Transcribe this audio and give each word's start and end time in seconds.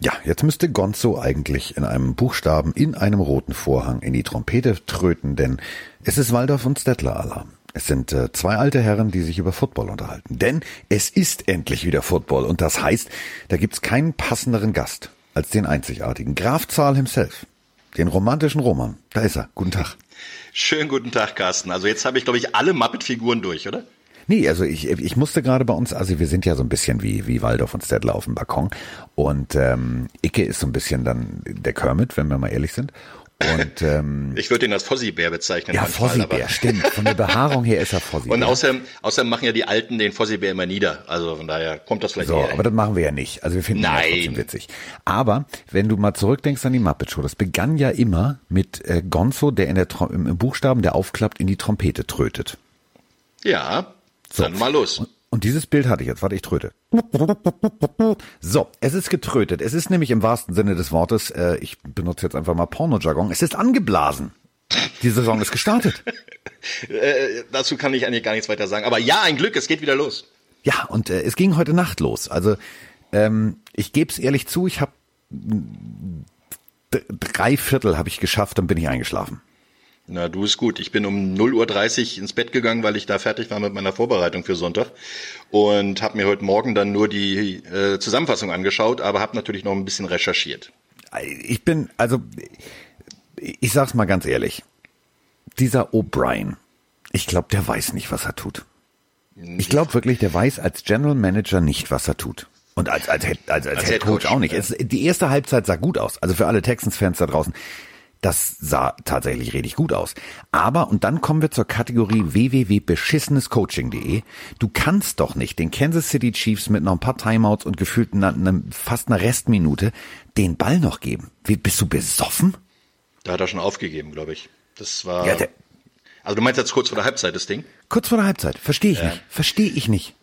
Ja, 0.00 0.12
jetzt 0.24 0.44
müsste 0.44 0.70
Gonzo 0.70 1.18
eigentlich 1.18 1.76
in 1.76 1.84
einem 1.84 2.14
Buchstaben 2.14 2.72
in 2.72 2.94
einem 2.94 3.18
roten 3.18 3.52
Vorhang 3.52 4.00
in 4.00 4.12
die 4.12 4.22
Trompete 4.22 4.76
tröten, 4.86 5.34
denn 5.34 5.60
es 6.04 6.18
ist 6.18 6.32
Waldorf 6.32 6.66
und 6.66 6.78
Stettler 6.78 7.18
Alarm. 7.18 7.50
Es 7.74 7.86
sind 7.86 8.12
äh, 8.12 8.30
zwei 8.32 8.56
alte 8.56 8.80
Herren, 8.80 9.10
die 9.10 9.22
sich 9.22 9.38
über 9.38 9.52
Football 9.52 9.90
unterhalten. 9.90 10.38
Denn 10.38 10.60
es 10.88 11.10
ist 11.10 11.48
endlich 11.48 11.84
wieder 11.84 12.02
Football 12.02 12.44
und 12.44 12.60
das 12.60 12.80
heißt, 12.80 13.08
da 13.48 13.56
gibt's 13.56 13.82
keinen 13.82 14.14
passenderen 14.14 14.72
Gast 14.72 15.10
als 15.34 15.50
den 15.50 15.66
einzigartigen 15.66 16.36
Graf 16.36 16.68
Zahl 16.68 16.94
himself. 16.94 17.46
Den 17.96 18.06
romantischen 18.06 18.60
Roman. 18.60 18.98
Da 19.12 19.22
ist 19.22 19.36
er. 19.36 19.48
Guten 19.56 19.72
Tag. 19.72 19.96
Schönen 20.52 20.88
guten 20.88 21.10
Tag, 21.10 21.34
Carsten. 21.34 21.72
Also 21.72 21.88
jetzt 21.88 22.04
habe 22.04 22.18
ich, 22.18 22.24
glaube 22.24 22.38
ich, 22.38 22.54
alle 22.54 22.72
Muppet-Figuren 22.72 23.42
durch, 23.42 23.66
oder? 23.66 23.84
Nee, 24.28 24.46
also 24.46 24.62
ich, 24.62 24.88
ich 24.88 25.16
musste 25.16 25.42
gerade 25.42 25.64
bei 25.64 25.72
uns, 25.72 25.94
also 25.94 26.18
wir 26.18 26.26
sind 26.26 26.44
ja 26.44 26.54
so 26.54 26.62
ein 26.62 26.68
bisschen 26.68 27.02
wie, 27.02 27.26
wie 27.26 27.40
Waldorf 27.40 27.72
und 27.72 27.82
Stedler 27.82 28.14
auf 28.14 28.26
dem 28.26 28.34
Balkon. 28.34 28.68
Und 29.14 29.54
ähm, 29.56 30.08
Icke 30.22 30.44
ist 30.44 30.60
so 30.60 30.66
ein 30.66 30.72
bisschen 30.72 31.02
dann 31.02 31.42
der 31.44 31.72
Kermit, 31.72 32.16
wenn 32.18 32.28
wir 32.28 32.36
mal 32.36 32.48
ehrlich 32.48 32.74
sind. 32.74 32.92
Und, 33.40 33.80
ähm, 33.80 34.32
ich 34.36 34.50
würde 34.50 34.66
ihn 34.66 34.72
als 34.74 34.82
Fossibär 34.82 35.30
bezeichnen. 35.30 35.74
Ja, 35.74 35.84
Fossibär, 35.84 36.46
stimmt. 36.50 36.86
Von 36.88 37.06
der 37.06 37.14
Behaarung 37.14 37.64
her 37.64 37.80
ist 37.80 37.94
er 37.94 38.00
Fossibär. 38.00 38.34
Und 38.34 38.42
außerdem, 38.42 38.82
außerdem 39.00 39.30
machen 39.30 39.46
ja 39.46 39.52
die 39.52 39.64
Alten 39.64 39.98
den 39.98 40.12
Fossibär 40.12 40.50
immer 40.50 40.66
nieder. 40.66 41.04
Also 41.06 41.36
von 41.36 41.46
daher 41.46 41.78
kommt 41.78 42.04
das 42.04 42.12
vielleicht 42.12 42.28
So, 42.28 42.46
aber 42.52 42.62
das 42.62 42.72
machen 42.72 42.96
wir 42.96 43.04
ja 43.04 43.12
nicht. 43.12 43.44
Also 43.44 43.56
wir 43.56 43.62
finden 43.62 43.84
ihn 43.84 43.84
ja 43.84 44.00
trotzdem 44.00 44.36
witzig. 44.36 44.68
Aber 45.06 45.46
wenn 45.70 45.88
du 45.88 45.96
mal 45.96 46.12
zurückdenkst 46.12 46.66
an 46.66 46.74
die 46.74 46.80
Muppet 46.80 47.12
Show, 47.12 47.22
das 47.22 47.34
begann 47.34 47.78
ja 47.78 47.88
immer 47.88 48.40
mit 48.50 48.84
äh, 48.84 49.02
Gonzo, 49.08 49.52
der 49.52 49.68
in 49.68 49.76
der 49.76 49.88
Trom 49.88 50.12
im 50.12 50.36
Buchstaben, 50.36 50.82
der 50.82 50.94
aufklappt, 50.94 51.40
in 51.40 51.46
die 51.46 51.56
Trompete 51.56 52.06
trötet. 52.06 52.58
Ja, 53.44 53.94
so. 54.32 54.42
dann 54.42 54.58
mal 54.58 54.72
los. 54.72 54.98
Und, 54.98 55.08
und 55.30 55.44
dieses 55.44 55.66
Bild 55.66 55.86
hatte 55.86 56.02
ich 56.02 56.08
jetzt. 56.08 56.22
Warte, 56.22 56.34
ich 56.34 56.42
tröte. 56.42 56.72
So, 58.40 58.68
es 58.80 58.94
ist 58.94 59.10
getrötet. 59.10 59.60
Es 59.60 59.74
ist 59.74 59.90
nämlich 59.90 60.10
im 60.10 60.22
wahrsten 60.22 60.54
Sinne 60.54 60.74
des 60.74 60.90
Wortes, 60.92 61.30
äh, 61.30 61.56
ich 61.60 61.78
benutze 61.82 62.26
jetzt 62.26 62.34
einfach 62.34 62.54
mal 62.54 62.66
Pornojargon, 62.66 63.30
es 63.30 63.42
ist 63.42 63.54
angeblasen. 63.54 64.32
Die 65.02 65.10
Saison 65.10 65.40
ist 65.40 65.50
gestartet. 65.50 66.02
äh, 66.88 67.42
dazu 67.52 67.76
kann 67.76 67.94
ich 67.94 68.06
eigentlich 68.06 68.22
gar 68.22 68.32
nichts 68.32 68.48
weiter 68.48 68.66
sagen. 68.66 68.84
Aber 68.84 68.98
ja, 68.98 69.22
ein 69.22 69.36
Glück, 69.36 69.56
es 69.56 69.66
geht 69.66 69.80
wieder 69.80 69.94
los. 69.94 70.26
Ja, 70.62 70.84
und 70.88 71.10
äh, 71.10 71.22
es 71.22 71.36
ging 71.36 71.56
heute 71.56 71.72
Nacht 71.72 72.00
los. 72.00 72.28
Also 72.28 72.56
ähm, 73.12 73.58
ich 73.72 73.92
gebe 73.92 74.10
es 74.10 74.18
ehrlich 74.18 74.46
zu, 74.46 74.66
ich 74.66 74.80
habe 74.80 74.92
drei 76.90 77.56
Viertel 77.56 77.98
habe 77.98 78.08
ich 78.08 78.20
geschafft, 78.20 78.58
dann 78.58 78.66
bin 78.66 78.78
ich 78.78 78.88
eingeschlafen. 78.88 79.40
Na, 80.10 80.28
du 80.28 80.44
ist 80.44 80.56
gut. 80.56 80.80
Ich 80.80 80.90
bin 80.90 81.04
um 81.04 81.34
0.30 81.34 82.16
Uhr 82.16 82.22
ins 82.22 82.32
Bett 82.32 82.50
gegangen, 82.50 82.82
weil 82.82 82.96
ich 82.96 83.04
da 83.04 83.18
fertig 83.18 83.50
war 83.50 83.60
mit 83.60 83.74
meiner 83.74 83.92
Vorbereitung 83.92 84.42
für 84.42 84.56
Sonntag 84.56 84.90
und 85.50 86.00
habe 86.00 86.16
mir 86.16 86.26
heute 86.26 86.44
Morgen 86.44 86.74
dann 86.74 86.92
nur 86.92 87.08
die 87.08 87.56
äh, 87.56 87.98
Zusammenfassung 87.98 88.50
angeschaut, 88.50 89.02
aber 89.02 89.20
habe 89.20 89.36
natürlich 89.36 89.64
noch 89.64 89.72
ein 89.72 89.84
bisschen 89.84 90.06
recherchiert. 90.06 90.72
Ich 91.42 91.62
bin, 91.62 91.90
also 91.98 92.22
ich 93.36 93.72
sag's 93.72 93.92
mal 93.92 94.06
ganz 94.06 94.24
ehrlich, 94.24 94.64
dieser 95.58 95.92
O'Brien, 95.92 96.56
ich 97.12 97.26
glaube, 97.26 97.48
der 97.52 97.66
weiß 97.66 97.92
nicht, 97.92 98.10
was 98.10 98.24
er 98.24 98.34
tut. 98.34 98.64
Ich 99.36 99.68
glaube 99.68 99.94
wirklich, 99.94 100.18
der 100.18 100.32
weiß 100.32 100.58
als 100.58 100.84
General 100.84 101.14
Manager 101.14 101.60
nicht, 101.60 101.90
was 101.90 102.08
er 102.08 102.16
tut. 102.16 102.48
Und 102.74 102.88
als, 102.88 103.08
als, 103.08 103.24
als, 103.24 103.66
als, 103.66 103.66
als 103.66 103.88
Head 103.88 104.02
Coach 104.02 104.26
auch 104.26 104.38
nicht. 104.38 104.54
Die 104.78 105.04
erste 105.04 105.30
Halbzeit 105.30 105.66
sah 105.66 105.76
gut 105.76 105.98
aus. 105.98 106.18
Also 106.18 106.34
für 106.34 106.46
alle 106.46 106.62
Texans-Fans 106.62 107.18
da 107.18 107.26
draußen. 107.26 107.52
Das 108.20 108.56
sah 108.58 108.96
tatsächlich 109.04 109.52
richtig 109.54 109.76
gut 109.76 109.92
aus. 109.92 110.14
Aber, 110.50 110.88
und 110.88 111.04
dann 111.04 111.20
kommen 111.20 111.40
wir 111.40 111.52
zur 111.52 111.66
Kategorie 111.66 112.22
www.beschissenescoaching.de. 112.24 114.22
Du 114.58 114.68
kannst 114.72 115.20
doch 115.20 115.36
nicht 115.36 115.58
den 115.58 115.70
Kansas 115.70 116.08
City 116.08 116.32
Chiefs 116.32 116.68
mit 116.68 116.82
noch 116.82 116.92
ein 116.92 116.98
paar 117.00 117.16
Timeouts 117.16 117.64
und 117.64 117.76
gefühlt 117.76 118.14
einer, 118.14 118.34
einer, 118.34 118.60
fast 118.70 119.08
einer 119.08 119.20
Restminute 119.20 119.92
den 120.36 120.56
Ball 120.56 120.80
noch 120.80 120.98
geben. 120.98 121.30
Wie, 121.44 121.56
bist 121.56 121.80
du 121.80 121.86
besoffen? 121.86 122.56
Da 123.22 123.32
hat 123.34 123.40
er 123.40 123.46
schon 123.46 123.60
aufgegeben, 123.60 124.10
glaube 124.12 124.32
ich. 124.32 124.48
Das 124.76 125.04
war. 125.04 125.26
Ja, 125.26 125.36
der, 125.36 125.50
also 126.24 126.34
du 126.36 126.42
meinst 126.42 126.58
jetzt 126.58 126.72
kurz 126.72 126.88
vor 126.88 126.96
der 126.96 127.04
Halbzeit 127.04 127.34
das 127.34 127.46
Ding? 127.46 127.64
Kurz 127.88 128.08
vor 128.08 128.18
der 128.18 128.26
Halbzeit. 128.26 128.58
Verstehe 128.58 128.92
ich 128.92 128.98
ja. 128.98 129.10
nicht. 129.10 129.22
Verstehe 129.28 129.70
ich 129.70 129.88
nicht. 129.88 130.14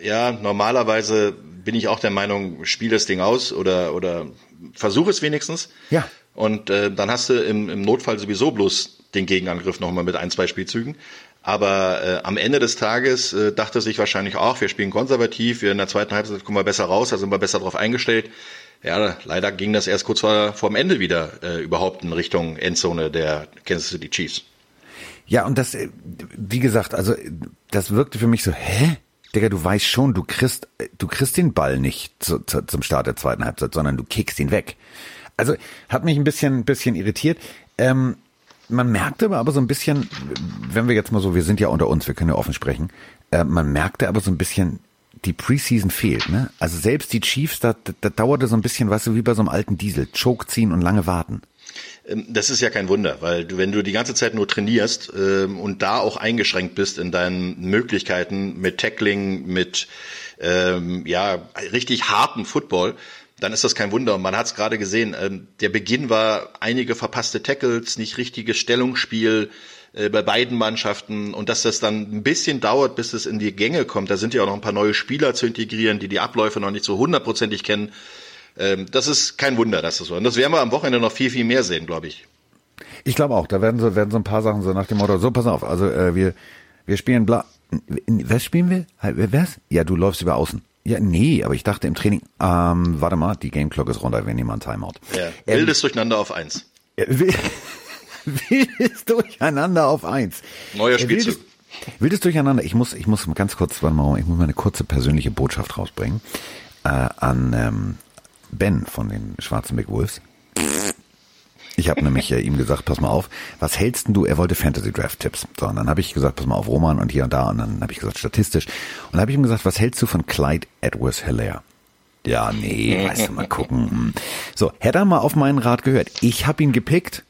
Ja, 0.00 0.32
normalerweise 0.32 1.32
bin 1.32 1.74
ich 1.74 1.88
auch 1.88 2.00
der 2.00 2.10
Meinung, 2.10 2.64
spiel 2.64 2.90
das 2.90 3.06
Ding 3.06 3.20
aus 3.20 3.52
oder, 3.52 3.94
oder 3.94 4.26
versuch 4.72 5.08
es 5.08 5.20
wenigstens. 5.20 5.70
Ja. 5.90 6.08
Und 6.40 6.70
äh, 6.70 6.90
dann 6.90 7.10
hast 7.10 7.28
du 7.28 7.34
im, 7.34 7.68
im 7.68 7.82
Notfall 7.82 8.18
sowieso 8.18 8.50
bloß 8.50 8.96
den 9.14 9.26
Gegenangriff 9.26 9.78
nochmal 9.78 10.04
mit 10.04 10.16
ein, 10.16 10.30
zwei 10.30 10.46
Spielzügen. 10.46 10.96
Aber 11.42 12.00
äh, 12.02 12.26
am 12.26 12.38
Ende 12.38 12.60
des 12.60 12.76
Tages 12.76 13.34
äh, 13.34 13.52
dachte 13.52 13.82
sich 13.82 13.98
wahrscheinlich 13.98 14.36
auch, 14.36 14.58
wir 14.58 14.70
spielen 14.70 14.90
konservativ, 14.90 15.60
wir 15.60 15.70
in 15.70 15.76
der 15.76 15.86
zweiten 15.86 16.14
Halbzeit 16.14 16.42
kommen 16.42 16.56
wir 16.56 16.64
besser 16.64 16.86
raus, 16.86 17.10
da 17.10 17.18
sind 17.18 17.30
wir 17.30 17.38
besser 17.38 17.60
drauf 17.60 17.76
eingestellt. 17.76 18.30
Ja, 18.82 19.18
leider 19.24 19.52
ging 19.52 19.74
das 19.74 19.86
erst 19.86 20.04
kurz 20.04 20.20
vor, 20.20 20.54
vor 20.54 20.70
dem 20.70 20.76
Ende 20.76 20.98
wieder 20.98 21.42
äh, 21.42 21.62
überhaupt 21.62 22.04
in 22.04 22.12
Richtung 22.14 22.56
Endzone 22.56 23.10
der 23.10 23.46
Kansas 23.66 23.90
City 23.90 24.08
Chiefs. 24.08 24.42
Ja, 25.26 25.44
und 25.44 25.58
das, 25.58 25.74
äh, 25.74 25.90
wie 26.38 26.60
gesagt, 26.60 26.94
also 26.94 27.14
das 27.70 27.90
wirkte 27.90 28.18
für 28.18 28.28
mich 28.28 28.42
so, 28.42 28.52
hä? 28.52 28.96
Digga, 29.34 29.50
du 29.50 29.62
weißt 29.62 29.84
schon, 29.84 30.14
du 30.14 30.24
kriegst, 30.24 30.68
du 30.96 31.06
kriegst 31.06 31.36
den 31.36 31.52
Ball 31.52 31.78
nicht 31.78 32.14
zu, 32.18 32.38
zu, 32.40 32.62
zum 32.62 32.82
Start 32.82 33.06
der 33.06 33.16
zweiten 33.16 33.44
Halbzeit, 33.44 33.74
sondern 33.74 33.98
du 33.98 34.04
kickst 34.04 34.40
ihn 34.40 34.50
weg. 34.50 34.76
Also 35.40 35.54
hat 35.88 36.04
mich 36.04 36.16
ein 36.16 36.24
bisschen, 36.24 36.64
bisschen 36.64 36.94
irritiert. 36.94 37.38
Ähm, 37.78 38.16
man 38.68 38.92
merkte 38.92 39.24
aber, 39.24 39.38
aber 39.38 39.52
so 39.52 39.60
ein 39.60 39.66
bisschen, 39.66 40.08
wenn 40.70 40.86
wir 40.86 40.94
jetzt 40.94 41.10
mal 41.10 41.20
so, 41.20 41.34
wir 41.34 41.42
sind 41.42 41.58
ja 41.58 41.68
unter 41.68 41.88
uns, 41.88 42.06
wir 42.06 42.14
können 42.14 42.30
ja 42.30 42.36
offen 42.36 42.54
sprechen, 42.54 42.90
äh, 43.30 43.42
man 43.42 43.72
merkte 43.72 44.06
aber 44.08 44.20
so 44.20 44.30
ein 44.30 44.38
bisschen, 44.38 44.80
die 45.24 45.32
Preseason 45.32 45.90
fehlt, 45.90 46.28
ne? 46.28 46.50
Also 46.58 46.78
selbst 46.78 47.12
die 47.12 47.20
Chiefs, 47.20 47.60
da, 47.60 47.74
da 48.00 48.10
dauerte 48.10 48.46
so 48.46 48.56
ein 48.56 48.62
bisschen, 48.62 48.88
weißt 48.88 49.08
du, 49.08 49.14
wie 49.14 49.22
bei 49.22 49.34
so 49.34 49.42
einem 49.42 49.48
alten 49.48 49.76
Diesel, 49.76 50.06
Choke 50.06 50.46
ziehen 50.46 50.72
und 50.72 50.80
lange 50.80 51.06
warten. 51.06 51.42
Ähm, 52.06 52.26
das 52.28 52.50
ist 52.50 52.60
ja 52.60 52.70
kein 52.70 52.88
Wunder, 52.88 53.18
weil 53.20 53.44
du, 53.44 53.56
wenn 53.58 53.72
du 53.72 53.82
die 53.82 53.92
ganze 53.92 54.14
Zeit 54.14 54.34
nur 54.34 54.46
trainierst 54.48 55.12
ähm, 55.16 55.60
und 55.60 55.82
da 55.82 55.98
auch 55.98 56.16
eingeschränkt 56.16 56.74
bist 56.74 56.98
in 56.98 57.10
deinen 57.10 57.60
Möglichkeiten 57.60 58.60
mit 58.60 58.78
Tackling, 58.78 59.46
mit 59.46 59.88
ähm, 60.40 61.06
ja 61.06 61.48
richtig 61.72 62.08
harten 62.08 62.44
Football, 62.44 62.94
dann 63.40 63.52
ist 63.52 63.64
das 63.64 63.74
kein 63.74 63.90
Wunder. 63.92 64.14
Und 64.14 64.22
man 64.22 64.36
hat 64.36 64.46
es 64.46 64.54
gerade 64.54 64.78
gesehen, 64.78 65.16
ähm, 65.20 65.48
der 65.60 65.70
Beginn 65.70 66.10
war 66.10 66.50
einige 66.60 66.94
verpasste 66.94 67.42
Tackles, 67.42 67.98
nicht 67.98 68.18
richtiges 68.18 68.58
Stellungsspiel 68.58 69.50
äh, 69.92 70.08
bei 70.08 70.22
beiden 70.22 70.56
Mannschaften 70.56 71.34
und 71.34 71.48
dass 71.48 71.62
das 71.62 71.80
dann 71.80 72.02
ein 72.12 72.22
bisschen 72.22 72.60
dauert, 72.60 72.94
bis 72.94 73.12
es 73.12 73.26
in 73.26 73.38
die 73.38 73.52
Gänge 73.52 73.84
kommt. 73.84 74.10
Da 74.10 74.16
sind 74.16 74.34
ja 74.34 74.42
auch 74.42 74.46
noch 74.46 74.54
ein 74.54 74.60
paar 74.60 74.72
neue 74.72 74.94
Spieler 74.94 75.34
zu 75.34 75.46
integrieren, 75.46 75.98
die 75.98 76.08
die 76.08 76.20
Abläufe 76.20 76.60
noch 76.60 76.70
nicht 76.70 76.84
so 76.84 76.98
hundertprozentig 76.98 77.64
kennen. 77.64 77.92
Ähm, 78.56 78.86
das 78.90 79.08
ist 79.08 79.38
kein 79.38 79.56
Wunder, 79.56 79.82
dass 79.82 79.98
das 79.98 80.08
so. 80.08 80.16
Und 80.16 80.24
das 80.24 80.36
werden 80.36 80.52
wir 80.52 80.60
am 80.60 80.70
Wochenende 80.72 81.00
noch 81.00 81.12
viel, 81.12 81.30
viel 81.30 81.44
mehr 81.44 81.62
sehen, 81.62 81.86
glaube 81.86 82.06
ich. 82.06 82.26
Ich 83.04 83.14
glaube 83.14 83.34
auch. 83.34 83.46
Da 83.46 83.62
werden 83.62 83.80
so, 83.80 83.96
werden 83.96 84.10
so 84.10 84.16
ein 84.16 84.24
paar 84.24 84.42
Sachen 84.42 84.62
so 84.62 84.72
nach 84.72 84.86
dem 84.86 84.98
Motto, 84.98 85.18
so 85.18 85.30
pass 85.30 85.46
auf, 85.46 85.64
also 85.64 85.90
äh, 85.90 86.14
wir, 86.14 86.34
wir 86.86 86.96
spielen 86.96 87.26
bla. 87.26 87.44
Was 88.06 88.44
spielen 88.44 88.68
wir? 88.68 88.86
Was? 89.00 89.60
Ja, 89.68 89.84
du 89.84 89.94
läufst 89.94 90.22
über 90.22 90.34
außen. 90.34 90.62
Ja, 90.84 90.98
nee, 90.98 91.44
aber 91.44 91.54
ich 91.54 91.62
dachte 91.62 91.86
im 91.86 91.94
Training, 91.94 92.22
ähm, 92.40 93.00
warte 93.00 93.16
mal, 93.16 93.36
die 93.36 93.50
Game 93.50 93.70
Clock 93.70 93.88
ist 93.90 94.02
runter, 94.02 94.26
wir 94.26 94.34
nehmen 94.34 94.50
einen 94.50 94.60
Timeout. 94.60 94.94
Ja, 95.14 95.28
wildes 95.46 95.78
ähm, 95.78 95.82
Durcheinander 95.82 96.18
auf 96.18 96.32
eins. 96.32 96.66
Wildes 98.26 99.04
Durcheinander 99.06 99.86
auf 99.86 100.04
eins. 100.04 100.42
Neuer 100.74 100.98
Spielzug. 100.98 101.36
Wildes, 101.36 102.00
wildes 102.00 102.20
Durcheinander. 102.20 102.62
Ich 102.62 102.74
muss, 102.74 102.92
ich 102.92 103.06
muss 103.06 103.26
ganz 103.34 103.56
kurz, 103.56 103.82
warte 103.82 103.96
mal, 103.96 104.18
ich 104.18 104.26
muss 104.26 104.38
mal 104.38 104.44
eine 104.44 104.52
kurze 104.52 104.84
persönliche 104.84 105.30
Botschaft 105.30 105.78
rausbringen 105.78 106.20
äh, 106.84 106.88
an 106.88 107.54
ähm, 107.54 107.98
Ben 108.50 108.84
von 108.86 109.08
den 109.08 109.34
Schwarzen 109.38 109.76
Big 109.76 109.88
Wolves. 109.88 110.20
Ich 111.80 111.88
habe 111.88 112.04
nämlich 112.04 112.30
äh, 112.30 112.40
ihm 112.40 112.58
gesagt, 112.58 112.84
pass 112.84 113.00
mal 113.00 113.08
auf, 113.08 113.30
was 113.58 113.78
hältst 113.78 114.06
denn 114.06 114.14
du? 114.14 114.26
Er 114.26 114.36
wollte 114.36 114.54
Fantasy 114.54 114.92
Draft 114.92 115.18
Tipps. 115.18 115.46
So, 115.58 115.66
und 115.66 115.76
dann 115.76 115.88
habe 115.88 116.02
ich 116.02 116.12
gesagt, 116.12 116.36
pass 116.36 116.46
mal 116.46 116.56
auf, 116.56 116.68
Roman 116.68 116.98
und 116.98 117.10
hier 117.10 117.24
und 117.24 117.32
da. 117.32 117.48
Und 117.48 117.56
dann 117.56 117.80
habe 117.80 117.90
ich 117.90 118.00
gesagt, 118.00 118.18
statistisch. 118.18 118.66
Und 118.66 119.14
dann 119.14 119.22
habe 119.22 119.30
ich 119.30 119.36
ihm 119.38 119.42
gesagt, 119.42 119.64
was 119.64 119.80
hältst 119.80 120.00
du 120.02 120.06
von 120.06 120.26
Clyde 120.26 120.66
Edwards 120.82 121.24
Hilaire? 121.24 121.62
Ja, 122.26 122.52
nee, 122.52 123.08
weißt 123.08 123.28
du, 123.28 123.32
mal 123.32 123.48
gucken. 123.48 123.90
Hm. 123.90 124.12
So, 124.54 124.72
hätte 124.78 124.98
er 124.98 125.06
mal 125.06 125.18
auf 125.18 125.36
meinen 125.36 125.56
Rat 125.56 125.82
gehört. 125.82 126.10
Ich 126.20 126.46
habe 126.46 126.62
ihn 126.62 126.72
gepickt. 126.72 127.24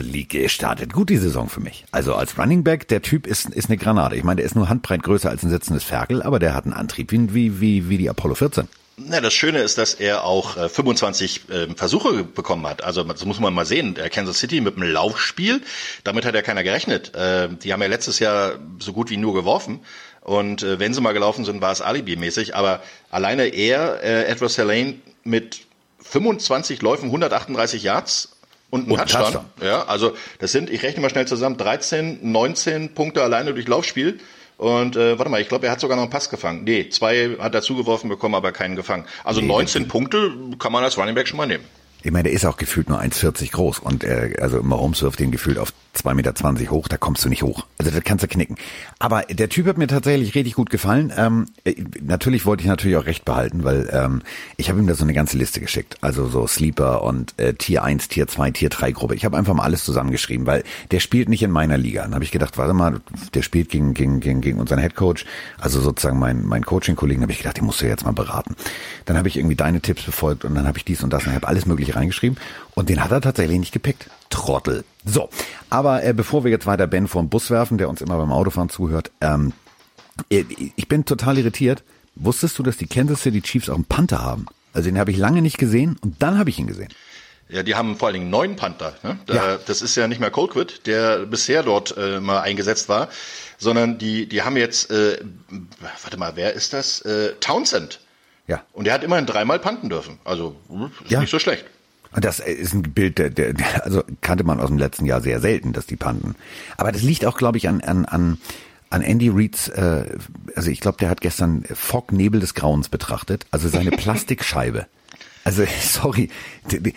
Liga 0.00 0.48
startet 0.48 0.92
gut 0.92 1.08
die 1.08 1.16
Saison 1.16 1.48
für 1.48 1.60
mich. 1.60 1.84
Also 1.92 2.14
als 2.16 2.36
Running 2.38 2.64
Back, 2.64 2.88
der 2.88 3.02
Typ 3.02 3.24
ist, 3.26 3.50
ist 3.50 3.68
eine 3.68 3.76
Granate. 3.76 4.16
Ich 4.16 4.24
meine, 4.24 4.36
der 4.36 4.46
ist 4.46 4.56
nur 4.56 4.68
handbreit 4.68 5.04
größer 5.04 5.30
als 5.30 5.44
ein 5.44 5.50
sitzendes 5.50 5.84
Ferkel, 5.84 6.22
aber 6.22 6.40
der 6.40 6.54
hat 6.54 6.64
einen 6.64 6.72
Antrieb 6.72 7.12
wie, 7.12 7.60
wie, 7.60 7.88
wie 7.88 7.98
die 7.98 8.10
Apollo 8.10 8.34
14. 8.34 8.68
Na, 8.98 9.20
das 9.20 9.34
Schöne 9.34 9.58
ist, 9.58 9.76
dass 9.76 9.92
er 9.92 10.24
auch 10.24 10.56
äh, 10.56 10.68
25 10.70 11.50
äh, 11.50 11.66
Versuche 11.76 12.24
bekommen 12.24 12.66
hat. 12.66 12.82
Also 12.82 13.04
das 13.04 13.26
muss 13.26 13.38
man 13.40 13.52
mal 13.52 13.66
sehen. 13.66 13.94
Der 13.94 14.08
Kansas 14.08 14.38
City 14.38 14.62
mit 14.62 14.76
einem 14.76 14.90
Laufspiel, 14.90 15.60
damit 16.02 16.24
hat 16.24 16.34
ja 16.34 16.40
keiner 16.40 16.62
gerechnet. 16.62 17.14
Äh, 17.14 17.50
die 17.50 17.74
haben 17.74 17.82
ja 17.82 17.88
letztes 17.88 18.20
Jahr 18.20 18.58
so 18.78 18.94
gut 18.94 19.10
wie 19.10 19.18
nur 19.18 19.34
geworfen. 19.34 19.80
Und 20.22 20.62
äh, 20.62 20.78
wenn 20.78 20.94
sie 20.94 21.02
mal 21.02 21.12
gelaufen 21.12 21.44
sind, 21.44 21.60
war 21.60 21.72
es 21.72 21.82
Alibi-mäßig. 21.82 22.56
Aber 22.56 22.82
alleine 23.10 23.48
er, 23.48 24.02
äh, 24.02 24.24
Edward 24.24 24.50
Selene, 24.50 24.94
mit 25.24 25.66
25 26.02 26.80
Läufen, 26.80 27.06
138 27.06 27.82
Yards 27.82 28.36
und 28.70 28.88
ein 28.88 28.92
und 28.92 28.98
Touchdown. 28.98 29.24
Touchdown. 29.24 29.44
Ja, 29.60 29.84
also 29.84 30.16
das 30.38 30.52
sind, 30.52 30.70
ich 30.70 30.82
rechne 30.82 31.02
mal 31.02 31.10
schnell 31.10 31.26
zusammen, 31.26 31.58
13, 31.58 32.30
19 32.32 32.94
Punkte 32.94 33.22
alleine 33.22 33.52
durch 33.52 33.68
Laufspiel. 33.68 34.20
Und 34.58 34.96
äh, 34.96 35.18
warte 35.18 35.30
mal, 35.30 35.40
ich 35.40 35.48
glaube, 35.48 35.66
er 35.66 35.72
hat 35.72 35.80
sogar 35.80 35.96
noch 35.96 36.04
einen 36.04 36.10
Pass 36.10 36.30
gefangen. 36.30 36.64
Nee, 36.64 36.88
zwei 36.88 37.36
hat 37.38 37.54
er 37.54 37.62
zugeworfen 37.62 38.08
bekommen, 38.08 38.34
aber 38.34 38.52
keinen 38.52 38.74
gefangen. 38.74 39.04
Also 39.22 39.40
nee, 39.40 39.48
19 39.48 39.88
Punkte 39.88 40.32
kann 40.58 40.72
man 40.72 40.82
als 40.82 40.96
Running 40.96 41.14
Back 41.14 41.28
schon 41.28 41.36
mal 41.36 41.46
nehmen. 41.46 41.64
Ich 42.06 42.12
meine, 42.12 42.22
der 42.22 42.32
ist 42.34 42.46
auch 42.46 42.56
gefühlt 42.56 42.88
nur 42.88 43.00
1,40 43.00 43.50
groß 43.50 43.80
und 43.80 44.04
äh, 44.04 44.36
also 44.40 44.62
Mahomes 44.62 45.02
wirft 45.02 45.18
den 45.18 45.32
gefühlt 45.32 45.58
auf 45.58 45.72
2,20 45.96 46.14
Meter 46.14 46.70
hoch, 46.70 46.86
da 46.86 46.96
kommst 46.96 47.24
du 47.24 47.28
nicht 47.28 47.42
hoch. 47.42 47.66
Also 47.78 47.90
das 47.90 48.04
kannst 48.04 48.22
du 48.22 48.28
knicken. 48.28 48.56
Aber 49.00 49.22
der 49.22 49.48
Typ 49.48 49.66
hat 49.66 49.76
mir 49.76 49.88
tatsächlich 49.88 50.34
richtig 50.36 50.54
gut 50.54 50.70
gefallen. 50.70 51.12
Ähm, 51.16 51.46
äh, 51.64 51.74
natürlich 52.00 52.46
wollte 52.46 52.62
ich 52.62 52.68
natürlich 52.68 52.96
auch 52.96 53.06
recht 53.06 53.24
behalten, 53.24 53.64
weil 53.64 53.88
ähm, 53.92 54.22
ich 54.56 54.68
habe 54.68 54.78
ihm 54.78 54.86
da 54.86 54.94
so 54.94 55.02
eine 55.02 55.14
ganze 55.14 55.36
Liste 55.36 55.60
geschickt. 55.60 55.96
Also 56.00 56.28
so 56.28 56.46
Sleeper 56.46 57.02
und 57.02 57.34
äh, 57.38 57.54
Tier 57.54 57.82
1, 57.82 58.06
Tier 58.06 58.28
2, 58.28 58.52
Tier 58.52 58.68
3 58.68 58.92
Gruppe. 58.92 59.16
Ich 59.16 59.24
habe 59.24 59.36
einfach 59.36 59.54
mal 59.54 59.64
alles 59.64 59.84
zusammengeschrieben, 59.84 60.46
weil 60.46 60.62
der 60.92 61.00
spielt 61.00 61.28
nicht 61.28 61.42
in 61.42 61.50
meiner 61.50 61.76
Liga. 61.76 62.02
Dann 62.02 62.14
habe 62.14 62.22
ich 62.22 62.30
gedacht, 62.30 62.56
warte 62.56 62.72
mal, 62.72 63.00
der 63.34 63.42
spielt 63.42 63.70
gegen, 63.70 63.94
gegen, 63.94 64.20
gegen, 64.20 64.40
gegen 64.42 64.60
unseren 64.60 64.78
Headcoach, 64.78 65.24
also 65.58 65.80
sozusagen 65.80 66.20
mein, 66.20 66.44
mein 66.46 66.64
Coaching-Kollegen, 66.64 67.22
habe 67.22 67.32
ich 67.32 67.38
gedacht, 67.38 67.56
den 67.56 67.64
musst 67.64 67.80
du 67.80 67.86
jetzt 67.86 68.04
mal 68.04 68.12
beraten. 68.12 68.54
Dann 69.06 69.16
habe 69.16 69.28
ich 69.28 69.36
irgendwie 69.36 69.56
deine 69.56 69.80
Tipps 69.80 70.04
befolgt 70.04 70.44
und 70.44 70.54
dann 70.54 70.68
habe 70.68 70.78
ich 70.78 70.84
dies 70.84 71.02
und 71.02 71.12
das 71.12 71.26
und 71.26 71.34
habe 71.34 71.48
alles 71.48 71.66
mögliche 71.66 71.95
reingeschrieben. 71.96 72.38
Und 72.74 72.88
den 72.88 73.02
hat 73.02 73.10
er 73.10 73.20
tatsächlich 73.20 73.58
nicht 73.58 73.72
gepickt. 73.72 74.08
Trottel. 74.30 74.84
So, 75.04 75.28
aber 75.70 76.04
äh, 76.04 76.12
bevor 76.12 76.44
wir 76.44 76.50
jetzt 76.50 76.66
weiter 76.66 76.86
Ben 76.86 77.08
vom 77.08 77.28
Bus 77.28 77.50
werfen, 77.50 77.78
der 77.78 77.88
uns 77.88 78.00
immer 78.00 78.16
beim 78.16 78.32
Autofahren 78.32 78.68
zuhört, 78.68 79.10
ähm, 79.20 79.52
äh, 80.30 80.44
ich 80.76 80.88
bin 80.88 81.04
total 81.04 81.38
irritiert. 81.38 81.82
Wusstest 82.14 82.58
du, 82.58 82.62
dass 82.62 82.76
die 82.76 82.86
Kansas 82.86 83.22
City 83.22 83.42
Chiefs 83.42 83.68
auch 83.68 83.74
einen 83.74 83.84
Panther 83.84 84.22
haben? 84.22 84.46
Also 84.72 84.88
den 84.88 84.98
habe 84.98 85.10
ich 85.10 85.16
lange 85.16 85.42
nicht 85.42 85.58
gesehen 85.58 85.96
und 86.02 86.22
dann 86.22 86.38
habe 86.38 86.50
ich 86.50 86.58
ihn 86.58 86.66
gesehen. 86.66 86.88
Ja, 87.48 87.62
die 87.62 87.76
haben 87.76 87.96
vor 87.96 88.08
allen 88.08 88.14
Dingen 88.14 88.30
neun 88.30 88.56
Panther. 88.56 88.94
Ne? 89.02 89.18
Ja. 89.28 89.58
Das 89.64 89.80
ist 89.80 89.94
ja 89.96 90.08
nicht 90.08 90.20
mehr 90.20 90.30
Colquitt, 90.30 90.86
der 90.86 91.26
bisher 91.26 91.62
dort 91.62 91.96
äh, 91.96 92.20
mal 92.20 92.40
eingesetzt 92.40 92.88
war, 92.88 93.08
sondern 93.56 93.98
die, 93.98 94.28
die 94.28 94.42
haben 94.42 94.56
jetzt, 94.56 94.90
äh, 94.90 95.18
warte 96.02 96.16
mal, 96.16 96.32
wer 96.34 96.54
ist 96.54 96.72
das? 96.72 97.00
Äh, 97.02 97.34
Townsend. 97.40 98.00
Ja. 98.48 98.64
Und 98.72 98.84
der 98.84 98.94
hat 98.94 99.04
immerhin 99.04 99.26
dreimal 99.26 99.58
panten 99.58 99.88
dürfen. 99.88 100.18
Also 100.24 100.56
ist 101.04 101.10
ja. 101.10 101.20
nicht 101.20 101.30
so 101.30 101.38
schlecht. 101.38 101.66
Das 102.18 102.40
ist 102.40 102.72
ein 102.72 102.82
Bild, 102.82 103.18
der, 103.18 103.30
der, 103.30 103.54
also 103.84 104.02
kannte 104.22 104.44
man 104.44 104.58
aus 104.58 104.68
dem 104.68 104.78
letzten 104.78 105.04
Jahr 105.04 105.20
sehr 105.20 105.40
selten, 105.40 105.72
dass 105.72 105.86
die 105.86 105.96
Panten. 105.96 106.34
Aber 106.76 106.90
das 106.90 107.02
liegt 107.02 107.26
auch, 107.26 107.36
glaube 107.36 107.58
ich, 107.58 107.68
an, 107.68 107.82
an, 107.82 108.06
an, 108.06 108.38
an 108.90 109.02
Andy 109.02 109.28
Reeds, 109.28 109.68
äh, 109.68 110.04
also 110.54 110.70
ich 110.70 110.80
glaube, 110.80 110.98
der 110.98 111.10
hat 111.10 111.20
gestern 111.20 111.64
Fog 111.74 112.12
Nebel 112.12 112.40
des 112.40 112.54
Grauens 112.54 112.88
betrachtet, 112.88 113.46
also 113.50 113.68
seine 113.68 113.90
Plastikscheibe. 113.96 114.86
Also, 115.46 115.64
sorry, 115.80 116.28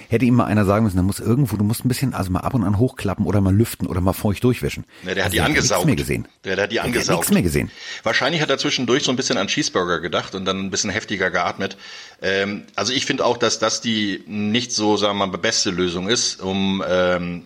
hätte 0.10 0.25
ihm 0.25 0.34
mal 0.34 0.46
einer 0.46 0.66
sagen 0.66 0.84
müssen, 0.84 0.98
da 0.98 1.04
muss 1.04 1.19
irgendwo, 1.19 1.56
du 1.56 1.63
musst 1.63 1.86
ein 1.86 1.88
bisschen, 1.88 2.16
also 2.16 2.31
mal 2.31 2.40
ab 2.40 2.56
und 2.56 2.63
an 2.63 2.80
hochklappen 2.80 3.28
oder 3.28 3.42
mal 3.42 3.56
lüften 3.56 3.86
oder 3.86 4.01
mal 4.01 4.13
feucht 4.13 4.44
durchwischen. 4.44 4.86
Ja, 5.04 5.13
der 5.13 5.24
hat 5.24 5.25
also, 5.25 5.34
die 5.36 5.42
angesaugt. 5.42 5.86
Mehr 5.86 5.96
gesehen. 5.96 6.28
Der, 6.44 6.56
der 6.56 6.63
hat 6.63 6.72
die 6.72 6.80
angesaugt. 6.80 7.07
Der 7.07 7.13
hat 7.13 7.19
nichts 7.19 7.31
mehr 7.31 7.44
gesehen. 7.44 7.72
Wahrscheinlich 8.01 8.42
hat 8.42 8.50
er 8.50 8.57
zwischendurch 8.57 9.04
so 9.04 9.12
ein 9.12 9.18
bisschen 9.18 9.38
an 9.38 9.46
Cheeseburger 9.46 10.00
gedacht 10.00 10.34
und 10.34 10.46
dann 10.46 10.66
ein 10.66 10.72
bisschen 10.72 10.90
heftiger 10.90 11.30
geatmet. 11.30 11.78
Ähm, 12.24 12.63
also 12.74 12.92
ich 12.92 13.06
finde 13.06 13.24
auch, 13.24 13.38
dass 13.38 13.60
das 13.60 13.81
die 13.81 14.24
nicht 14.25 14.72
so, 14.72 14.98
sagen 14.98 15.19
wir 15.19 15.28
mal, 15.28 15.38
beste 15.38 15.69
Lösung 15.69 16.10
ist, 16.10 16.42
um 16.42 16.84
ähm, 16.90 17.44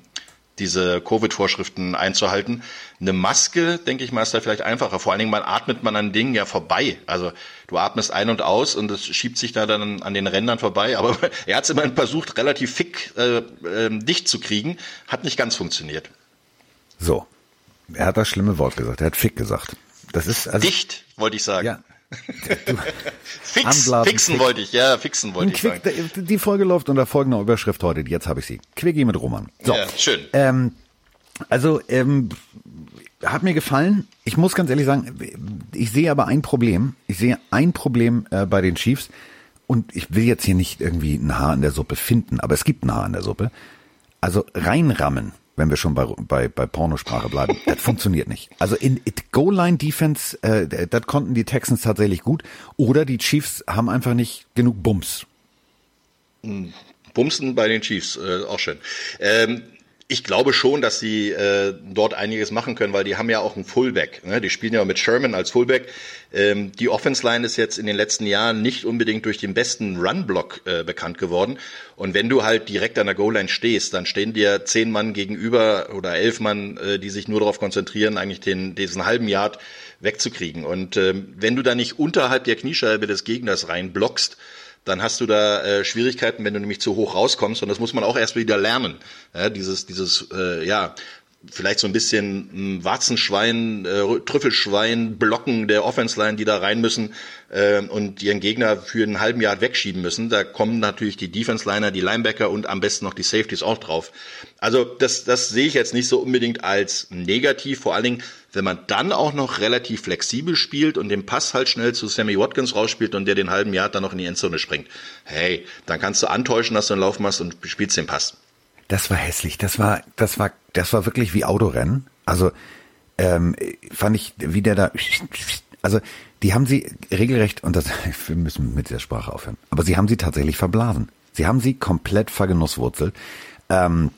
diese 0.60 1.02
Covid-Vorschriften 1.02 1.96
einzuhalten. 1.96 2.64
Eine 3.02 3.14
Maske, 3.14 3.80
denke 3.80 4.04
ich 4.04 4.12
mal, 4.12 4.22
ist 4.22 4.34
da 4.34 4.42
vielleicht 4.42 4.62
einfacher. 4.62 5.00
Vor 5.00 5.12
allen 5.12 5.20
Dingen, 5.20 5.32
man 5.32 5.44
atmet 5.44 5.84
man 5.84 5.96
an 5.96 6.14
Dingen 6.14 6.36
ja 6.36 6.46
vorbei. 6.46 6.98
Also 7.08 7.32
du 7.68 7.78
atmest 7.78 8.12
ein 8.12 8.30
und 8.30 8.42
aus 8.42 8.76
und 8.76 8.92
es 8.92 9.06
schiebt 9.06 9.38
sich 9.38 9.52
da 9.52 9.66
dann 9.66 10.04
an 10.04 10.14
den 10.14 10.28
Rändern 10.28 10.60
vorbei. 10.60 10.98
Aber 10.98 11.18
er 11.46 11.58
hat 11.58 11.64
es 11.64 11.70
immerhin 11.72 11.96
versucht, 11.96 12.38
relativ 12.38 12.74
fick 12.74 13.14
äh, 13.18 13.38
äh, 13.38 13.90
dicht 13.90 14.28
zu 14.28 14.40
kriegen. 14.40 14.78
Hat 15.08 15.24
nicht 15.24 15.38
ganz 15.38 15.56
funktioniert. 15.56 16.10
So. 17.00 17.26
Er 17.94 18.06
hat 18.08 18.18
das 18.18 18.28
schlimme 18.28 18.58
Wort 18.58 18.76
gesagt. 18.76 19.02
Er 19.02 19.08
hat 19.08 19.18
fick 19.18 19.36
gesagt. 19.36 19.76
Das 20.12 20.28
ist 20.28 20.48
also, 20.48 20.66
dicht, 20.66 21.04
wollte 21.18 21.36
ich 21.36 21.44
sagen. 21.44 21.66
Ja, 21.66 21.80
Fix, 23.44 23.90
fixen 24.04 24.40
wollte 24.40 24.62
ich, 24.62 24.72
ja, 24.74 24.98
fixen 24.98 25.34
wollte 25.34 25.54
ich 25.54 25.60
Quick, 25.60 25.84
sagen. 25.84 26.26
Die 26.26 26.38
Folge 26.38 26.64
läuft 26.64 26.90
unter 26.90 27.06
folgender 27.06 27.40
Überschrift 27.40 27.84
heute, 27.84 28.02
jetzt 28.02 28.28
habe 28.28 28.40
ich 28.40 28.46
sie. 28.46 28.60
Quickie 28.76 29.06
mit 29.06 29.20
Roman. 29.20 29.50
So, 29.62 29.74
ja, 29.74 29.86
schön. 29.98 30.22
Ähm, 30.34 30.74
also, 31.50 31.82
ähm, 31.88 32.30
hat 33.24 33.44
mir 33.44 33.54
gefallen. 33.54 34.08
Ich 34.24 34.38
muss 34.38 34.56
ganz 34.56 34.70
ehrlich 34.70 34.86
sagen, 34.86 35.18
ich 35.74 35.92
sehe 35.92 36.12
aber 36.12 36.28
ein 36.28 36.42
Problem. 36.42 36.96
Ich 37.08 37.18
sehe 37.18 37.40
ein 37.52 37.74
Problem 37.74 38.26
äh, 38.32 38.46
bei 38.46 38.62
den 38.62 38.76
Chiefs. 38.76 39.10
Und 39.66 39.96
ich 39.96 40.14
will 40.14 40.24
jetzt 40.24 40.44
hier 40.44 40.56
nicht 40.56 40.82
irgendwie 40.82 41.16
ein 41.16 41.40
Haar 41.40 41.54
in 41.54 41.62
der 41.62 41.72
Suppe 41.72 41.96
finden, 41.96 42.40
aber 42.40 42.54
es 42.54 42.66
gibt 42.66 42.84
ein 42.84 42.94
Haar 42.94 43.06
in 43.06 43.14
der 43.14 43.22
Suppe. 43.22 43.50
Also 44.20 44.46
reinrammen 44.54 45.32
wenn 45.56 45.70
wir 45.70 45.78
schon 45.78 45.94
bei, 45.94 46.06
bei, 46.06 46.48
bei 46.48 46.66
Pornosprache 46.66 47.30
bleiben, 47.30 47.58
das 47.66 47.80
funktioniert 47.80 48.28
nicht. 48.28 48.50
Also 48.60 48.76
in 48.76 49.02
Goal-Line-Defense, 49.32 50.42
äh, 50.42 50.88
das 50.88 51.04
konnten 51.04 51.34
die 51.34 51.44
Texans 51.44 51.82
tatsächlich 51.82 52.22
gut. 52.22 52.44
Oder 52.78 53.06
die 53.06 53.18
Chiefs 53.18 53.64
haben 53.68 53.90
einfach 53.90 54.14
nicht 54.14 54.46
genug 54.56 54.82
Bums. 54.82 55.26
Hm, 56.44 56.74
Bumsen 57.14 57.56
bei 57.56 57.68
den 57.68 57.82
Chiefs, 57.82 58.18
äh, 58.18 58.44
auch 58.46 58.60
schön. 58.60 58.78
Ähm, 59.20 59.64
ich 60.08 60.24
glaube 60.24 60.54
schon, 60.54 60.82
dass 60.82 61.00
sie 61.00 61.32
äh, 61.32 61.74
dort 61.92 62.14
einiges 62.14 62.52
machen 62.52 62.76
können, 62.76 62.94
weil 62.94 63.04
die 63.04 63.16
haben 63.16 63.30
ja 63.30 63.40
auch 63.40 63.56
einen 63.56 63.66
Fullback. 63.66 64.26
Ne? 64.26 64.42
Die 64.42 64.50
spielen 64.50 64.74
ja 64.74 64.84
mit 64.86 65.00
Sherman 65.00 65.34
als 65.34 65.52
Fullback. 65.52 65.88
Ähm, 66.34 66.72
die 66.74 66.90
Offense 66.90 67.26
Line 67.26 67.46
ist 67.46 67.58
jetzt 67.58 67.78
in 67.78 67.86
den 67.86 67.96
letzten 67.96 68.26
Jahren 68.26 68.62
nicht 68.62 68.86
unbedingt 68.86 69.26
durch 69.26 69.38
den 69.38 69.54
besten 69.54 69.98
Run-Block 69.98 70.62
äh, 70.66 70.84
bekannt 70.84 71.18
geworden. 71.18 71.58
Und 71.96 72.14
wenn 72.14 72.30
du 72.30 72.44
halt 72.44 72.70
direkt 72.70 73.00
an 73.00 73.06
der 73.06 73.16
Goal-Line 73.16 73.50
stehst, 73.50 73.94
dann 73.94 74.06
stehen 74.06 74.34
dir 74.34 74.66
zehn 74.66 74.92
Mann 74.92 75.14
gegenüber 75.14 75.90
oder 75.96 76.16
elf 76.16 76.40
Mann, 76.40 76.78
äh, 76.78 77.00
die 77.00 77.10
sich 77.10 77.28
nur 77.28 77.40
darauf 77.40 77.60
konzentrieren, 77.60 78.18
eigentlich 78.18 78.42
den, 78.42 78.76
diesen 78.76 79.06
halben 79.06 79.28
Yard 79.28 79.58
wegzukriegen. 80.02 80.66
Und 80.66 80.98
ähm, 80.98 81.34
wenn 81.38 81.56
du 81.56 81.62
da 81.62 81.76
nicht 81.76 81.98
unterhalb 81.98 82.44
der 82.44 82.56
Kniescheibe 82.58 83.08
des 83.08 83.24
Gegners 83.24 83.70
reinblockst, 83.70 84.38
dann 84.86 85.02
hast 85.02 85.22
du 85.22 85.26
da 85.26 85.64
äh, 85.64 85.86
Schwierigkeiten, 85.86 86.44
wenn 86.44 86.54
du 86.54 86.60
nämlich 86.60 86.82
zu 86.82 86.96
hoch 86.96 87.16
rauskommst. 87.16 87.62
Und 87.62 87.70
das 87.70 87.80
muss 87.80 87.94
man 87.94 88.04
auch 88.04 88.18
erst 88.18 88.36
wieder 88.36 88.58
lernen. 88.58 88.96
Ja, 89.34 89.50
dieses, 89.50 89.86
dieses, 89.86 90.28
äh, 90.34 90.66
ja, 90.66 90.96
vielleicht 91.52 91.80
so 91.80 91.88
ein 91.88 91.94
bisschen 91.94 92.50
ein 92.54 92.84
Warzenschwein, 92.84 93.86
äh, 93.86 94.20
Trüffelschwein, 94.26 95.18
Blocken 95.18 95.68
der 95.68 95.84
Offense-Line, 95.84 96.38
die 96.38 96.46
da 96.46 96.58
rein 96.58 96.80
müssen 96.80 97.14
äh, 97.50 97.80
und 97.82 98.24
ihren 98.24 98.40
Gegner 98.40 98.78
für 98.78 99.04
einen 99.04 99.20
halben 99.20 99.42
Jahr 99.42 99.60
wegschieben 99.60 100.02
müssen. 100.02 100.30
Da 100.30 100.44
kommen 100.44 100.80
natürlich 100.80 101.18
die 101.18 101.32
Defense-Liner, 101.32 101.92
die 101.92 102.02
Linebacker 102.02 102.50
und 102.50 102.68
am 102.68 102.80
besten 102.80 103.06
noch 103.06 103.14
die 103.14 103.24
Safeties 103.24 103.64
auch 103.64 103.78
drauf. 103.78 104.12
Also 104.60 104.86
das, 104.86 105.26
das 105.26 105.50
sehe 105.50 105.68
ich 105.68 105.74
jetzt 105.74 105.94
nicht 105.94 106.08
so 106.08 106.20
unbedingt 106.20 106.64
als 106.64 107.08
negativ. 107.10 107.82
Vor 107.82 107.94
allen 107.96 108.04
Dingen, 108.04 108.24
wenn 108.54 108.64
man 108.64 108.80
dann 108.88 109.12
auch 109.12 109.34
noch 109.34 109.60
relativ 109.60 110.04
flexibel 110.04 110.56
spielt 110.56 110.98
und 110.98 111.10
den 111.10 111.26
Pass 111.26 111.54
halt 111.54 111.68
schnell 111.68 111.94
zu 111.94 112.08
Sammy 112.08 112.38
Watkins 112.38 112.76
rausspielt 112.76 113.16
und 113.16 113.26
der 113.26 113.36
den 113.36 113.50
halben 113.50 113.74
Jahr 113.74 113.90
dann 113.90 114.04
noch 114.04 114.12
in 114.12 114.20
die 114.20 114.26
Endzone 114.26 114.60
springt. 114.60 114.88
Hey, 115.24 115.66
dann 115.86 116.00
kannst 116.00 116.22
du 116.24 116.28
antäuschen, 116.28 116.76
dass 116.76 116.88
du 116.88 116.94
einen 116.94 117.02
Lauf 117.02 117.20
machst 117.20 117.42
und 117.42 117.58
spielst 117.64 117.98
den 117.98 118.06
Pass. 118.06 118.38
Das 118.88 119.10
war 119.10 119.18
hässlich. 119.18 119.58
Das 119.58 119.80
war, 119.80 120.04
das 120.16 120.38
war, 120.38 120.52
das 120.74 120.94
war 120.94 121.06
wirklich 121.06 121.34
wie 121.34 121.46
Autorennen. 121.46 122.06
Also 122.26 122.52
ähm, 123.18 123.56
fand 123.92 124.16
ich, 124.16 124.34
wie 124.38 124.62
der 124.62 124.76
da. 124.76 124.92
Also 125.82 126.00
die 126.44 126.54
haben 126.54 126.66
sie 126.66 126.92
regelrecht 127.12 127.64
und 127.64 127.76
das. 127.76 127.86
Wir 128.28 128.36
müssen 128.36 128.76
mit 128.76 128.90
der 128.90 129.00
Sprache 129.00 129.34
aufhören. 129.34 129.58
Aber 129.70 129.84
sie 129.84 129.98
haben 129.98 130.08
sie 130.08 130.18
tatsächlich 130.18 130.58
verblasen. 130.58 131.10
Sie 131.32 131.48
haben 131.48 131.60
sie 131.60 131.74
komplett 131.74 132.30
vergenusswurzelt. 132.30 133.16
Ähm, 133.70 134.12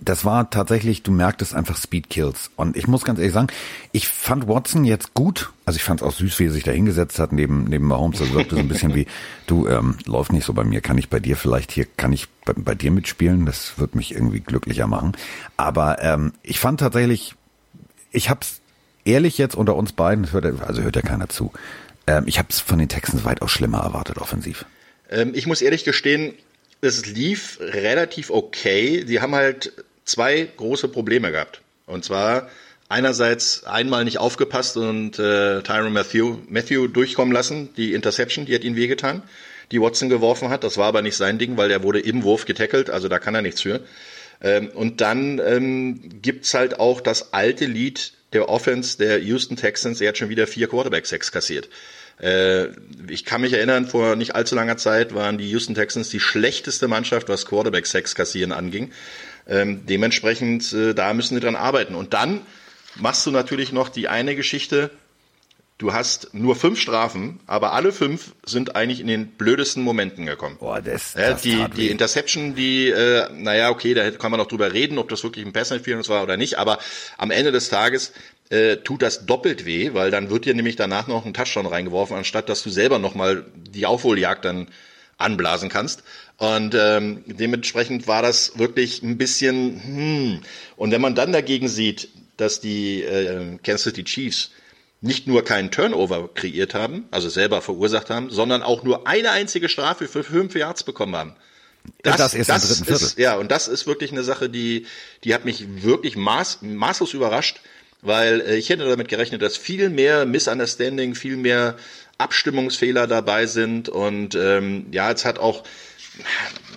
das 0.00 0.24
war 0.24 0.48
tatsächlich, 0.48 1.02
du 1.02 1.12
merktest 1.12 1.54
einfach 1.54 1.76
Speed 1.76 2.08
Kills. 2.08 2.50
Und 2.56 2.76
ich 2.76 2.86
muss 2.86 3.04
ganz 3.04 3.18
ehrlich 3.18 3.34
sagen, 3.34 3.48
ich 3.92 4.08
fand 4.08 4.48
Watson 4.48 4.84
jetzt 4.84 5.12
gut. 5.12 5.52
Also 5.66 5.76
ich 5.76 5.82
fand 5.82 6.00
es 6.00 6.06
auch 6.06 6.12
süß, 6.12 6.38
wie 6.38 6.46
er 6.46 6.52
sich 6.52 6.64
da 6.64 6.70
hingesetzt 6.70 7.18
hat 7.18 7.32
neben, 7.32 7.64
neben 7.64 7.86
Mahomes. 7.86 8.18
Das 8.18 8.32
wirkte 8.32 8.54
so 8.54 8.62
ein 8.62 8.68
bisschen 8.68 8.94
wie, 8.94 9.06
du, 9.46 9.68
ähm, 9.68 9.98
läuft 10.06 10.32
nicht 10.32 10.44
so 10.44 10.54
bei 10.54 10.64
mir. 10.64 10.80
Kann 10.80 10.96
ich 10.96 11.10
bei 11.10 11.20
dir 11.20 11.36
vielleicht 11.36 11.70
hier, 11.70 11.86
kann 11.98 12.14
ich 12.14 12.28
bei, 12.46 12.54
bei 12.56 12.74
dir 12.74 12.90
mitspielen? 12.90 13.44
Das 13.44 13.78
wird 13.78 13.94
mich 13.94 14.14
irgendwie 14.14 14.40
glücklicher 14.40 14.86
machen. 14.86 15.12
Aber 15.58 16.02
ähm, 16.02 16.32
ich 16.42 16.60
fand 16.60 16.80
tatsächlich, 16.80 17.34
ich 18.10 18.30
hab's 18.30 18.62
ehrlich 19.04 19.36
jetzt 19.36 19.54
unter 19.54 19.76
uns 19.76 19.92
beiden, 19.92 20.32
hört, 20.32 20.46
also 20.62 20.80
hört 20.80 20.96
ja 20.96 21.02
keiner 21.02 21.28
zu. 21.28 21.52
Ähm, 22.06 22.24
ich 22.26 22.38
hab's 22.38 22.58
von 22.60 22.78
den 22.78 22.88
Texans 22.88 23.24
weitaus 23.24 23.50
schlimmer 23.50 23.80
erwartet, 23.80 24.16
offensiv. 24.16 24.64
Ähm, 25.10 25.32
ich 25.34 25.46
muss 25.46 25.60
ehrlich 25.60 25.84
gestehen, 25.84 26.32
es 26.80 27.06
lief 27.06 27.58
relativ 27.60 28.30
okay. 28.30 29.04
Sie 29.06 29.20
haben 29.20 29.34
halt 29.34 29.72
zwei 30.04 30.48
große 30.56 30.88
Probleme 30.88 31.32
gehabt. 31.32 31.60
Und 31.86 32.04
zwar 32.04 32.48
einerseits 32.88 33.64
einmal 33.64 34.04
nicht 34.04 34.18
aufgepasst 34.18 34.76
und 34.76 35.18
äh, 35.18 35.62
Tyron 35.62 35.92
Matthew, 35.92 36.38
Matthew 36.48 36.88
durchkommen 36.88 37.32
lassen, 37.32 37.70
die 37.76 37.92
Interception, 37.94 38.46
die 38.46 38.54
hat 38.54 38.64
ihn 38.64 38.76
wehgetan, 38.76 39.22
die 39.72 39.80
Watson 39.80 40.08
geworfen 40.08 40.50
hat. 40.50 40.64
Das 40.64 40.76
war 40.76 40.86
aber 40.86 41.02
nicht 41.02 41.16
sein 41.16 41.38
Ding, 41.38 41.56
weil 41.56 41.70
er 41.70 41.82
wurde 41.82 42.00
im 42.00 42.22
Wurf 42.22 42.44
getackelt, 42.44 42.90
also 42.90 43.08
da 43.08 43.18
kann 43.18 43.34
er 43.34 43.42
nichts 43.42 43.62
für. 43.62 43.80
Ähm, 44.42 44.68
und 44.68 45.00
dann 45.00 45.40
ähm, 45.44 46.20
gibt's 46.22 46.54
halt 46.54 46.78
auch 46.78 47.00
das 47.00 47.32
alte 47.32 47.66
Lied 47.66 48.12
der 48.32 48.48
Offense 48.48 48.98
der 48.98 49.20
Houston 49.20 49.56
Texans. 49.56 50.00
Er 50.00 50.08
hat 50.08 50.18
schon 50.18 50.28
wieder 50.28 50.46
vier 50.46 50.68
Quarterback-Sacks 50.68 51.32
kassiert. 51.32 51.68
Äh, 52.20 52.68
ich 53.08 53.24
kann 53.24 53.40
mich 53.40 53.52
erinnern, 53.52 53.86
vor 53.86 54.16
nicht 54.16 54.34
allzu 54.34 54.54
langer 54.54 54.76
Zeit 54.76 55.14
waren 55.14 55.38
die 55.38 55.48
Houston 55.50 55.74
Texans 55.74 56.08
die 56.08 56.20
schlechteste 56.20 56.88
Mannschaft, 56.88 57.28
was 57.28 57.46
Quarterback-Sex 57.46 58.14
kassieren 58.14 58.52
anging. 58.52 58.92
Ähm, 59.48 59.86
dementsprechend, 59.86 60.72
äh, 60.72 60.94
da 60.94 61.12
müssen 61.14 61.34
sie 61.34 61.40
dran 61.40 61.56
arbeiten. 61.56 61.94
Und 61.94 62.14
dann 62.14 62.40
machst 62.96 63.26
du 63.26 63.30
natürlich 63.30 63.72
noch 63.72 63.88
die 63.88 64.08
eine 64.08 64.36
Geschichte, 64.36 64.90
Du 65.76 65.92
hast 65.92 66.32
nur 66.32 66.54
fünf 66.54 66.78
Strafen, 66.78 67.40
aber 67.48 67.72
alle 67.72 67.90
fünf 67.90 68.32
sind 68.46 68.76
eigentlich 68.76 69.00
in 69.00 69.08
den 69.08 69.26
blödesten 69.26 69.82
Momenten 69.82 70.24
gekommen. 70.24 70.56
Boah, 70.60 70.80
das, 70.80 71.14
das 71.14 71.42
die, 71.42 71.66
die. 71.76 71.90
Interception, 71.90 72.54
die, 72.54 72.90
äh, 72.90 73.28
naja, 73.32 73.70
okay, 73.70 73.92
da 73.92 74.08
kann 74.12 74.30
man 74.30 74.38
noch 74.38 74.46
drüber 74.46 74.72
reden, 74.72 74.98
ob 74.98 75.08
das 75.08 75.24
wirklich 75.24 75.44
ein 75.44 75.52
Pass 75.52 75.72
Interference 75.72 76.08
war 76.08 76.22
oder 76.22 76.36
nicht, 76.36 76.58
aber 76.58 76.78
am 77.18 77.32
Ende 77.32 77.50
des 77.50 77.70
Tages 77.70 78.12
äh, 78.50 78.76
tut 78.76 79.02
das 79.02 79.26
doppelt 79.26 79.64
weh, 79.64 79.94
weil 79.94 80.10
dann 80.10 80.30
wird 80.30 80.44
dir 80.44 80.54
nämlich 80.54 80.76
danach 80.76 81.06
noch 81.06 81.24
ein 81.24 81.34
Touchdown 81.34 81.66
reingeworfen, 81.66 82.16
anstatt 82.16 82.48
dass 82.48 82.62
du 82.62 82.70
selber 82.70 82.98
nochmal 82.98 83.44
die 83.56 83.86
Aufholjagd 83.86 84.44
dann 84.44 84.68
anblasen 85.16 85.68
kannst. 85.68 86.02
Und 86.36 86.74
ähm, 86.74 87.22
dementsprechend 87.26 88.06
war 88.06 88.22
das 88.22 88.58
wirklich 88.58 89.02
ein 89.02 89.16
bisschen, 89.16 89.82
hm. 89.82 90.40
Und 90.76 90.90
wenn 90.90 91.00
man 91.00 91.14
dann 91.14 91.32
dagegen 91.32 91.68
sieht, 91.68 92.08
dass 92.36 92.60
die 92.60 93.02
äh, 93.02 93.58
Kansas 93.62 93.84
City 93.84 94.04
Chiefs 94.04 94.50
nicht 95.00 95.26
nur 95.26 95.44
keinen 95.44 95.70
Turnover 95.70 96.30
kreiert 96.32 96.74
haben, 96.74 97.04
also 97.10 97.28
selber 97.28 97.60
verursacht 97.62 98.10
haben, 98.10 98.30
sondern 98.30 98.62
auch 98.62 98.82
nur 98.82 99.06
eine 99.06 99.30
einzige 99.30 99.68
Strafe 99.68 100.08
für 100.08 100.24
fünf 100.24 100.54
Yards 100.54 100.82
bekommen 100.82 101.14
haben. 101.14 101.36
Das 102.02 102.32
im 102.34 102.42
dritten 102.42 102.84
Viertel. 102.84 103.06
Ist, 103.06 103.18
ja, 103.18 103.36
und 103.36 103.50
das 103.50 103.68
ist 103.68 103.86
wirklich 103.86 104.10
eine 104.12 104.24
Sache, 104.24 104.48
die, 104.48 104.86
die 105.22 105.34
hat 105.34 105.44
mich 105.44 105.82
wirklich 105.82 106.16
maß, 106.16 106.62
maßlos 106.62 107.12
überrascht, 107.12 107.60
weil 108.04 108.40
äh, 108.42 108.56
ich 108.56 108.68
hätte 108.68 108.88
damit 108.88 109.08
gerechnet, 109.08 109.42
dass 109.42 109.56
viel 109.56 109.90
mehr 109.90 110.24
Misunderstanding, 110.26 111.14
viel 111.14 111.36
mehr 111.36 111.76
Abstimmungsfehler 112.18 113.06
dabei 113.08 113.46
sind 113.46 113.88
und 113.88 114.36
ähm, 114.36 114.86
ja, 114.92 115.10
jetzt 115.10 115.24
hat 115.24 115.38
auch 115.40 115.64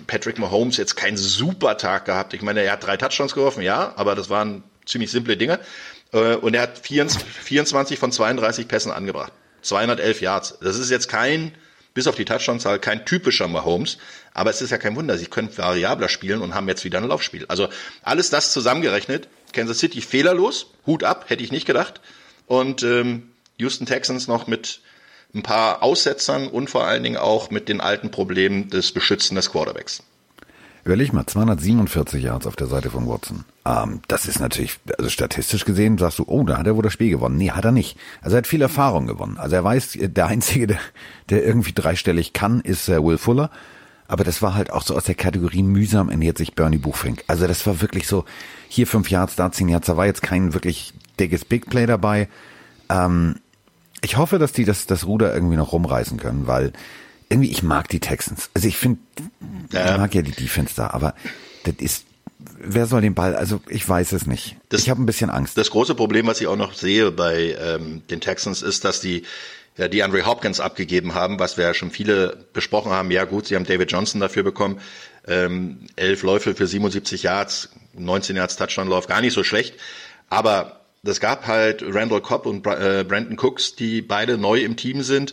Patrick 0.08 0.38
Mahomes 0.38 0.76
jetzt 0.78 0.96
keinen 0.96 1.16
super 1.16 1.76
Tag 1.76 2.06
gehabt. 2.06 2.34
Ich 2.34 2.42
meine, 2.42 2.62
er 2.62 2.72
hat 2.72 2.84
drei 2.84 2.96
Touchdowns 2.96 3.34
geworfen, 3.34 3.62
ja, 3.62 3.92
aber 3.96 4.16
das 4.16 4.30
waren 4.30 4.64
ziemlich 4.84 5.10
simple 5.12 5.36
Dinge. 5.36 5.60
Äh, 6.12 6.34
Und 6.36 6.54
er 6.54 6.62
hat 6.62 6.78
24 6.78 7.22
24 7.28 7.98
von 7.98 8.10
32 8.10 8.66
Pässen 8.66 8.90
angebracht. 8.90 9.32
211 9.62 10.20
Yards. 10.20 10.58
Das 10.60 10.78
ist 10.78 10.90
jetzt 10.90 11.08
kein, 11.08 11.52
bis 11.98 12.06
auf 12.06 12.14
die 12.14 12.24
Touchdown-Zahl, 12.24 12.78
kein 12.78 13.04
typischer 13.04 13.48
Mahomes. 13.48 13.98
Aber 14.32 14.50
es 14.50 14.62
ist 14.62 14.70
ja 14.70 14.78
kein 14.78 14.94
Wunder. 14.94 15.18
Sie 15.18 15.26
können 15.26 15.50
variabler 15.58 16.08
spielen 16.08 16.42
und 16.42 16.54
haben 16.54 16.68
jetzt 16.68 16.84
wieder 16.84 16.98
ein 16.98 17.08
Laufspiel. 17.08 17.44
Also 17.48 17.68
alles 18.02 18.30
das 18.30 18.52
zusammengerechnet. 18.52 19.26
Kansas 19.52 19.80
City 19.80 20.00
fehlerlos. 20.00 20.66
Hut 20.86 21.02
ab, 21.02 21.24
hätte 21.26 21.42
ich 21.42 21.50
nicht 21.50 21.66
gedacht. 21.66 22.00
Und 22.46 22.84
ähm, 22.84 23.30
Houston 23.56 23.84
Texans 23.84 24.28
noch 24.28 24.46
mit 24.46 24.78
ein 25.34 25.42
paar 25.42 25.82
Aussetzern 25.82 26.46
und 26.46 26.70
vor 26.70 26.84
allen 26.84 27.02
Dingen 27.02 27.16
auch 27.16 27.50
mit 27.50 27.68
den 27.68 27.80
alten 27.80 28.12
Problemen 28.12 28.70
des 28.70 28.92
Beschützen 28.92 29.34
des 29.34 29.50
Quarterbacks. 29.50 30.04
Überleg 30.84 31.12
mal, 31.12 31.26
247 31.26 32.22
Yards 32.22 32.46
auf 32.46 32.56
der 32.56 32.66
Seite 32.66 32.90
von 32.90 33.08
Watson. 33.08 33.44
Ähm, 33.64 34.00
das 34.08 34.26
ist 34.26 34.40
natürlich, 34.40 34.78
also 34.96 35.10
statistisch 35.10 35.64
gesehen 35.64 35.98
sagst 35.98 36.18
du, 36.18 36.24
oh, 36.26 36.44
da 36.44 36.58
hat 36.58 36.66
er 36.66 36.76
wohl 36.76 36.82
das 36.82 36.92
Spiel 36.92 37.10
gewonnen. 37.10 37.36
Nee, 37.36 37.50
hat 37.50 37.64
er 37.64 37.72
nicht. 37.72 37.98
Also 38.22 38.36
er 38.36 38.38
hat 38.38 38.46
viel 38.46 38.62
Erfahrung 38.62 39.06
gewonnen. 39.06 39.36
Also 39.38 39.56
er 39.56 39.64
weiß, 39.64 39.98
der 40.00 40.26
Einzige, 40.26 40.66
der, 40.66 40.78
der 41.28 41.44
irgendwie 41.44 41.72
dreistellig 41.72 42.32
kann, 42.32 42.60
ist 42.60 42.88
äh, 42.88 43.02
Will 43.02 43.18
Fuller. 43.18 43.50
Aber 44.06 44.24
das 44.24 44.40
war 44.40 44.54
halt 44.54 44.72
auch 44.72 44.82
so 44.82 44.96
aus 44.96 45.04
der 45.04 45.14
Kategorie 45.14 45.62
mühsam 45.62 46.08
ernährt 46.08 46.38
sich 46.38 46.54
Bernie 46.54 46.78
Buchfink. 46.78 47.24
Also 47.26 47.46
das 47.46 47.66
war 47.66 47.82
wirklich 47.82 48.08
so, 48.08 48.24
hier 48.68 48.86
fünf 48.86 49.10
Yards, 49.10 49.36
da 49.36 49.52
zehn 49.52 49.68
Yards, 49.68 49.86
da 49.86 49.98
war 49.98 50.06
jetzt 50.06 50.22
kein 50.22 50.54
wirklich 50.54 50.94
dickes 51.20 51.44
Big 51.44 51.68
Play 51.68 51.84
dabei. 51.84 52.28
Ähm, 52.88 53.36
ich 54.00 54.16
hoffe, 54.16 54.38
dass 54.38 54.52
die 54.52 54.64
das, 54.64 54.86
das 54.86 55.06
Ruder 55.06 55.34
irgendwie 55.34 55.56
noch 55.56 55.72
rumreißen 55.72 56.18
können, 56.18 56.46
weil 56.46 56.72
irgendwie, 57.28 57.50
ich 57.50 57.62
mag 57.62 57.88
die 57.88 58.00
Texans. 58.00 58.50
Also 58.54 58.68
ich 58.68 58.76
finde, 58.76 59.00
Ja. 59.72 59.92
ich 59.92 59.98
mag 59.98 60.14
ja 60.14 60.22
die 60.22 60.32
Defense 60.32 60.74
da, 60.76 60.88
aber 60.90 61.14
das 61.64 61.74
ist, 61.78 62.04
wer 62.58 62.86
soll 62.86 63.00
den 63.02 63.14
Ball, 63.14 63.34
also 63.36 63.60
ich 63.68 63.86
weiß 63.88 64.12
es 64.12 64.26
nicht. 64.26 64.56
Das- 64.68 64.82
ich 64.82 64.90
habe 64.90 65.02
ein 65.02 65.06
bisschen 65.06 65.30
Angst. 65.30 65.56
Das 65.58 65.70
große 65.70 65.94
Problem, 65.94 66.26
was 66.26 66.40
ich 66.40 66.46
auch 66.46 66.56
noch 66.56 66.72
sehe 66.74 67.10
bei 67.10 67.56
ähm, 67.60 68.02
den 68.10 68.20
Texans, 68.20 68.62
ist, 68.62 68.84
dass 68.84 69.00
die 69.00 69.24
ja, 69.76 69.86
die 69.86 70.02
Andre 70.02 70.26
Hopkins 70.26 70.58
abgegeben 70.58 71.14
haben, 71.14 71.38
was 71.38 71.56
wir 71.56 71.64
ja 71.64 71.72
schon 71.74 71.92
viele 71.92 72.46
besprochen 72.52 72.90
haben. 72.90 73.12
Ja 73.12 73.24
gut, 73.24 73.46
sie 73.46 73.54
haben 73.54 73.64
David 73.64 73.92
Johnson 73.92 74.20
dafür 74.20 74.42
bekommen. 74.42 74.80
Ähm, 75.28 75.86
elf 75.94 76.22
Läufe 76.24 76.56
für 76.56 76.66
77 76.66 77.22
Yards, 77.22 77.68
19 77.96 78.34
Yards 78.34 78.56
Touchdown-Lauf, 78.56 79.06
gar 79.06 79.20
nicht 79.20 79.34
so 79.34 79.44
schlecht. 79.44 79.74
Aber 80.30 80.80
das 81.04 81.20
gab 81.20 81.46
halt 81.46 81.84
Randall 81.86 82.20
Cobb 82.20 82.46
und 82.46 82.66
äh, 82.66 83.04
Brandon 83.06 83.38
Cooks, 83.38 83.76
die 83.76 84.02
beide 84.02 84.36
neu 84.36 84.58
im 84.62 84.76
Team 84.76 85.02
sind. 85.04 85.32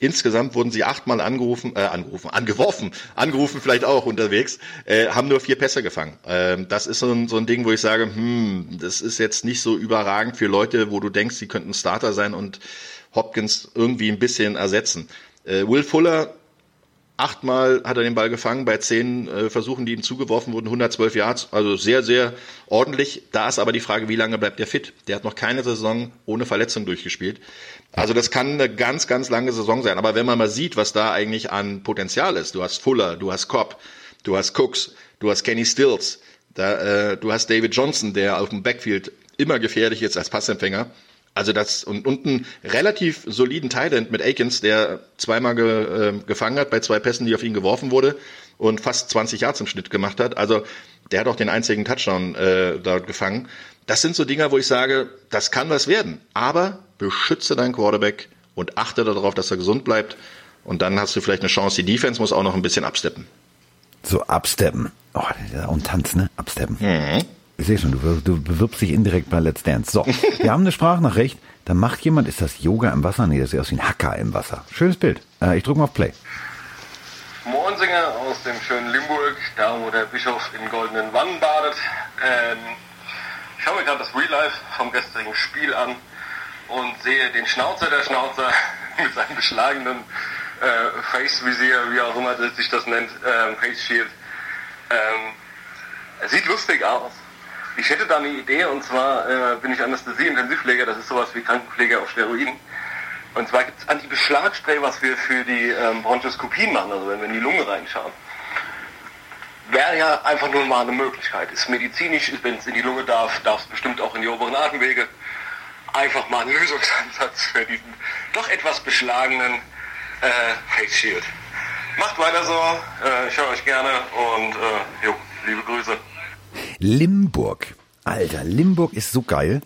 Insgesamt 0.00 0.54
wurden 0.54 0.70
sie 0.72 0.82
achtmal 0.82 1.20
angerufen, 1.20 1.76
äh, 1.76 1.80
angerufen, 1.80 2.30
angeworfen, 2.30 2.90
angerufen 3.14 3.60
vielleicht 3.60 3.84
auch 3.84 4.06
unterwegs, 4.06 4.58
äh, 4.86 5.08
haben 5.08 5.28
nur 5.28 5.40
vier 5.40 5.56
Pässe 5.56 5.82
gefangen. 5.82 6.16
Ähm, 6.26 6.68
das 6.68 6.86
ist 6.86 7.00
so 7.00 7.12
ein, 7.12 7.28
so 7.28 7.36
ein 7.36 7.44
Ding, 7.44 7.66
wo 7.66 7.70
ich 7.70 7.82
sage, 7.82 8.04
hm, 8.04 8.78
das 8.80 9.02
ist 9.02 9.18
jetzt 9.18 9.44
nicht 9.44 9.60
so 9.60 9.76
überragend 9.76 10.38
für 10.38 10.46
Leute, 10.46 10.90
wo 10.90 11.00
du 11.00 11.10
denkst, 11.10 11.36
sie 11.36 11.48
könnten 11.48 11.74
Starter 11.74 12.14
sein 12.14 12.32
und 12.32 12.60
Hopkins 13.14 13.70
irgendwie 13.74 14.10
ein 14.10 14.18
bisschen 14.18 14.56
ersetzen. 14.56 15.08
Äh, 15.44 15.68
Will 15.68 15.82
Fuller, 15.82 16.34
achtmal 17.20 17.82
hat 17.84 17.96
er 17.96 18.02
den 18.02 18.14
Ball 18.14 18.30
gefangen, 18.30 18.64
bei 18.64 18.78
zehn 18.78 19.28
äh, 19.28 19.50
Versuchen, 19.50 19.86
die 19.86 19.92
ihm 19.92 20.02
zugeworfen 20.02 20.52
wurden, 20.52 20.66
112 20.66 21.14
Yards, 21.14 21.48
also 21.52 21.76
sehr, 21.76 22.02
sehr 22.02 22.32
ordentlich. 22.66 23.22
Da 23.32 23.48
ist 23.48 23.58
aber 23.58 23.72
die 23.72 23.80
Frage, 23.80 24.08
wie 24.08 24.16
lange 24.16 24.38
bleibt 24.38 24.58
der 24.58 24.66
fit? 24.66 24.92
Der 25.06 25.16
hat 25.16 25.24
noch 25.24 25.34
keine 25.34 25.62
Saison 25.62 26.12
ohne 26.26 26.46
Verletzung 26.46 26.86
durchgespielt. 26.86 27.40
Also 27.92 28.14
das 28.14 28.30
kann 28.30 28.52
eine 28.52 28.74
ganz, 28.74 29.06
ganz 29.06 29.30
lange 29.30 29.52
Saison 29.52 29.82
sein. 29.82 29.98
Aber 29.98 30.14
wenn 30.14 30.26
man 30.26 30.38
mal 30.38 30.48
sieht, 30.48 30.76
was 30.76 30.92
da 30.92 31.12
eigentlich 31.12 31.52
an 31.52 31.82
Potenzial 31.82 32.36
ist, 32.36 32.54
du 32.54 32.62
hast 32.62 32.78
Fuller, 32.80 33.16
du 33.16 33.32
hast 33.32 33.48
Cobb, 33.48 33.78
du 34.24 34.36
hast 34.36 34.58
Cooks, 34.58 34.94
du 35.18 35.30
hast 35.30 35.42
Kenny 35.44 35.66
Stills, 35.66 36.20
da, 36.54 37.10
äh, 37.12 37.16
du 37.16 37.32
hast 37.32 37.50
David 37.50 37.74
Johnson, 37.74 38.14
der 38.14 38.40
auf 38.40 38.48
dem 38.48 38.62
Backfield 38.62 39.12
immer 39.36 39.58
gefährlich 39.58 40.02
ist 40.02 40.16
als 40.16 40.30
Passempfänger. 40.30 40.90
Also 41.34 41.52
das 41.52 41.84
und, 41.84 42.06
einen 42.06 42.46
relativ 42.64 43.22
soliden 43.26 43.70
Tight 43.70 44.10
mit 44.10 44.22
Akins, 44.22 44.60
der 44.60 45.00
zweimal 45.16 45.54
ge, 45.54 46.08
äh, 46.08 46.12
gefangen 46.26 46.58
hat 46.58 46.70
bei 46.70 46.80
zwei 46.80 46.98
Pässen, 46.98 47.26
die 47.26 47.34
auf 47.34 47.42
ihn 47.42 47.54
geworfen 47.54 47.90
wurde 47.90 48.16
und 48.58 48.80
fast 48.80 49.10
20 49.10 49.40
Yards 49.40 49.60
im 49.60 49.66
Schnitt 49.66 49.90
gemacht 49.90 50.20
hat. 50.20 50.36
Also 50.36 50.64
der 51.12 51.20
hat 51.20 51.28
auch 51.28 51.36
den 51.36 51.48
einzigen 51.48 51.84
Touchdown 51.84 52.34
äh, 52.34 52.78
dort 52.78 53.06
gefangen. 53.06 53.48
Das 53.86 54.02
sind 54.02 54.14
so 54.14 54.24
Dinger, 54.24 54.50
wo 54.50 54.58
ich 54.58 54.66
sage, 54.66 55.08
das 55.30 55.50
kann 55.50 55.70
was 55.70 55.88
werden. 55.88 56.20
Aber 56.34 56.80
beschütze 56.98 57.56
deinen 57.56 57.72
Quarterback 57.72 58.28
und 58.54 58.76
achte 58.76 59.04
darauf, 59.04 59.34
dass 59.34 59.50
er 59.50 59.56
gesund 59.56 59.84
bleibt. 59.84 60.16
Und 60.64 60.82
dann 60.82 61.00
hast 61.00 61.16
du 61.16 61.20
vielleicht 61.20 61.42
eine 61.42 61.48
Chance. 61.48 61.82
Die 61.82 61.92
Defense 61.92 62.20
muss 62.20 62.32
auch 62.32 62.42
noch 62.42 62.54
ein 62.54 62.62
bisschen 62.62 62.84
absteppen. 62.84 63.26
So 64.02 64.22
absteppen. 64.22 64.92
Oh, 65.14 65.22
der- 65.52 65.68
und 65.70 65.86
Tanz, 65.86 66.14
ne? 66.14 66.28
Absteppen. 66.36 66.76
Mhm. 66.80 67.24
Ich 67.60 67.66
sehe 67.66 67.76
schon, 67.76 67.90
du, 67.92 67.98
du 68.24 68.42
bewirbst 68.42 68.80
dich 68.80 68.90
indirekt 68.90 69.28
bei 69.28 69.38
Let's 69.38 69.62
Dance. 69.62 69.90
So, 69.90 70.06
wir 70.38 70.50
haben 70.50 70.62
eine 70.62 70.72
Sprachnachricht. 70.72 71.38
Da 71.66 71.74
macht 71.74 72.00
jemand, 72.00 72.26
ist 72.26 72.40
das 72.40 72.62
Yoga 72.62 72.90
im 72.90 73.04
Wasser? 73.04 73.26
Nee, 73.26 73.38
das 73.38 73.50
sieht 73.50 73.60
aus 73.60 73.70
wie 73.70 73.74
ein 73.74 73.86
Hacker 73.86 74.16
im 74.16 74.32
Wasser. 74.32 74.64
Schönes 74.72 74.96
Bild. 74.96 75.20
Äh, 75.42 75.58
ich 75.58 75.62
drücke 75.62 75.78
mal 75.78 75.84
auf 75.84 75.92
Play. 75.92 76.14
Mohnsinger 77.44 78.14
aus 78.26 78.42
dem 78.44 78.58
schönen 78.62 78.88
Limburg, 78.88 79.36
da 79.58 79.78
wo 79.78 79.90
der 79.90 80.06
Bischof 80.06 80.50
in 80.58 80.70
goldenen 80.70 81.12
Wannen 81.12 81.38
badet. 81.38 81.76
Ähm, 82.26 82.58
ich 83.58 83.64
schaue 83.64 83.76
mir 83.76 83.84
gerade 83.84 83.98
das 83.98 84.14
Real 84.14 84.30
Life 84.30 84.56
vom 84.78 84.90
gestrigen 84.90 85.34
Spiel 85.34 85.74
an 85.74 85.96
und 86.68 87.02
sehe 87.02 87.30
den 87.32 87.46
Schnauzer 87.46 87.90
der 87.90 88.02
Schnauzer 88.04 88.50
mit 89.04 89.12
seinem 89.12 89.36
beschlagenen 89.36 89.98
äh, 90.62 91.02
Face-Visier, 91.12 91.92
wie 91.92 92.00
auch 92.00 92.16
immer 92.16 92.38
sich 92.54 92.70
das 92.70 92.86
nennt, 92.86 93.10
ähm, 93.10 93.54
Face 93.60 93.82
Shield. 93.82 94.08
Ähm, 94.88 95.34
sieht 96.26 96.46
lustig 96.46 96.82
aus. 96.82 97.12
Ich 97.80 97.88
hätte 97.88 98.04
da 98.04 98.18
eine 98.18 98.28
Idee 98.28 98.66
und 98.66 98.84
zwar 98.84 99.26
äh, 99.26 99.56
bin 99.56 99.72
ich 99.72 99.82
Anästhesie-Intensivpfleger, 99.82 100.84
das 100.84 100.98
ist 100.98 101.08
sowas 101.08 101.30
wie 101.32 101.40
Krankenpfleger 101.40 102.02
auf 102.02 102.10
Steroiden. 102.10 102.54
Und 103.34 103.48
zwar 103.48 103.64
gibt 103.64 103.80
es 103.80 103.88
Antibeschlagspray, 103.88 104.82
was 104.82 105.00
wir 105.00 105.16
für 105.16 105.42
die 105.44 105.70
ähm, 105.70 106.02
Bronchoskopien 106.02 106.74
machen, 106.74 106.92
also 106.92 107.08
wenn 107.08 107.20
wir 107.20 107.28
in 107.28 107.32
die 107.32 107.40
Lunge 107.40 107.66
reinschauen. 107.66 108.12
Wäre 109.70 109.96
ja 109.96 110.20
einfach 110.24 110.50
nur 110.50 110.66
mal 110.66 110.82
eine 110.82 110.92
Möglichkeit. 110.92 111.50
Ist 111.52 111.70
medizinisch, 111.70 112.30
wenn 112.42 112.56
es 112.56 112.66
in 112.66 112.74
die 112.74 112.82
Lunge 112.82 113.04
darf, 113.04 113.40
darf 113.44 113.62
es 113.62 113.66
bestimmt 113.66 113.98
auch 114.02 114.14
in 114.14 114.20
die 114.20 114.28
oberen 114.28 114.54
Atemwege. 114.54 115.08
Einfach 115.94 116.28
mal 116.28 116.42
ein 116.42 116.52
Lösungsansatz 116.52 117.44
für 117.44 117.64
diesen 117.64 117.94
doch 118.34 118.48
etwas 118.50 118.78
beschlagenen 118.80 119.54
äh, 120.20 120.28
Face 120.76 120.92
Shield. 120.92 121.24
Macht 121.96 122.18
weiter 122.18 122.44
so, 122.44 122.80
äh, 123.06 123.28
ich 123.28 123.36
höre 123.38 123.48
euch 123.48 123.64
gerne 123.64 123.88
und 124.12 124.54
äh, 124.54 125.06
jo, 125.06 125.16
liebe 125.46 125.62
Grüße. 125.62 125.96
Limburg. 126.80 127.76
Alter, 128.04 128.44
Limburg 128.44 128.94
ist 128.94 129.12
so 129.12 129.22
geil. 129.22 129.60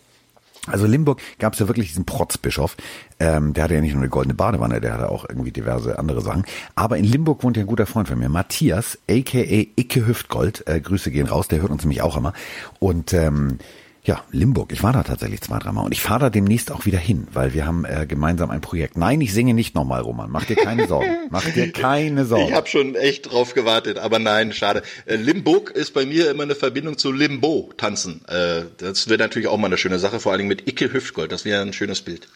Also 0.67 0.87
Limburg 0.87 1.21
gab 1.39 1.53
es 1.53 1.59
ja 1.59 1.69
wirklich 1.69 1.89
diesen 1.89 2.07
Protzbischof. 2.07 2.77
Ähm, 3.21 3.53
der 3.53 3.65
hatte 3.65 3.75
ja 3.75 3.81
nicht 3.81 3.93
nur 3.93 4.03
eine 4.03 4.09
goldene 4.09 4.35
Badewanne, 4.35 4.81
der 4.81 4.95
hatte 4.95 5.11
auch 5.11 5.27
irgendwie 5.29 5.53
diverse 5.53 5.99
andere 5.99 6.23
Sachen. 6.23 6.45
Aber 6.75 6.97
in 6.97 7.05
Limburg 7.05 7.43
wohnt 7.43 7.57
ja 7.57 7.63
ein 7.63 7.67
guter 7.67 7.87
Freund 7.87 8.09
von 8.09 8.19
mir, 8.19 8.29
Matthias, 8.29 8.99
aka 9.09 9.39
Icke 9.39 10.07
Hüftgold. 10.07 10.67
Äh, 10.67 10.81
Grüße 10.81 11.11
gehen 11.11 11.27
raus, 11.27 11.49
der 11.49 11.61
hört 11.61 11.71
uns 11.71 11.85
nämlich 11.85 12.03
auch 12.03 12.17
immer. 12.17 12.33
Und 12.79 13.13
ähm, 13.13 13.59
ja, 14.07 14.23
Limburg. 14.33 14.71
Ich 14.73 14.83
war 14.83 14.93
da 14.93 15.03
tatsächlich 15.03 15.41
zwei, 15.41 15.59
dreimal 15.59 15.87
und 15.87 15.93
ich 15.93 16.03
fahre 16.03 16.21
da 16.21 16.31
demnächst 16.31 16.71
auch 16.71 16.85
wieder 16.85 16.99
hin, 16.99 17.27
weil 17.33 17.55
wir 17.55 17.67
haben 17.67 17.87
äh, 17.87 18.07
gemeinsam 18.07 18.51
ein 18.51 18.61
Projekt. 18.61 18.99
Nein, 18.99 19.23
ich 19.23 19.33
singe 19.33 19.55
nicht 19.55 19.75
nochmal, 19.75 20.03
Roman. 20.03 20.31
Mach 20.31 20.45
dir 20.45 20.57
keine 20.57 20.87
Sorgen. 20.87 21.09
Mach 21.31 21.49
dir 21.49 21.73
keine 21.73 22.27
Sorgen. 22.27 22.49
Ich 22.49 22.55
habe 22.55 22.69
schon 22.69 22.97
echt 22.97 23.33
drauf 23.33 23.55
gewartet, 23.55 23.99
aber 23.99 24.19
nein, 24.19 24.53
schade. 24.53 24.83
Äh, 25.07 25.17
Limburg 25.17 25.71
ist 25.71 25.95
bei 25.95 26.05
mir 26.05 26.31
immer 26.31 26.43
eine 26.43 26.55
Verbindung 26.55 26.99
zu 26.99 27.13
Limbo 27.13 27.71
tanzen. 27.79 28.23
Äh, 28.29 28.65
das 28.77 29.09
wäre 29.09 29.19
natürlich 29.19 29.49
auch 29.49 29.57
mal 29.57 29.69
eine 29.69 29.79
schöne 29.79 29.99
Sache, 29.99 30.21
vor 30.21 30.33
allen 30.33 30.41
Dingen 30.41 30.51
mit 30.51 30.69
Icke 30.69 30.93
Hüftgold. 30.93 31.33
Das 31.33 31.47
wäre 31.47 31.63
ein 31.63 31.73
schönes 31.73 32.03
Bild. 32.03 32.29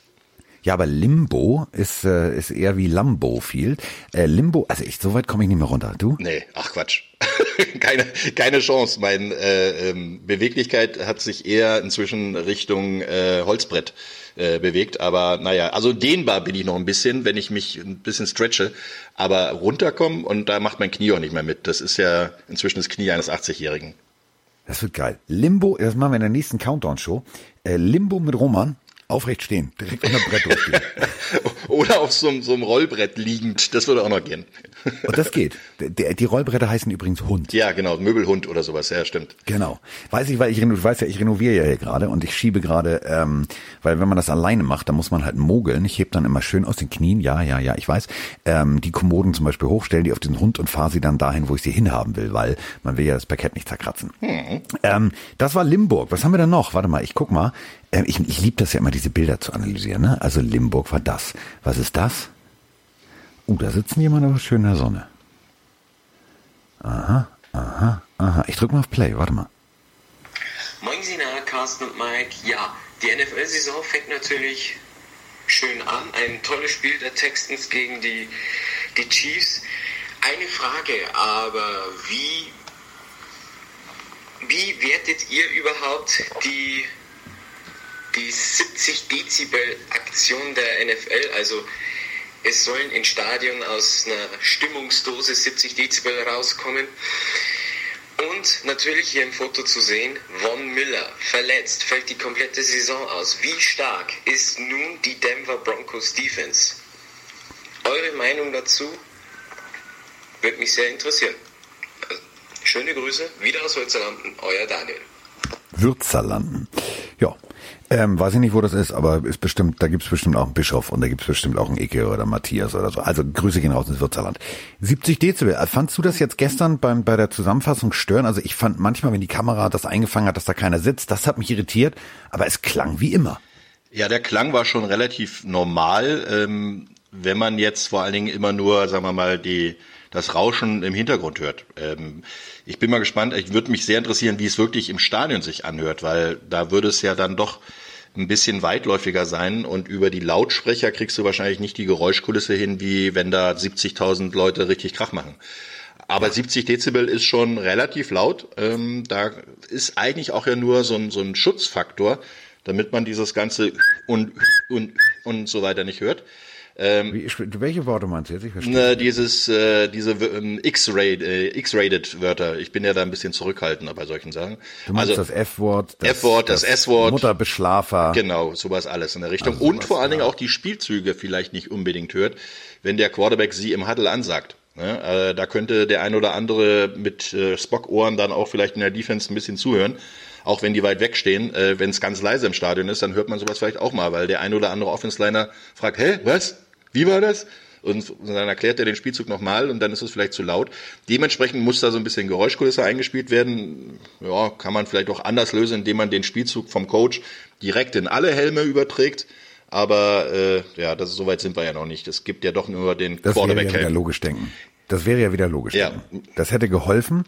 Ja, 0.62 0.74
aber 0.74 0.86
Limbo 0.86 1.66
ist, 1.72 2.04
äh, 2.04 2.36
ist 2.36 2.50
eher 2.50 2.76
wie 2.76 2.88
Lambo 2.88 3.40
Field. 3.40 3.80
Äh, 4.12 4.26
Limbo, 4.26 4.66
also 4.68 4.84
ich, 4.84 4.98
so 4.98 5.14
weit 5.14 5.28
komme 5.28 5.44
ich 5.44 5.48
nicht 5.48 5.58
mehr 5.58 5.66
runter. 5.66 5.94
Du? 5.96 6.16
Nee, 6.18 6.44
ach 6.54 6.72
Quatsch. 6.72 7.04
keine, 7.80 8.04
keine 8.34 8.58
Chance. 8.60 9.00
Meine 9.00 9.34
äh, 9.34 9.90
ähm, 9.90 10.20
Beweglichkeit 10.26 11.06
hat 11.06 11.20
sich 11.20 11.46
eher 11.46 11.82
inzwischen 11.82 12.36
Richtung 12.36 13.02
äh, 13.02 13.42
Holzbrett 13.44 13.94
äh, 14.36 14.58
bewegt. 14.58 15.00
Aber 15.00 15.38
naja, 15.38 15.70
also 15.70 15.92
dehnbar 15.92 16.42
bin 16.42 16.54
ich 16.54 16.64
noch 16.64 16.76
ein 16.76 16.84
bisschen, 16.84 17.24
wenn 17.24 17.36
ich 17.36 17.50
mich 17.50 17.76
ein 17.76 17.98
bisschen 17.98 18.26
stretche. 18.26 18.72
Aber 19.14 19.50
runterkommen 19.52 20.24
und 20.24 20.48
da 20.48 20.60
macht 20.60 20.80
mein 20.80 20.90
Knie 20.90 21.12
auch 21.12 21.18
nicht 21.18 21.32
mehr 21.32 21.42
mit. 21.42 21.66
Das 21.66 21.80
ist 21.80 21.96
ja 21.96 22.30
inzwischen 22.48 22.78
das 22.78 22.88
Knie 22.88 23.10
eines 23.10 23.30
80-Jährigen. 23.30 23.94
Das 24.66 24.82
wird 24.82 24.92
geil. 24.92 25.18
Limbo, 25.28 25.78
das 25.78 25.94
machen 25.94 26.12
wir 26.12 26.16
in 26.16 26.20
der 26.20 26.28
nächsten 26.28 26.58
Countdown-Show. 26.58 27.22
Äh, 27.64 27.76
Limbo 27.76 28.20
mit 28.20 28.38
Roman 28.38 28.76
Aufrecht 29.10 29.42
stehen, 29.42 29.72
direkt 29.80 30.04
unter 30.04 30.18
Brett 30.28 30.44
durchgehen. 30.44 30.82
Oder 31.68 32.00
auf 32.00 32.12
so, 32.12 32.40
so, 32.42 32.52
einem 32.52 32.62
Rollbrett 32.62 33.16
liegend, 33.16 33.74
das 33.74 33.88
würde 33.88 34.02
auch 34.02 34.08
noch 34.10 34.22
gehen. 34.22 34.44
Und 35.06 35.16
das 35.16 35.30
geht. 35.30 35.56
Die, 35.80 36.14
die 36.14 36.24
Rollbretter 36.26 36.68
heißen 36.68 36.92
übrigens 36.92 37.22
Hund. 37.22 37.54
Ja, 37.54 37.72
genau, 37.72 37.96
Möbelhund 37.96 38.46
oder 38.48 38.62
sowas, 38.62 38.90
ja, 38.90 39.04
stimmt. 39.06 39.34
Genau. 39.46 39.80
Weiß 40.10 40.28
ich, 40.28 40.38
weil 40.38 40.50
ich, 40.50 40.60
du 40.60 40.82
weißt 40.82 41.00
ja, 41.00 41.06
ich 41.06 41.18
renoviere 41.18 41.54
ja 41.54 41.62
hier 41.64 41.78
gerade 41.78 42.10
und 42.10 42.22
ich 42.22 42.36
schiebe 42.36 42.60
gerade, 42.60 43.00
ähm, 43.06 43.46
weil 43.82 43.98
wenn 43.98 44.08
man 44.08 44.16
das 44.16 44.28
alleine 44.28 44.62
macht, 44.62 44.90
dann 44.90 44.96
muss 44.96 45.10
man 45.10 45.24
halt 45.24 45.36
mogeln. 45.36 45.86
Ich 45.86 45.98
heb 45.98 46.12
dann 46.12 46.26
immer 46.26 46.42
schön 46.42 46.66
aus 46.66 46.76
den 46.76 46.90
Knien, 46.90 47.20
ja, 47.20 47.40
ja, 47.40 47.58
ja, 47.58 47.76
ich 47.76 47.88
weiß, 47.88 48.08
ähm, 48.44 48.82
die 48.82 48.90
Kommoden 48.90 49.32
zum 49.32 49.46
Beispiel 49.46 49.68
hochstellen, 49.68 50.04
die 50.04 50.12
auf 50.12 50.20
den 50.20 50.38
Hund 50.38 50.58
und 50.58 50.68
fahre 50.68 50.90
sie 50.90 51.00
dann 51.00 51.16
dahin, 51.16 51.48
wo 51.48 51.54
ich 51.54 51.62
sie 51.62 51.70
hinhaben 51.70 52.14
will, 52.16 52.34
weil 52.34 52.56
man 52.82 52.98
will 52.98 53.06
ja 53.06 53.14
das 53.14 53.24
Parkett 53.24 53.54
nicht 53.54 53.68
zerkratzen. 53.68 54.10
Hm. 54.20 54.60
Ähm, 54.82 55.12
das 55.38 55.54
war 55.54 55.64
Limburg. 55.64 56.10
Was 56.12 56.24
haben 56.24 56.32
wir 56.32 56.38
denn 56.38 56.50
noch? 56.50 56.74
Warte 56.74 56.88
mal, 56.88 57.02
ich 57.02 57.14
guck 57.14 57.30
mal. 57.30 57.52
Ähm, 57.92 58.04
ich 58.06 58.20
ich 58.20 58.40
liebe 58.40 58.56
das 58.56 58.72
ja 58.72 58.80
immer, 58.80 58.90
diese 58.90 59.10
Bilder 59.10 59.40
zu 59.40 59.52
analysieren. 59.52 60.02
Ne? 60.02 60.20
Also 60.20 60.40
Limburg 60.40 60.92
war 60.92 61.00
das. 61.00 61.34
Was 61.62 61.78
ist 61.78 61.96
das? 61.96 62.28
Uh, 63.46 63.56
da 63.56 63.70
sitzen 63.70 64.00
jemand 64.00 64.26
aber 64.26 64.38
schön 64.38 64.62
in 64.62 64.68
der 64.68 64.76
Sonne. 64.76 65.08
Aha, 66.80 67.28
aha, 67.52 68.02
aha. 68.18 68.44
Ich 68.46 68.56
drück 68.56 68.72
mal 68.72 68.80
auf 68.80 68.90
Play, 68.90 69.16
warte 69.16 69.32
mal. 69.32 69.48
Moin 70.82 71.02
Sina, 71.02 71.40
Carsten 71.46 71.84
und 71.84 71.98
Mike. 71.98 72.30
Ja, 72.44 72.76
die 73.02 73.06
NFL-Saison 73.06 73.82
fängt 73.82 74.08
natürlich 74.10 74.76
schön 75.46 75.80
an. 75.82 76.04
Ein 76.12 76.42
tolles 76.42 76.72
Spiel 76.72 76.98
der 76.98 77.14
Texans 77.14 77.68
gegen 77.70 78.00
die, 78.00 78.28
die 78.96 79.08
Chiefs. 79.08 79.62
Eine 80.20 80.46
Frage, 80.46 80.92
aber 81.14 81.84
wie, 82.08 82.52
wie 84.46 84.82
wertet 84.82 85.30
ihr 85.30 85.50
überhaupt 85.52 86.22
die 86.44 86.84
die 88.18 88.30
70 88.30 89.08
Dezibel 89.08 89.76
Aktion 89.90 90.54
der 90.54 90.84
NFL, 90.86 91.30
also 91.36 91.64
es 92.42 92.64
sollen 92.64 92.90
in 92.90 93.04
Stadion 93.04 93.62
aus 93.64 94.06
einer 94.06 94.28
Stimmungsdose 94.40 95.34
70 95.34 95.74
Dezibel 95.74 96.22
rauskommen. 96.22 96.86
Und 98.30 98.64
natürlich 98.64 99.10
hier 99.10 99.22
im 99.22 99.32
Foto 99.32 99.62
zu 99.62 99.80
sehen, 99.80 100.18
Von 100.40 100.74
Miller 100.74 101.12
verletzt, 101.20 101.84
fällt 101.84 102.08
die 102.08 102.18
komplette 102.18 102.62
Saison 102.62 103.00
aus. 103.10 103.38
Wie 103.42 103.60
stark 103.60 104.12
ist 104.24 104.58
nun 104.58 105.00
die 105.04 105.14
Denver 105.20 105.58
Broncos 105.58 106.14
Defense? 106.14 106.76
Eure 107.84 108.12
Meinung 108.16 108.52
dazu 108.52 108.88
würde 110.42 110.58
mich 110.58 110.72
sehr 110.72 110.88
interessieren. 110.88 111.34
Schöne 112.64 112.92
Grüße, 112.92 113.30
wieder 113.40 113.64
aus 113.64 113.76
Würzerlanden, 113.76 114.34
euer 114.42 114.66
Daniel. 114.66 115.00
Würzerlanden. 115.72 116.68
Ja, 117.20 117.36
ähm, 117.90 118.18
weiß 118.18 118.34
ich 118.34 118.40
nicht, 118.40 118.52
wo 118.52 118.60
das 118.60 118.74
ist, 118.74 118.92
aber 118.92 119.24
ist 119.24 119.40
bestimmt, 119.40 119.82
da 119.82 119.88
gibt's 119.88 120.08
bestimmt 120.08 120.36
auch 120.36 120.44
einen 120.44 120.54
Bischof 120.54 120.90
und 120.90 121.00
da 121.00 121.08
gibt's 121.08 121.26
bestimmt 121.26 121.58
auch 121.58 121.68
einen 121.68 121.78
Icke 121.78 122.08
oder 122.08 122.26
Matthias 122.26 122.74
oder 122.74 122.90
so. 122.90 123.00
Also 123.00 123.24
Grüße 123.24 123.60
gehen 123.60 123.72
raus 123.72 123.88
ins 123.88 124.00
Würzerland. 124.00 124.38
70 124.80 125.18
Dezibel. 125.18 125.54
Äh, 125.54 125.66
fandst 125.66 125.96
du 125.96 126.02
das 126.02 126.18
jetzt 126.18 126.36
gestern 126.38 126.78
beim, 126.78 127.04
bei 127.04 127.16
der 127.16 127.30
Zusammenfassung 127.30 127.92
stören? 127.92 128.26
Also 128.26 128.40
ich 128.44 128.54
fand 128.54 128.78
manchmal, 128.78 129.12
wenn 129.12 129.20
die 129.20 129.26
Kamera 129.26 129.68
das 129.70 129.86
eingefangen 129.86 130.28
hat, 130.28 130.36
dass 130.36 130.44
da 130.44 130.54
keiner 130.54 130.78
sitzt, 130.78 131.10
das 131.10 131.26
hat 131.26 131.38
mich 131.38 131.50
irritiert, 131.50 131.94
aber 132.30 132.46
es 132.46 132.62
klang 132.62 133.00
wie 133.00 133.12
immer. 133.12 133.40
Ja, 133.90 134.08
der 134.08 134.20
Klang 134.20 134.52
war 134.52 134.66
schon 134.66 134.84
relativ 134.84 135.44
normal, 135.44 136.26
ähm, 136.30 136.88
wenn 137.10 137.38
man 137.38 137.58
jetzt 137.58 137.88
vor 137.88 138.02
allen 138.02 138.12
Dingen 138.12 138.28
immer 138.28 138.52
nur, 138.52 138.86
sagen 138.88 139.04
wir 139.04 139.14
mal, 139.14 139.38
die 139.38 139.76
das 140.10 140.34
Rauschen 140.34 140.82
im 140.82 140.94
Hintergrund 140.94 141.40
hört. 141.40 141.64
Ähm, 141.76 142.22
ich 142.66 142.78
bin 142.78 142.90
mal 142.90 142.98
gespannt, 142.98 143.34
ich 143.34 143.52
würde 143.52 143.70
mich 143.70 143.84
sehr 143.84 143.98
interessieren, 143.98 144.38
wie 144.38 144.46
es 144.46 144.58
wirklich 144.58 144.90
im 144.90 144.98
Stadion 144.98 145.42
sich 145.42 145.64
anhört, 145.64 146.02
weil 146.02 146.38
da 146.48 146.70
würde 146.70 146.88
es 146.88 147.02
ja 147.02 147.14
dann 147.14 147.36
doch 147.36 147.60
ein 148.16 148.28
bisschen 148.28 148.62
weitläufiger 148.62 149.26
sein 149.26 149.64
und 149.64 149.86
über 149.86 150.10
die 150.10 150.20
Lautsprecher 150.20 150.90
kriegst 150.90 151.16
du 151.18 151.24
wahrscheinlich 151.24 151.60
nicht 151.60 151.78
die 151.78 151.84
Geräuschkulisse 151.84 152.54
hin, 152.54 152.80
wie 152.80 153.14
wenn 153.14 153.30
da 153.30 153.52
70.000 153.52 154.34
Leute 154.34 154.68
richtig 154.68 154.94
Krach 154.94 155.12
machen. 155.12 155.36
Aber 156.08 156.30
70 156.30 156.64
Dezibel 156.64 157.06
ist 157.06 157.24
schon 157.24 157.58
relativ 157.58 158.10
laut. 158.10 158.48
Ähm, 158.56 159.04
da 159.06 159.30
ist 159.68 159.98
eigentlich 159.98 160.30
auch 160.32 160.46
ja 160.46 160.56
nur 160.56 160.82
so 160.84 160.94
ein, 160.94 161.10
so 161.10 161.20
ein 161.20 161.34
Schutzfaktor, 161.34 162.18
damit 162.64 162.92
man 162.92 163.04
dieses 163.04 163.34
ganze 163.34 163.72
und 164.06 164.32
und 164.70 164.94
und 165.24 165.48
so 165.48 165.62
weiter 165.62 165.84
nicht 165.84 166.00
hört. 166.00 166.24
Ähm, 166.80 167.12
Wie, 167.12 167.28
welche 167.60 167.86
Worte 167.86 168.06
meinst 168.06 168.30
du 168.30 168.34
jetzt? 168.34 168.44
Ich 168.44 168.52
verstehe. 168.52 168.72
Ne, 168.72 168.96
dieses, 168.96 169.48
äh, 169.48 169.88
diese 169.88 170.12
ähm, 170.12 170.60
X-rated 170.62 171.22
äh, 171.22 171.58
X 171.58 171.74
Wörter. 172.20 172.56
Ich 172.58 172.70
bin 172.70 172.84
ja 172.84 172.94
da 172.94 173.02
ein 173.02 173.10
bisschen 173.10 173.32
zurückhaltender 173.32 173.94
bei 173.94 174.06
solchen 174.06 174.30
Sachen. 174.30 174.58
Du 174.86 174.92
meinst 174.92 175.10
also, 175.10 175.22
das 175.22 175.30
F-Wort, 175.30 175.96
das 175.98 176.10
F-Wort, 176.10 176.48
das, 176.48 176.60
das 176.60 176.70
S-Wort, 176.70 177.10
Mutterbeschlafer. 177.10 178.12
Genau, 178.14 178.54
sowas 178.54 178.86
alles 178.86 179.16
in 179.16 179.22
der 179.22 179.32
Richtung. 179.32 179.54
Also 179.54 179.64
Und 179.64 179.84
vor 179.84 180.00
allen 180.00 180.12
Dingen 180.12 180.22
auch 180.22 180.36
die 180.36 180.48
Spielzüge 180.48 181.14
vielleicht 181.14 181.52
nicht 181.52 181.72
unbedingt 181.72 182.14
hört, 182.14 182.36
wenn 182.84 182.96
der 182.96 183.10
Quarterback 183.10 183.54
sie 183.54 183.72
im 183.72 183.88
Huddle 183.88 184.08
ansagt. 184.08 184.54
Ne? 184.76 185.02
Äh, 185.02 185.34
da 185.34 185.46
könnte 185.46 185.88
der 185.88 186.02
ein 186.02 186.14
oder 186.14 186.32
andere 186.34 186.94
mit 186.96 187.32
äh, 187.32 187.58
Spock-Ohren 187.58 188.16
dann 188.16 188.30
auch 188.30 188.46
vielleicht 188.46 188.76
in 188.76 188.80
der 188.80 188.92
Defense 188.92 189.32
ein 189.32 189.34
bisschen 189.34 189.56
zuhören 189.56 189.96
auch 190.44 190.62
wenn 190.62 190.72
die 190.72 190.82
weit 190.82 191.00
wegstehen, 191.00 191.54
äh, 191.54 191.78
wenn 191.78 191.90
es 191.90 192.00
ganz 192.00 192.22
leise 192.22 192.46
im 192.46 192.54
Stadion 192.54 192.88
ist, 192.88 193.02
dann 193.02 193.12
hört 193.12 193.28
man 193.28 193.38
sowas 193.38 193.58
vielleicht 193.58 193.76
auch 193.76 193.92
mal, 193.92 194.12
weil 194.12 194.26
der 194.26 194.40
ein 194.40 194.54
oder 194.54 194.70
andere 194.70 194.90
Offense-Liner 194.90 195.50
fragt, 195.74 195.98
hä, 195.98 196.20
was? 196.24 196.56
Wie 196.92 197.06
war 197.06 197.20
das? 197.20 197.46
Und 197.82 198.12
dann 198.26 198.48
erklärt 198.48 198.78
er 198.80 198.84
den 198.84 198.96
Spielzug 198.96 199.28
nochmal 199.28 199.70
und 199.70 199.80
dann 199.80 199.92
ist 199.92 200.02
es 200.02 200.10
vielleicht 200.10 200.32
zu 200.32 200.42
laut. 200.42 200.70
Dementsprechend 201.08 201.62
muss 201.62 201.80
da 201.80 201.90
so 201.90 201.96
ein 201.96 202.04
bisschen 202.04 202.28
Geräuschkulisse 202.28 202.82
eingespielt 202.82 203.30
werden. 203.30 203.98
Ja, 204.20 204.50
kann 204.50 204.72
man 204.72 204.86
vielleicht 204.86 205.10
auch 205.10 205.20
anders 205.20 205.52
lösen, 205.52 205.78
indem 205.78 205.98
man 205.98 206.10
den 206.10 206.22
Spielzug 206.22 206.68
vom 206.70 206.86
Coach 206.86 207.20
direkt 207.62 207.96
in 207.96 208.08
alle 208.08 208.34
Helme 208.34 208.62
überträgt. 208.62 209.26
Aber 209.70 210.32
äh, 210.32 210.62
ja, 210.76 210.96
das 210.96 211.10
ist, 211.10 211.16
soweit 211.16 211.40
sind 211.40 211.56
wir 211.56 211.64
ja 211.64 211.72
noch 211.72 211.86
nicht. 211.86 212.08
Es 212.08 212.24
gibt 212.24 212.42
ja 212.44 212.52
doch 212.52 212.68
nur 212.68 212.94
den 212.94 213.20
das 213.22 213.34
Quarterback. 213.34 213.66
Das 213.66 213.74
wäre 213.74 213.82
ja 213.82 213.88
wieder 213.88 213.94
logisch 213.94 214.20
denken. 214.20 214.52
Das 214.88 215.06
wäre 215.06 215.20
ja 215.20 215.32
wieder 215.32 215.48
logisch 215.48 215.74
ja. 215.74 215.90
denken. 215.90 216.22
Das 216.34 216.50
hätte 216.50 216.68
geholfen, 216.68 217.24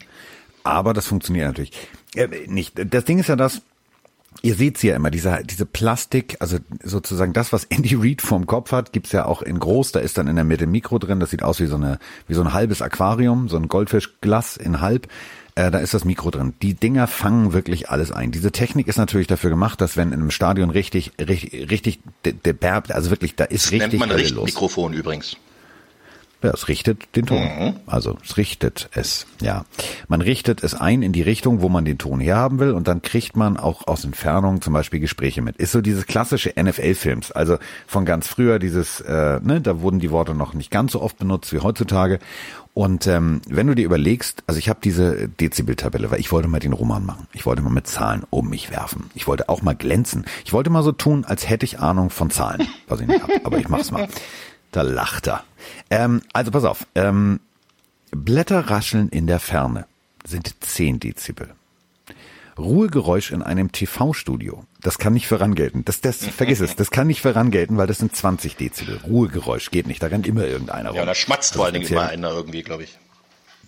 aber 0.63 0.93
das 0.93 1.05
funktioniert 1.05 1.47
natürlich 1.47 1.71
äh, 2.15 2.27
nicht. 2.47 2.73
Das 2.75 3.05
Ding 3.05 3.19
ist 3.19 3.29
ja 3.29 3.35
das, 3.35 3.61
Ihr 4.43 4.55
seht's 4.55 4.81
ja 4.81 4.95
immer, 4.95 5.11
diese, 5.11 5.41
diese 5.43 5.65
Plastik, 5.65 6.37
also 6.39 6.57
sozusagen 6.83 7.33
das, 7.33 7.53
was 7.53 7.65
Andy 7.65 7.95
Reid 7.95 8.21
vorm 8.21 8.47
Kopf 8.47 8.71
hat, 8.71 8.91
gibt's 8.91 9.11
ja 9.11 9.25
auch 9.25 9.41
in 9.41 9.59
groß, 9.59 9.91
da 9.91 9.99
ist 9.99 10.17
dann 10.17 10.27
in 10.27 10.35
der 10.35 10.45
Mitte 10.45 10.65
Mikro 10.65 10.97
drin, 10.97 11.19
das 11.19 11.29
sieht 11.29 11.43
aus 11.43 11.59
wie 11.59 11.67
so 11.67 11.75
eine, 11.75 11.99
wie 12.27 12.33
so 12.33 12.41
ein 12.41 12.53
halbes 12.53 12.81
Aquarium, 12.81 13.49
so 13.49 13.57
ein 13.57 13.67
Goldfischglas 13.67 14.57
in 14.57 14.81
halb, 14.81 15.07
äh, 15.55 15.69
da 15.69 15.79
ist 15.79 15.93
das 15.93 16.05
Mikro 16.05 16.31
drin. 16.31 16.53
Die 16.61 16.73
Dinger 16.73 17.07
fangen 17.07 17.53
wirklich 17.53 17.89
alles 17.89 18.11
ein. 18.11 18.31
Diese 18.31 18.51
Technik 18.51 18.87
ist 18.87 18.97
natürlich 18.97 19.27
dafür 19.27 19.49
gemacht, 19.49 19.81
dass 19.81 19.97
wenn 19.97 20.07
in 20.07 20.21
einem 20.21 20.31
Stadion 20.31 20.69
richtig, 20.69 21.11
richtig, 21.19 21.69
richtig, 21.69 21.99
der, 22.25 22.33
der 22.33 22.95
also 22.95 23.09
wirklich, 23.11 23.35
da 23.35 23.43
ist 23.43 23.65
das 23.65 23.71
richtig 23.73 23.99
nennt 23.99 23.99
man 23.99 24.11
Richtmikrofon 24.11 24.93
übrigens. 24.93 25.37
Ja, 26.43 26.51
es 26.51 26.67
richtet 26.67 27.15
den 27.15 27.27
Ton. 27.27 27.41
Mhm. 27.41 27.73
Also 27.85 28.17
es 28.23 28.37
richtet 28.37 28.89
es, 28.93 29.27
ja. 29.41 29.65
Man 30.07 30.21
richtet 30.21 30.63
es 30.63 30.73
ein 30.73 31.03
in 31.03 31.13
die 31.13 31.21
Richtung, 31.21 31.61
wo 31.61 31.69
man 31.69 31.85
den 31.85 31.99
Ton 31.99 32.19
herhaben 32.19 32.59
will 32.59 32.71
und 32.71 32.87
dann 32.87 33.01
kriegt 33.01 33.35
man 33.35 33.57
auch 33.57 33.87
aus 33.87 34.03
Entfernung 34.03 34.61
zum 34.61 34.73
Beispiel 34.73 34.99
Gespräche 34.99 35.41
mit. 35.41 35.57
Ist 35.57 35.71
so 35.71 35.81
dieses 35.81 36.07
klassische 36.07 36.53
NFL-Films, 36.59 37.31
also 37.31 37.57
von 37.85 38.05
ganz 38.05 38.27
früher 38.27 38.57
dieses, 38.57 39.01
äh, 39.01 39.39
ne, 39.41 39.61
da 39.61 39.81
wurden 39.81 39.99
die 39.99 40.09
Worte 40.09 40.33
noch 40.33 40.53
nicht 40.53 40.71
ganz 40.71 40.93
so 40.93 41.01
oft 41.01 41.19
benutzt 41.19 41.53
wie 41.53 41.59
heutzutage. 41.59 42.19
Und 42.73 43.05
ähm, 43.05 43.41
wenn 43.47 43.67
du 43.67 43.75
dir 43.75 43.85
überlegst, 43.85 44.43
also 44.47 44.57
ich 44.57 44.69
habe 44.69 44.79
diese 44.81 45.27
Dezibel-Tabelle, 45.27 46.09
weil 46.09 46.21
ich 46.21 46.31
wollte 46.31 46.47
mal 46.47 46.59
den 46.59 46.73
Roman 46.73 47.05
machen. 47.05 47.27
Ich 47.33 47.45
wollte 47.45 47.61
mal 47.61 47.69
mit 47.69 47.85
Zahlen 47.85 48.23
um 48.29 48.49
mich 48.49 48.71
werfen. 48.71 49.09
Ich 49.13 49.27
wollte 49.27 49.49
auch 49.49 49.61
mal 49.61 49.75
glänzen. 49.75 50.25
Ich 50.45 50.53
wollte 50.53 50.69
mal 50.69 50.81
so 50.81 50.93
tun, 50.93 51.25
als 51.25 51.49
hätte 51.49 51.65
ich 51.65 51.79
Ahnung 51.79 52.09
von 52.09 52.29
Zahlen, 52.29 52.65
was 52.87 53.01
ich 53.01 53.07
nicht 53.07 53.21
habe. 53.21 53.41
Aber 53.43 53.57
ich 53.57 53.67
mach's 53.67 53.91
mal. 53.91 54.07
Da 54.71 54.81
lacht 54.81 55.27
er. 55.27 55.43
Ähm, 55.89 56.21
also 56.33 56.51
pass 56.51 56.63
auf. 56.63 56.87
Ähm, 56.95 57.39
Blätter 58.11 58.69
rascheln 58.69 59.09
in 59.09 59.27
der 59.27 59.39
Ferne 59.39 59.85
sind 60.25 60.53
10 60.63 60.99
Dezibel. 60.99 61.49
Ruhegeräusch 62.57 63.31
in 63.31 63.41
einem 63.41 63.71
TV-Studio. 63.71 64.65
Das 64.81 64.97
kann 64.97 65.13
nicht 65.13 65.27
vorangelten. 65.27 65.85
Das, 65.85 66.01
das, 66.01 66.25
vergiss 66.37 66.59
es. 66.59 66.75
Das 66.75 66.91
kann 66.91 67.07
nicht 67.07 67.21
vorangelten, 67.21 67.77
weil 67.77 67.87
das 67.87 67.99
sind 67.99 68.15
20 68.15 68.55
Dezibel. 68.55 68.99
Ruhegeräusch 69.05 69.71
geht 69.71 69.87
nicht. 69.87 70.01
Da 70.03 70.07
rennt 70.07 70.27
immer 70.27 70.45
irgendeiner 70.45 70.89
rum. 70.89 70.97
Ja, 70.97 71.05
da 71.05 71.15
schmatzt 71.15 71.55
vor 71.55 71.65
allen 71.65 71.73
Dingen 71.73 71.87
immer 71.87 72.09
einer 72.09 72.31
irgendwie, 72.31 72.63
glaube 72.63 72.83
ich. 72.83 72.97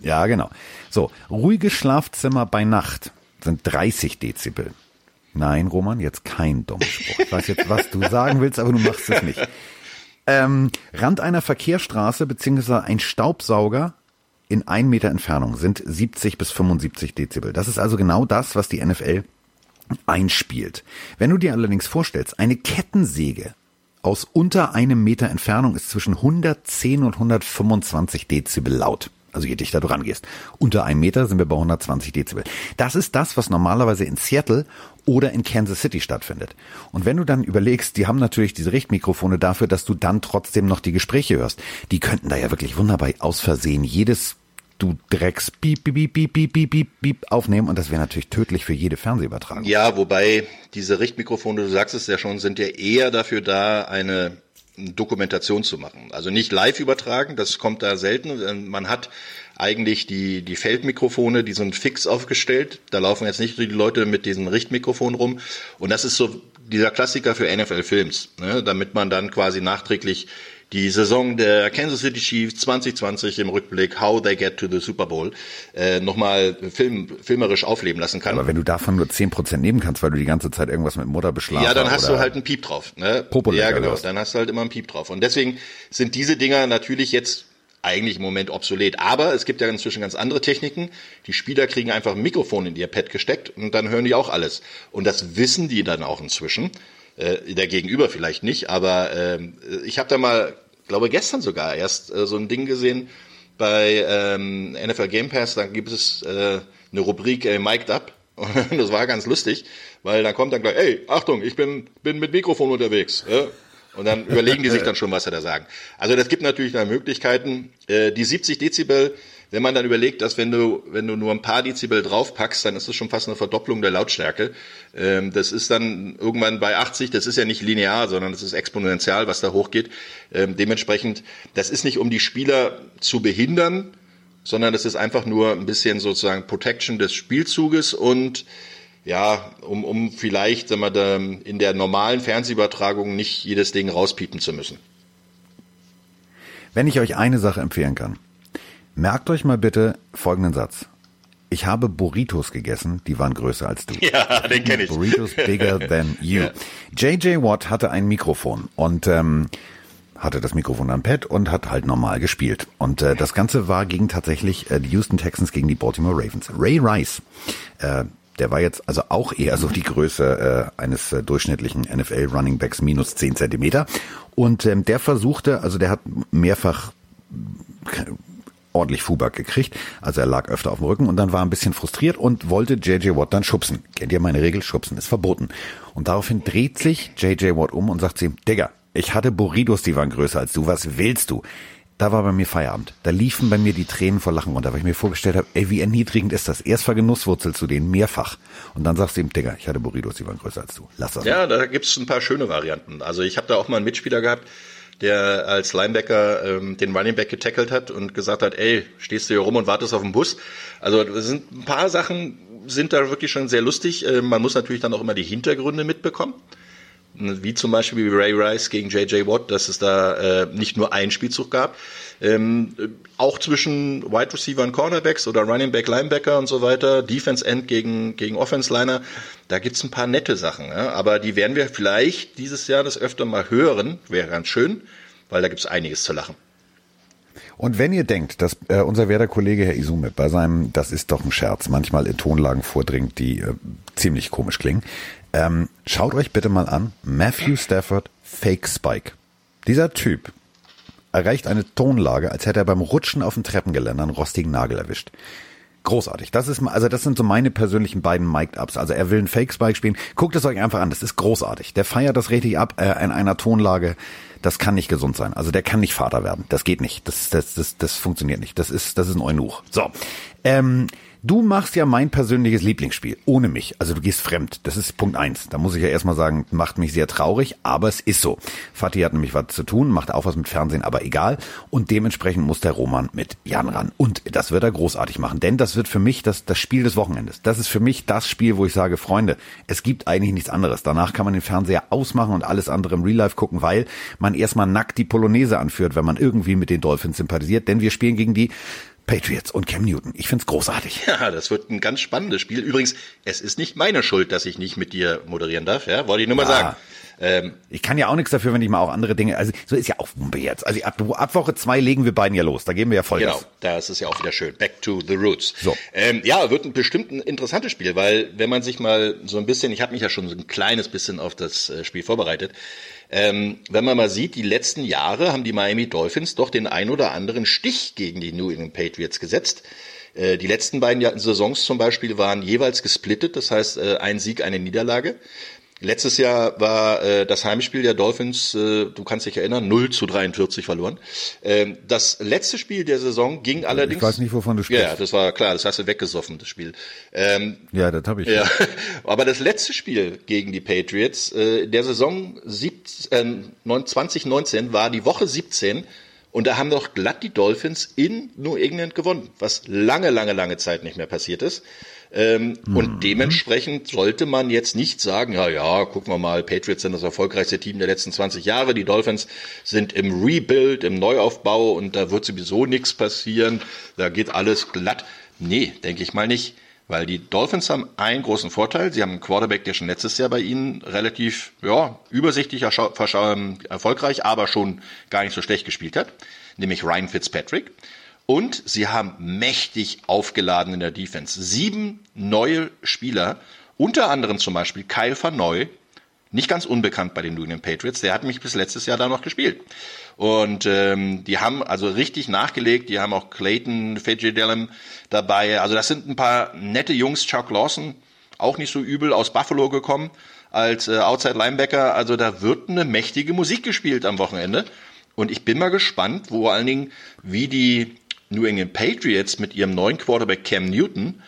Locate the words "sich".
114.70-114.82, 186.78-187.12, 318.62-318.80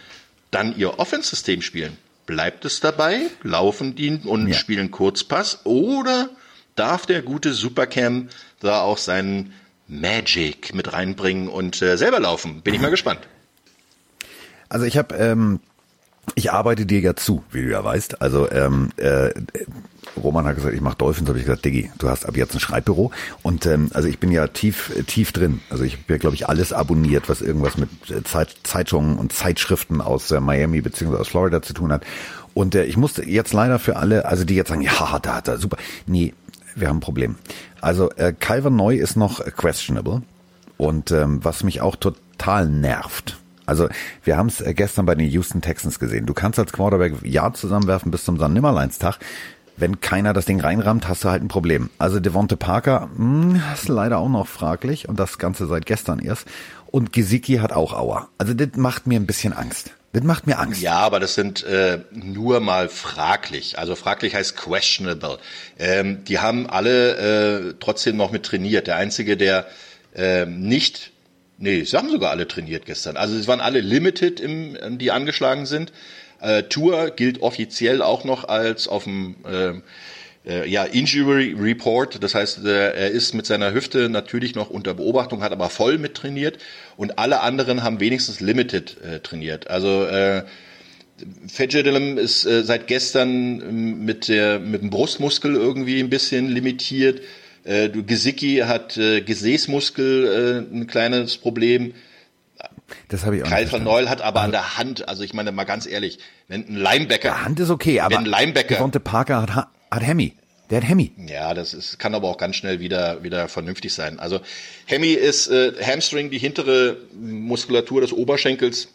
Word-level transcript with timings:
dann 0.51 0.77
ihr 0.77 0.99
Offense-System 0.99 1.63
spielen. 1.63 1.97
Bleibt 2.27 2.65
es 2.65 2.81
dabei? 2.81 3.23
Laufen 3.43 3.95
die 3.95 4.21
und 4.25 4.49
Ja. 4.49 4.55
spielen 4.55 4.91
Kurzpass? 4.91 5.61
Oder 5.65 6.31
darf 6.75 7.07
der 7.07 7.23
gute 7.23 7.53
Supercam 7.53 8.29
da 8.61 8.81
auch 8.83 8.99
seinen 8.99 9.53
Magic 9.89 10.75
mit 10.75 10.93
reinbringen 10.93 11.49
und 11.49 11.81
äh, 11.83 11.97
selber 11.97 12.19
laufen? 12.21 12.63
Bin 12.63 12.75
ich 12.75 12.81
mal 12.81 12.91
gespannt. 12.91 13.21
Also 14.69 14.85
ich 14.87 14.97
habe, 14.97 15.15
ähm, 15.15 15.61
ich 16.35 16.53
arbeite 16.53 16.87
dir 16.87 17.01
ja 17.01 17.15
zu, 17.15 17.43
wie 17.51 17.63
du 17.63 17.71
ja 17.71 17.83
weißt. 17.83 18.21
Also 18.21 18.51
ähm, 18.51 18.91
äh, 18.97 19.31
Roman 20.23 20.47
hat 20.47 20.57
gesagt, 20.57 20.75
ich 20.75 20.81
mache 20.81 20.97
Dolphins, 20.97 21.29
habe 21.29 21.39
ich 21.39 21.45
gesagt, 21.45 21.65
Diggi, 21.65 21.91
du 21.99 22.09
hast 22.09 22.27
ab 22.27 22.37
jetzt 22.37 22.55
ein 22.55 22.61
Schreibbüro. 22.61 23.11
Und 23.43 23.67
ähm, 23.67 23.91
also 23.95 24.09
ich 24.09 24.19
bin 24.19 24.31
ja 24.31 24.47
tief, 24.47 24.93
tief 25.07 25.33
drin. 25.33 25.61
Also 25.71 25.85
ich 25.85 25.95
habe 25.95 26.05
ja, 26.09 26.17
glaube 26.19 26.37
ich, 26.37 26.49
alles 26.49 26.73
abonniert, 26.73 27.29
was 27.29 27.41
irgendwas 27.41 27.77
mit 27.77 27.89
äh, 28.11 28.23
Zeit, 28.25 28.55
Zeitungen 28.65 29.19
und 29.19 29.33
Zeitschriften 29.33 30.01
aus 30.01 30.31
äh, 30.31 30.41
Miami 30.41 30.81
beziehungsweise 30.81 31.21
aus 31.21 31.29
Florida 31.29 31.63
zu 31.63 31.75
tun 31.75 31.93
hat. 31.93 32.05
Und 32.55 32.75
äh, 32.75 32.85
ich 32.85 32.97
musste 32.97 33.25
jetzt 33.25 33.53
leider 33.53 33.79
für 33.79 33.97
alle, 33.97 34.25
also 34.25 34.45
die 34.45 34.55
jetzt 34.55 34.69
sagen, 34.69 34.83
ja, 34.83 35.19
da 35.21 35.37
hat 35.37 35.49
er 35.49 35.59
super. 35.59 35.77
Nee, 36.07 36.35
wir 36.75 36.89
haben 36.89 36.99
ein 36.99 37.01
Problem. 37.01 37.37
Also 37.81 38.11
äh, 38.13 38.33
Calvin 38.39 38.77
Neu 38.77 38.97
ist 38.97 39.17
noch 39.17 39.45
questionable. 39.45 40.23
Und 40.77 41.11
ähm, 41.11 41.43
was 41.43 41.65
mich 41.65 41.81
auch 41.81 41.97
total 41.97 42.69
nervt, 42.69 43.39
also 43.67 43.89
wir 44.25 44.37
haben 44.37 44.49
es 44.49 44.63
gestern 44.65 45.07
bei 45.07 45.15
den 45.15 45.29
Houston 45.29 45.61
Texans 45.61 45.99
gesehen. 45.99 46.27
Du 46.27 46.35
kannst 46.35 46.59
als 46.59 46.73
Quarterback 46.73 47.15
ja 47.23 47.53
zusammenwerfen 47.53 48.11
bis 48.11 48.25
zum 48.25 48.37
Nimmerleinstag. 48.37 49.19
Wenn 49.77 50.01
keiner 50.01 50.33
das 50.33 50.47
Ding 50.47 50.61
reinrammt, 50.61 51.07
hast 51.07 51.25
du 51.25 51.29
halt 51.29 51.43
ein 51.43 51.49
Problem. 51.49 51.91
Also 51.99 52.19
Devonte 52.19 52.57
Parker 52.57 53.11
mh, 53.17 53.75
ist 53.75 53.89
leider 53.89 54.19
auch 54.19 54.31
noch 54.31 54.47
fraglich 54.47 55.09
und 55.09 55.21
das 55.21 55.37
Ganze 55.37 55.67
seit 55.67 55.85
gestern 55.85 56.19
erst. 56.19 56.47
Und 56.87 57.13
Gesicki 57.13 57.57
hat 57.57 57.73
auch 57.73 57.93
Aua. 57.93 58.29
Also 58.39 58.55
das 58.55 58.69
macht 58.77 59.07
mir 59.07 59.21
ein 59.21 59.27
bisschen 59.27 59.53
Angst. 59.53 59.91
Das 60.15 60.25
macht 60.25 60.47
mir 60.47 60.59
Angst. 60.59 60.81
Ja, 60.81 61.01
aber 61.01 61.21
das 61.21 61.35
sind 61.35 61.63
äh, 61.65 62.01
nur 62.11 62.61
mal 62.61 62.89
fraglich. 62.89 63.79
Also 63.79 63.95
fraglich 63.97 64.35
heißt 64.35 64.57
questionable. 64.57 65.39
Ähm, 65.79 66.25
die 66.25 66.39
haben 66.39 66.71
alle 66.71 67.69
äh, 67.69 67.75
trotzdem 67.79 68.17
noch 68.17 68.33
mit 68.33 68.45
trainiert. 68.47 68.87
Der 68.87 68.97
einzige, 68.97 69.37
der 69.37 69.67
äh, 70.15 70.47
nicht, 70.47 71.13
nee, 71.59 71.85
sie 71.85 71.97
haben 71.97 72.11
sogar 72.11 72.31
alle 72.31 72.49
trainiert 72.49 72.87
gestern. 72.87 73.17
Also 73.17 73.37
es 73.37 73.47
waren 73.47 73.61
alle 73.61 73.81
limited, 73.81 74.41
im, 74.41 74.99
die 74.99 75.11
angeschlagen 75.11 75.67
sind. 75.67 75.93
Äh, 76.41 76.65
Tour 76.65 77.11
gilt 77.11 77.43
offiziell 77.43 78.03
auch 78.03 78.25
noch 78.25 78.45
als 78.49 78.89
auf 78.89 79.05
dem 79.05 79.37
äh, 79.45 79.75
äh, 80.47 80.69
ja, 80.69 80.85
Injury 80.85 81.55
Report. 81.59 82.23
Das 82.23 82.35
heißt, 82.35 82.65
äh, 82.65 82.93
er 82.93 83.11
ist 83.11 83.35
mit 83.35 83.47
seiner 83.47 83.73
Hüfte 83.73 84.09
natürlich 84.09 84.55
noch 84.55 84.71
unter 84.71 84.95
Beobachtung, 84.95 85.43
hat 85.43 85.53
aber 85.53 85.71
voll 85.71 85.99
mit 85.99 86.15
trainiert 86.15 86.59
und 86.97 87.19
alle 87.19 87.41
anderen 87.41 87.83
haben 87.83 88.01
wenigstens 88.01 88.41
limited 88.41 88.97
äh, 89.03 89.21
trainiert. 89.21 89.69
Also 89.69 90.05
äh, 90.05 90.45
Fedjedilem 91.49 92.19
ist 92.19 92.45
äh, 92.45 92.63
seit 92.63 92.87
gestern 92.87 93.61
ähm, 93.61 94.05
mit 94.05 94.29
der 94.29 94.59
mit 94.59 94.83
dem 94.83 94.91
Brustmuskel 94.91 95.55
irgendwie 95.55 96.01
ein 96.01 96.11
bisschen 96.11 96.49
limitiert. 96.49 97.23
Äh, 97.67 97.89
du- 97.91 98.05
Gesicki 98.05 98.59
hat 98.67 98.97
äh, 98.97 99.21
Gesäßmuskel 99.23 100.65
äh, 100.71 100.75
ein 100.75 100.87
kleines 100.87 101.37
Problem. 101.37 101.93
Das 103.09 103.25
habe 103.25 103.37
ich 103.37 103.43
auch 103.43 103.49
Kyle 103.49 103.71
van. 103.71 103.83
Noel 103.85 104.09
hat 104.09 104.23
aber 104.23 104.43
an 104.43 104.53
der 104.53 104.79
Hand, 104.79 105.09
also 105.09 105.23
ich 105.25 105.35
meine 105.35 105.51
mal 105.53 105.65
ganz 105.65 105.87
ehrlich, 105.87 106.19
wenn 106.49 106.67
ein 106.69 106.77
Linebacker, 106.77 107.29
Der 107.31 107.45
Hand 107.45 107.59
ist 107.61 107.71
okay, 107.71 108.01
aber 108.01 108.15
wenn 108.17 108.25
ein 108.25 108.27
Linebacker, 108.31 108.77
Devonte 108.77 109.01
Parker 109.01 109.43
hat, 109.43 109.55
Ha- 109.55 109.71
hat 109.91 110.03
Hemi. 110.07 110.35
Der 110.71 110.79
hat 110.81 110.89
Hemi. 110.89 111.13
Ja, 111.29 111.55
das 111.55 111.75
ist, 111.75 111.99
kann 111.99 112.15
aber 112.15 112.29
auch 112.29 112.39
ganz 112.39 112.57
schnell 112.57 112.81
wieder, 112.81 113.23
wieder 113.23 113.49
vernünftig 113.49 113.93
sein. 113.95 114.19
Also 114.19 114.41
Hemi 114.87 115.13
ist 115.13 115.49
äh, 115.49 115.73
Hamstring, 115.83 116.31
die 116.31 116.39
hintere 116.39 116.97
Muskulatur 117.21 118.01
des 118.01 118.13
Oberschenkels. 118.13 118.89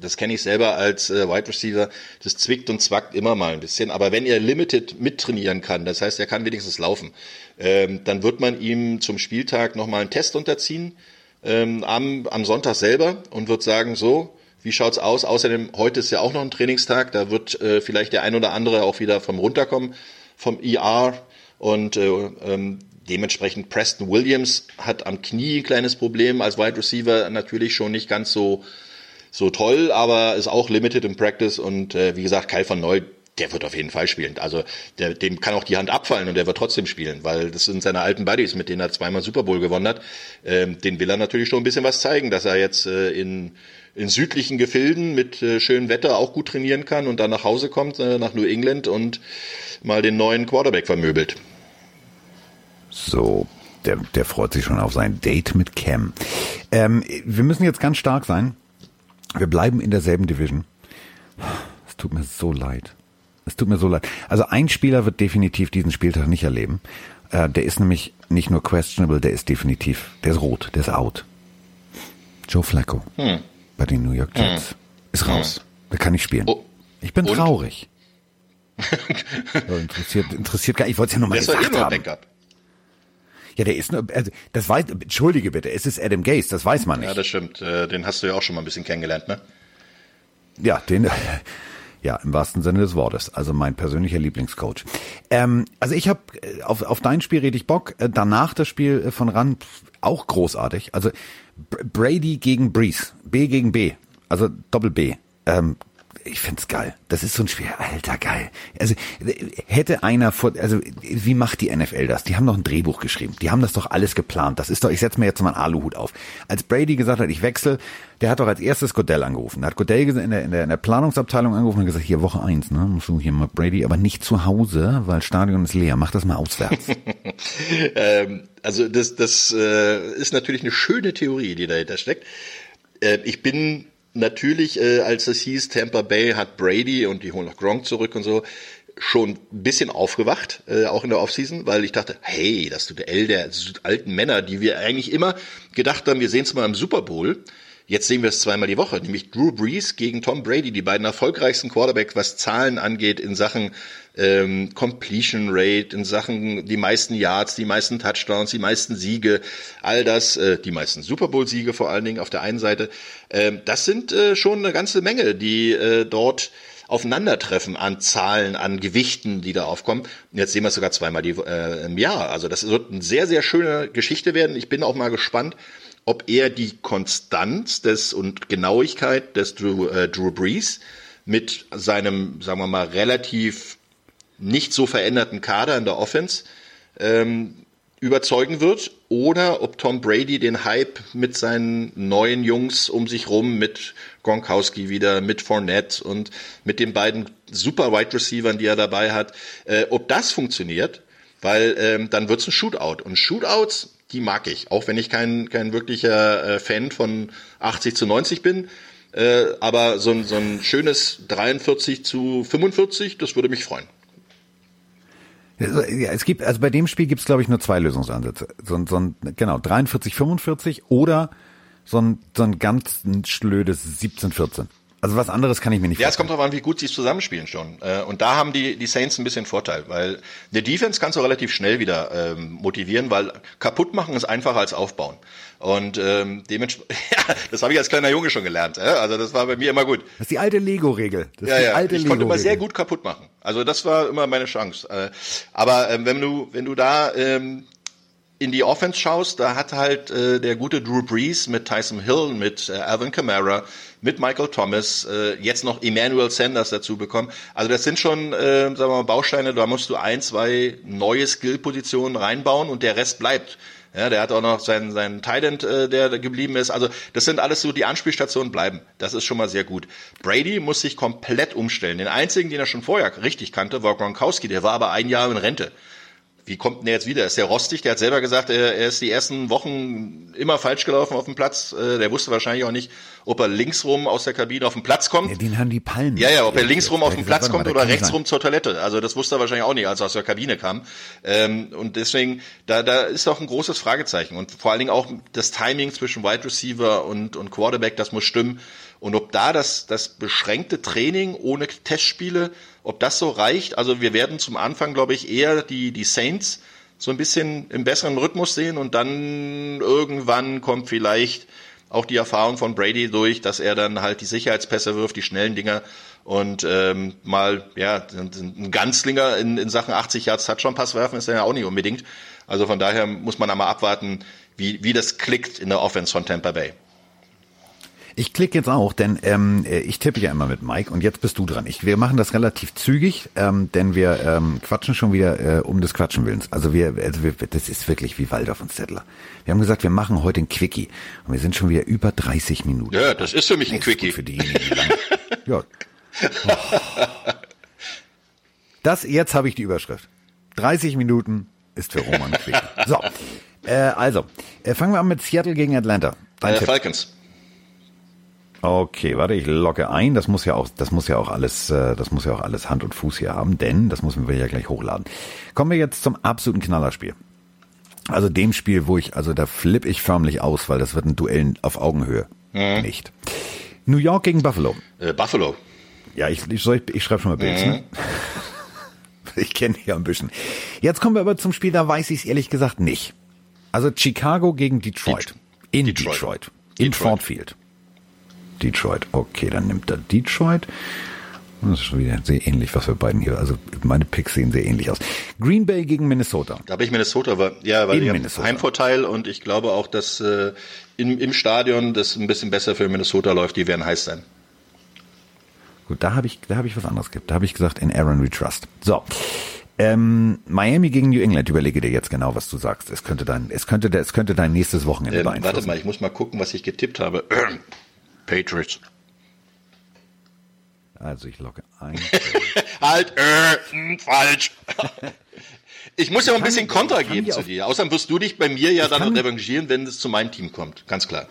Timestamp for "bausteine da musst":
259.02-259.90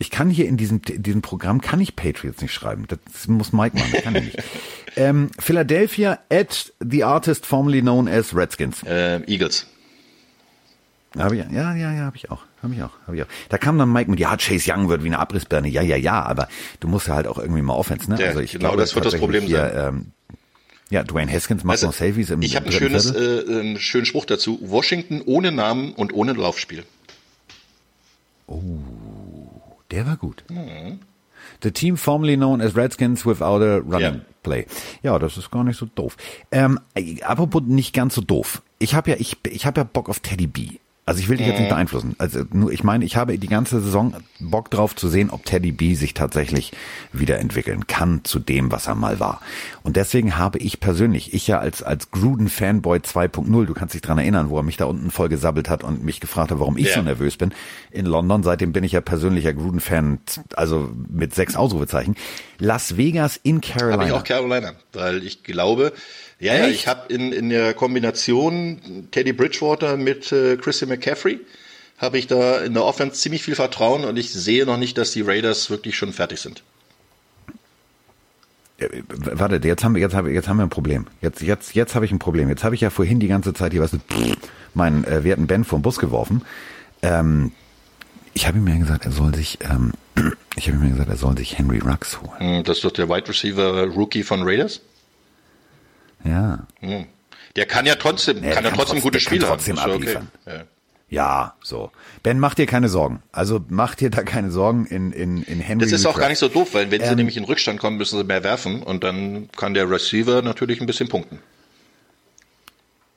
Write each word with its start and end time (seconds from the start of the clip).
Ich 0.00 0.10
kann 0.10 0.28
hier 0.30 0.46
in 0.46 0.56
diesem, 0.56 0.82
in 0.88 1.02
diesem 1.02 1.22
Programm 1.22 1.60
kann 1.60 1.80
ich 1.80 1.96
Patriots 1.96 2.42
nicht 2.42 2.52
schreiben. 2.52 2.86
Das 2.86 3.26
muss 3.26 3.52
Mike 3.52 3.76
machen. 3.76 3.92
Das 3.92 4.02
kann 4.02 4.16
ich 4.16 4.24
nicht. 4.24 4.38
ähm, 4.96 5.30
Philadelphia 5.38 6.18
at 6.30 6.72
the 6.80 7.04
artist 7.04 7.46
formerly 7.46 7.80
known 7.80 8.06
as 8.06 8.34
Redskins. 8.34 8.82
Äh, 8.82 9.22
Eagles. 9.26 9.66
Hab 11.18 11.32
ich, 11.32 11.38
ja, 11.38 11.74
ja, 11.74 11.92
ja, 11.92 12.04
habe 12.04 12.16
ich 12.16 12.30
auch. 12.30 12.42
Habe 12.62 12.74
ich 12.74 12.82
auch, 12.82 12.90
habe 13.06 13.16
ich 13.16 13.22
auch. 13.22 13.28
Da 13.48 13.58
kam 13.58 13.78
dann 13.78 13.92
Mike 13.92 14.10
mit, 14.10 14.20
ja, 14.20 14.36
Chase 14.36 14.72
Young 14.72 14.88
wird 14.88 15.02
wie 15.02 15.08
eine 15.08 15.18
Abrissbirne. 15.18 15.68
Ja, 15.68 15.82
ja, 15.82 15.96
ja, 15.96 16.22
aber 16.22 16.48
du 16.80 16.88
musst 16.88 17.06
ja 17.08 17.14
halt 17.14 17.26
auch 17.26 17.38
irgendwie 17.38 17.62
mal 17.62 17.74
Offense, 17.74 18.10
ne? 18.10 18.20
Ja, 18.20 18.28
also 18.28 18.40
ich 18.40 18.52
genau, 18.52 18.68
glaube, 18.68 18.78
das 18.78 18.94
wird 18.94 19.04
das 19.04 19.16
Problem 19.16 19.44
hier, 19.44 19.70
sein. 19.70 19.94
Ähm, 19.94 20.06
ja, 20.90 21.02
Dwayne 21.04 21.30
Haskins 21.30 21.64
macht 21.64 21.74
also, 21.76 21.88
noch 21.88 21.94
Selfies 21.94 22.30
im 22.30 22.40
Ich 22.42 22.56
habe 22.56 22.66
ein 22.66 22.72
schönes, 22.72 23.14
äh, 23.14 23.44
einen 23.46 23.78
schönen 23.78 24.06
Spruch 24.06 24.24
dazu. 24.24 24.58
Washington 24.62 25.22
ohne 25.24 25.52
Namen 25.52 25.92
und 25.92 26.14
ohne 26.14 26.32
Laufspiel. 26.32 26.84
Oh, 28.46 28.62
der 29.90 30.06
war 30.06 30.16
gut. 30.16 30.44
Mhm. 30.48 31.00
The 31.62 31.70
team 31.70 31.96
formerly 31.96 32.36
known 32.36 32.60
as 32.60 32.76
Redskins 32.76 33.26
without 33.26 33.62
a 33.62 33.78
running 33.78 34.14
ja. 34.14 34.20
play. 34.42 34.66
Ja, 35.02 35.18
das 35.18 35.36
ist 35.36 35.50
gar 35.50 35.64
nicht 35.64 35.76
so 35.76 35.86
doof. 35.86 36.16
Ähm, 36.50 36.80
apropos 37.22 37.62
nicht 37.66 37.94
ganz 37.94 38.14
so 38.14 38.20
doof. 38.20 38.62
Ich 38.78 38.94
habe 38.94 39.10
ja, 39.10 39.16
ich, 39.18 39.36
ich 39.46 39.66
habe 39.66 39.80
ja 39.80 39.84
Bock 39.84 40.08
auf 40.08 40.20
Teddy 40.20 40.46
B. 40.46 40.78
Also 41.08 41.20
ich 41.20 41.30
will 41.30 41.38
dich 41.38 41.46
jetzt 41.46 41.58
nicht 41.58 41.70
mhm. 41.70 41.74
beeinflussen. 41.74 42.16
Also 42.18 42.44
nur, 42.52 42.70
ich 42.70 42.84
meine, 42.84 43.02
ich 43.02 43.16
habe 43.16 43.38
die 43.38 43.48
ganze 43.48 43.80
Saison 43.80 44.14
Bock 44.40 44.70
drauf 44.70 44.94
zu 44.94 45.08
sehen, 45.08 45.30
ob 45.30 45.42
Teddy 45.46 45.72
B 45.72 45.94
sich 45.94 46.12
tatsächlich 46.12 46.72
wieder 47.14 47.38
entwickeln 47.38 47.86
kann 47.86 48.20
zu 48.24 48.38
dem, 48.38 48.70
was 48.70 48.88
er 48.88 48.94
mal 48.94 49.18
war. 49.18 49.40
Und 49.82 49.96
deswegen 49.96 50.36
habe 50.36 50.58
ich 50.58 50.80
persönlich, 50.80 51.32
ich 51.32 51.46
ja 51.46 51.60
als, 51.60 51.82
als 51.82 52.10
Gruden-Fanboy 52.10 52.98
2.0, 52.98 53.64
du 53.64 53.72
kannst 53.72 53.94
dich 53.94 54.02
dran 54.02 54.18
erinnern, 54.18 54.50
wo 54.50 54.58
er 54.58 54.62
mich 54.62 54.76
da 54.76 54.84
unten 54.84 55.10
voll 55.10 55.30
gesabbelt 55.30 55.70
hat 55.70 55.82
und 55.82 56.04
mich 56.04 56.20
gefragt 56.20 56.50
hat, 56.50 56.60
warum 56.60 56.76
ich 56.76 56.88
ja. 56.88 56.96
so 56.96 57.02
nervös 57.02 57.38
bin, 57.38 57.54
in 57.90 58.04
London. 58.04 58.42
Seitdem 58.42 58.72
bin 58.72 58.84
ich 58.84 58.92
ja 58.92 59.00
persönlicher 59.00 59.54
Gruden-Fan, 59.54 60.18
also 60.56 60.90
mit 61.08 61.34
sechs 61.34 61.56
Ausrufezeichen. 61.56 62.16
Las 62.58 62.98
Vegas 62.98 63.40
in 63.42 63.62
Carolina. 63.62 63.92
Habe 63.94 64.04
ich 64.04 64.12
auch 64.12 64.24
Carolina, 64.24 64.72
weil 64.92 65.24
ich 65.24 65.42
glaube, 65.42 65.94
ja, 66.40 66.54
ja, 66.54 66.68
ich 66.68 66.86
habe 66.86 67.12
in, 67.12 67.32
in 67.32 67.48
der 67.48 67.74
Kombination 67.74 69.08
Teddy 69.10 69.32
Bridgewater 69.32 69.96
mit 69.96 70.30
äh, 70.32 70.56
Christian 70.56 70.88
McCaffrey 70.88 71.40
habe 71.98 72.18
ich 72.18 72.28
da 72.28 72.58
in 72.60 72.74
der 72.74 72.84
Offense 72.84 73.16
ziemlich 73.16 73.42
viel 73.42 73.56
Vertrauen 73.56 74.04
und 74.04 74.16
ich 74.16 74.32
sehe 74.32 74.64
noch 74.64 74.76
nicht, 74.76 74.96
dass 74.98 75.10
die 75.10 75.22
Raiders 75.22 75.68
wirklich 75.68 75.96
schon 75.96 76.12
fertig 76.12 76.40
sind. 76.40 76.62
Warte, 78.78 79.66
jetzt 79.66 79.82
haben 79.82 79.96
wir 79.96 80.00
jetzt 80.00 80.14
haben, 80.14 80.32
jetzt 80.32 80.46
haben 80.46 80.58
wir 80.58 80.62
ein 80.62 80.70
Problem. 80.70 81.08
Jetzt 81.20 81.42
jetzt 81.42 81.74
jetzt 81.74 81.96
habe 81.96 82.04
ich 82.04 82.12
ein 82.12 82.20
Problem. 82.20 82.48
Jetzt 82.48 82.62
habe 82.62 82.76
ich 82.76 82.80
ja 82.80 82.90
vorhin 82.90 83.18
die 83.18 83.26
ganze 83.26 83.52
Zeit 83.52 83.72
hier 83.72 83.82
was 83.82 83.90
meinen 84.74 85.02
äh, 85.04 85.24
werten 85.24 85.48
Ben 85.48 85.64
vom 85.64 85.82
Bus 85.82 85.98
geworfen. 85.98 86.42
Ähm, 87.02 87.50
ich 88.34 88.46
habe 88.46 88.58
ihm 88.58 88.68
ja 88.68 88.76
gesagt, 88.76 89.04
er 89.04 89.10
soll 89.10 89.34
sich 89.34 89.58
ähm, 89.62 89.92
ich 90.56 90.68
habe 90.68 90.78
ihm 90.78 90.84
ja 90.84 90.90
gesagt, 90.90 91.10
er 91.10 91.16
soll 91.16 91.36
sich 91.36 91.58
Henry 91.58 91.78
Rux 91.78 92.20
holen. 92.20 92.38
Hm, 92.58 92.64
das 92.64 92.76
ist 92.76 92.84
doch 92.84 92.92
der 92.92 93.08
Wide 93.08 93.28
Receiver 93.28 93.86
Rookie 93.86 94.22
von 94.22 94.44
Raiders? 94.44 94.80
Ja. 96.24 96.66
Hm. 96.80 97.06
Der 97.56 97.66
kann 97.66 97.86
ja 97.86 97.94
trotzdem, 97.94 98.44
ja, 98.44 98.52
kann 98.52 98.64
ja 98.64 98.70
trotzdem 98.70 99.00
gute 99.00 99.20
Spiele 99.20 99.46
trotzdem 99.46 99.80
haben. 99.80 99.92
abliefern. 99.92 100.28
Okay. 100.44 100.56
Ja. 100.58 100.64
Ja, 101.10 101.54
so. 101.62 101.90
Ben, 102.22 102.38
mach 102.38 102.54
dir 102.54 102.66
keine 102.66 102.90
Sorgen. 102.90 103.22
Also 103.32 103.64
mach 103.68 103.94
dir 103.94 104.10
da 104.10 104.22
keine 104.22 104.50
Sorgen 104.50 104.84
in, 104.84 105.12
in, 105.12 105.42
in 105.42 105.58
Henry. 105.58 105.86
Das 105.86 105.92
ist 105.92 106.06
auch 106.06 106.18
gar 106.18 106.28
nicht 106.28 106.38
so 106.38 106.48
doof, 106.48 106.74
weil 106.74 106.90
wenn 106.90 107.00
ähm, 107.00 107.08
sie 107.08 107.16
nämlich 107.16 107.36
in 107.38 107.44
Rückstand 107.44 107.80
kommen, 107.80 107.96
müssen 107.96 108.18
sie 108.18 108.24
mehr 108.24 108.44
werfen 108.44 108.82
und 108.82 109.04
dann 109.04 109.48
kann 109.56 109.72
der 109.72 109.90
Receiver 109.90 110.42
natürlich 110.42 110.80
ein 110.80 110.86
bisschen 110.86 111.08
punkten. 111.08 111.38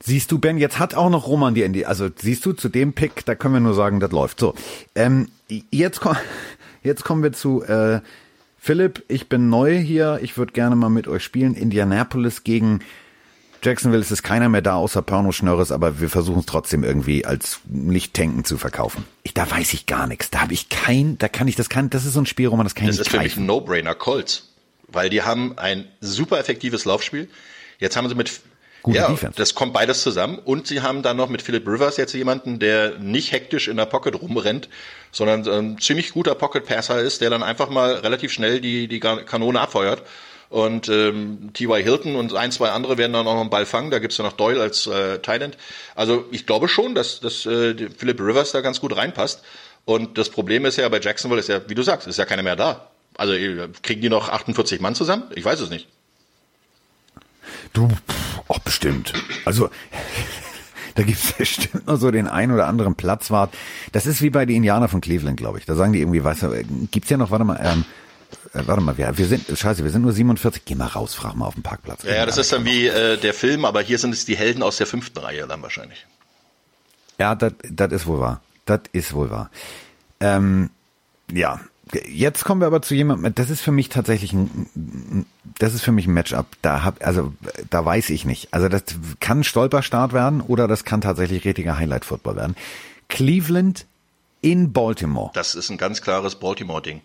Siehst 0.00 0.32
du, 0.32 0.38
Ben, 0.38 0.56
jetzt 0.58 0.78
hat 0.78 0.94
auch 0.94 1.10
noch 1.10 1.26
Roman 1.26 1.54
die 1.54 1.62
Ende. 1.62 1.86
Also 1.86 2.08
siehst 2.16 2.44
du, 2.46 2.54
zu 2.54 2.68
dem 2.68 2.94
Pick, 2.94 3.24
da 3.26 3.34
können 3.34 3.54
wir 3.54 3.60
nur 3.60 3.74
sagen, 3.74 4.00
das 4.00 4.10
läuft. 4.10 4.40
So, 4.40 4.54
ähm, 4.94 5.28
jetzt, 5.70 6.00
komm, 6.00 6.16
jetzt 6.82 7.04
kommen 7.04 7.22
wir 7.22 7.32
zu 7.32 7.62
äh, 7.62 8.00
Philipp, 8.64 9.02
ich 9.08 9.28
bin 9.28 9.48
neu 9.48 9.76
hier, 9.76 10.20
ich 10.22 10.36
würde 10.36 10.52
gerne 10.52 10.76
mal 10.76 10.88
mit 10.88 11.08
euch 11.08 11.24
spielen. 11.24 11.56
Indianapolis 11.56 12.44
gegen 12.44 12.78
Jacksonville, 13.60 14.00
es 14.00 14.12
ist 14.12 14.22
keiner 14.22 14.48
mehr 14.48 14.62
da 14.62 14.76
außer 14.76 15.02
Porno 15.02 15.32
Schnörres, 15.32 15.72
aber 15.72 16.00
wir 16.00 16.08
versuchen 16.08 16.38
es 16.38 16.46
trotzdem 16.46 16.84
irgendwie 16.84 17.26
als 17.26 17.58
nicht 17.64 18.14
tanken 18.14 18.44
zu 18.44 18.58
verkaufen. 18.58 19.04
Ich, 19.24 19.34
da 19.34 19.50
weiß 19.50 19.72
ich 19.72 19.86
gar 19.86 20.06
nichts. 20.06 20.30
Da 20.30 20.42
habe 20.42 20.52
ich 20.52 20.68
kein, 20.68 21.18
da 21.18 21.26
kann 21.26 21.48
ich 21.48 21.56
das 21.56 21.70
kann, 21.70 21.90
das 21.90 22.04
ist 22.04 22.12
so 22.12 22.20
ein 22.20 22.26
Spiel, 22.26 22.52
wo 22.52 22.56
man 22.56 22.64
das 22.64 22.76
kann 22.76 22.86
Das 22.86 23.00
ist 23.00 23.08
für 23.08 23.18
mich 23.18 23.36
ein 23.36 23.46
No-Brainer, 23.46 23.96
Colts. 23.96 24.52
Weil 24.86 25.10
die 25.10 25.22
haben 25.22 25.58
ein 25.58 25.88
super 26.00 26.38
effektives 26.38 26.84
Laufspiel. 26.84 27.28
Jetzt 27.80 27.96
haben 27.96 28.08
sie 28.08 28.14
mit 28.14 28.42
Gute 28.82 28.98
ja, 28.98 29.08
Defense. 29.08 29.36
das 29.36 29.54
kommt 29.54 29.72
beides 29.72 30.02
zusammen. 30.02 30.38
Und 30.38 30.66
sie 30.66 30.80
haben 30.80 31.02
dann 31.02 31.16
noch 31.16 31.28
mit 31.28 31.42
Philip 31.42 31.66
Rivers 31.66 31.96
jetzt 31.96 32.12
jemanden, 32.14 32.58
der 32.58 32.98
nicht 32.98 33.32
hektisch 33.32 33.68
in 33.68 33.76
der 33.76 33.86
Pocket 33.86 34.20
rumrennt, 34.20 34.68
sondern 35.12 35.46
ein 35.48 35.78
ziemlich 35.78 36.12
guter 36.12 36.34
Pocket-Passer 36.34 37.00
ist, 37.00 37.20
der 37.20 37.30
dann 37.30 37.42
einfach 37.42 37.70
mal 37.70 37.94
relativ 37.94 38.32
schnell 38.32 38.60
die, 38.60 38.88
die 38.88 39.00
Kanone 39.00 39.60
abfeuert. 39.60 40.02
Und 40.48 40.88
ähm, 40.90 41.50
T.Y. 41.54 41.82
Hilton 41.82 42.14
und 42.14 42.34
ein, 42.34 42.52
zwei 42.52 42.70
andere 42.70 42.98
werden 42.98 43.14
dann 43.14 43.26
auch 43.26 43.34
noch 43.34 43.40
einen 43.40 43.50
Ball 43.50 43.64
fangen. 43.64 43.90
Da 43.90 44.00
gibt's 44.00 44.18
ja 44.18 44.24
noch 44.24 44.34
Doyle 44.34 44.60
als 44.60 44.86
äh, 44.86 45.18
Thailand. 45.20 45.56
Also 45.94 46.26
ich 46.30 46.44
glaube 46.44 46.68
schon, 46.68 46.94
dass, 46.94 47.20
dass 47.20 47.46
äh, 47.46 47.74
Philip 47.96 48.20
Rivers 48.20 48.52
da 48.52 48.60
ganz 48.60 48.80
gut 48.80 48.94
reinpasst. 48.94 49.42
Und 49.86 50.18
das 50.18 50.28
Problem 50.28 50.66
ist 50.66 50.76
ja 50.76 50.88
bei 50.90 51.00
Jacksonville 51.00 51.40
ist 51.40 51.48
ja, 51.48 51.60
wie 51.68 51.74
du 51.74 51.82
sagst, 51.82 52.06
ist 52.06 52.18
ja 52.18 52.26
keiner 52.26 52.42
mehr 52.42 52.56
da. 52.56 52.90
Also 53.16 53.32
kriegen 53.82 54.02
die 54.02 54.10
noch 54.10 54.28
48 54.28 54.80
Mann 54.80 54.94
zusammen? 54.94 55.24
Ich 55.34 55.44
weiß 55.44 55.60
es 55.60 55.70
nicht. 55.70 55.88
Du, 57.72 57.88
auch 58.48 58.58
bestimmt. 58.58 59.12
Also, 59.44 59.70
da 60.94 61.02
gibt's 61.02 61.32
bestimmt 61.32 61.86
noch 61.86 61.96
so 61.96 62.10
den 62.10 62.28
einen 62.28 62.52
oder 62.52 62.66
anderen 62.66 62.94
Platzwart. 62.94 63.54
Das 63.92 64.06
ist 64.06 64.22
wie 64.22 64.30
bei 64.30 64.44
den 64.46 64.56
Indianer 64.56 64.88
von 64.88 65.00
Cleveland, 65.00 65.36
glaube 65.36 65.58
ich. 65.58 65.66
Da 65.66 65.74
sagen 65.74 65.92
die 65.92 66.00
irgendwie, 66.00 66.22
weißt 66.22 66.42
du, 66.42 66.64
gibt's 66.90 67.10
ja 67.10 67.16
noch, 67.16 67.30
warte 67.30 67.44
mal, 67.44 67.60
ähm, 67.62 67.84
äh, 68.54 68.66
warte 68.66 68.82
mal, 68.82 68.98
wir, 68.98 69.16
wir 69.16 69.26
sind, 69.26 69.46
scheiße, 69.46 69.84
wir 69.84 69.90
sind 69.90 70.02
nur 70.02 70.12
47. 70.12 70.64
Geh 70.64 70.74
mal 70.74 70.86
raus, 70.86 71.14
frag 71.14 71.34
mal 71.34 71.46
auf 71.46 71.54
dem 71.54 71.62
Parkplatz. 71.62 72.02
Ja, 72.02 72.14
ja 72.14 72.26
das 72.26 72.36
ist 72.36 72.52
dann 72.52 72.64
wie 72.64 72.86
äh, 72.86 73.16
der 73.16 73.34
Film, 73.34 73.64
aber 73.64 73.80
hier 73.80 73.98
sind 73.98 74.12
es 74.12 74.24
die 74.24 74.36
Helden 74.36 74.62
aus 74.62 74.76
der 74.76 74.86
fünften 74.86 75.18
Reihe 75.18 75.46
dann 75.46 75.62
wahrscheinlich. 75.62 76.06
Ja, 77.18 77.34
das 77.34 77.92
ist 77.92 78.06
wohl 78.06 78.20
wahr. 78.20 78.42
Das 78.64 78.80
ist 78.92 79.14
wohl 79.14 79.30
wahr. 79.30 79.50
Ähm, 80.20 80.70
ja, 81.30 81.60
Jetzt 82.06 82.44
kommen 82.44 82.60
wir 82.60 82.66
aber 82.66 82.80
zu 82.80 82.94
jemandem, 82.94 83.34
das 83.34 83.50
ist 83.50 83.60
für 83.60 83.72
mich 83.72 83.88
tatsächlich 83.88 84.32
ein, 84.32 85.26
das 85.58 85.74
ist 85.74 85.82
für 85.82 85.92
mich 85.92 86.06
ein 86.06 86.14
Matchup. 86.14 86.46
Da 86.62 86.84
hab, 86.84 87.04
also, 87.04 87.34
da 87.68 87.84
weiß 87.84 88.10
ich 88.10 88.24
nicht. 88.24 88.48
Also, 88.52 88.68
das 88.68 88.82
kann 89.20 89.40
ein 89.40 89.44
Stolperstart 89.44 90.12
werden 90.12 90.40
oder 90.40 90.68
das 90.68 90.84
kann 90.84 91.00
tatsächlich 91.00 91.44
richtiger 91.44 91.78
Highlight-Football 91.78 92.36
werden. 92.36 92.56
Cleveland 93.08 93.86
in 94.40 94.72
Baltimore. 94.72 95.30
Das 95.34 95.54
ist 95.54 95.70
ein 95.70 95.78
ganz 95.78 96.02
klares 96.02 96.36
Baltimore-Ding. 96.36 97.02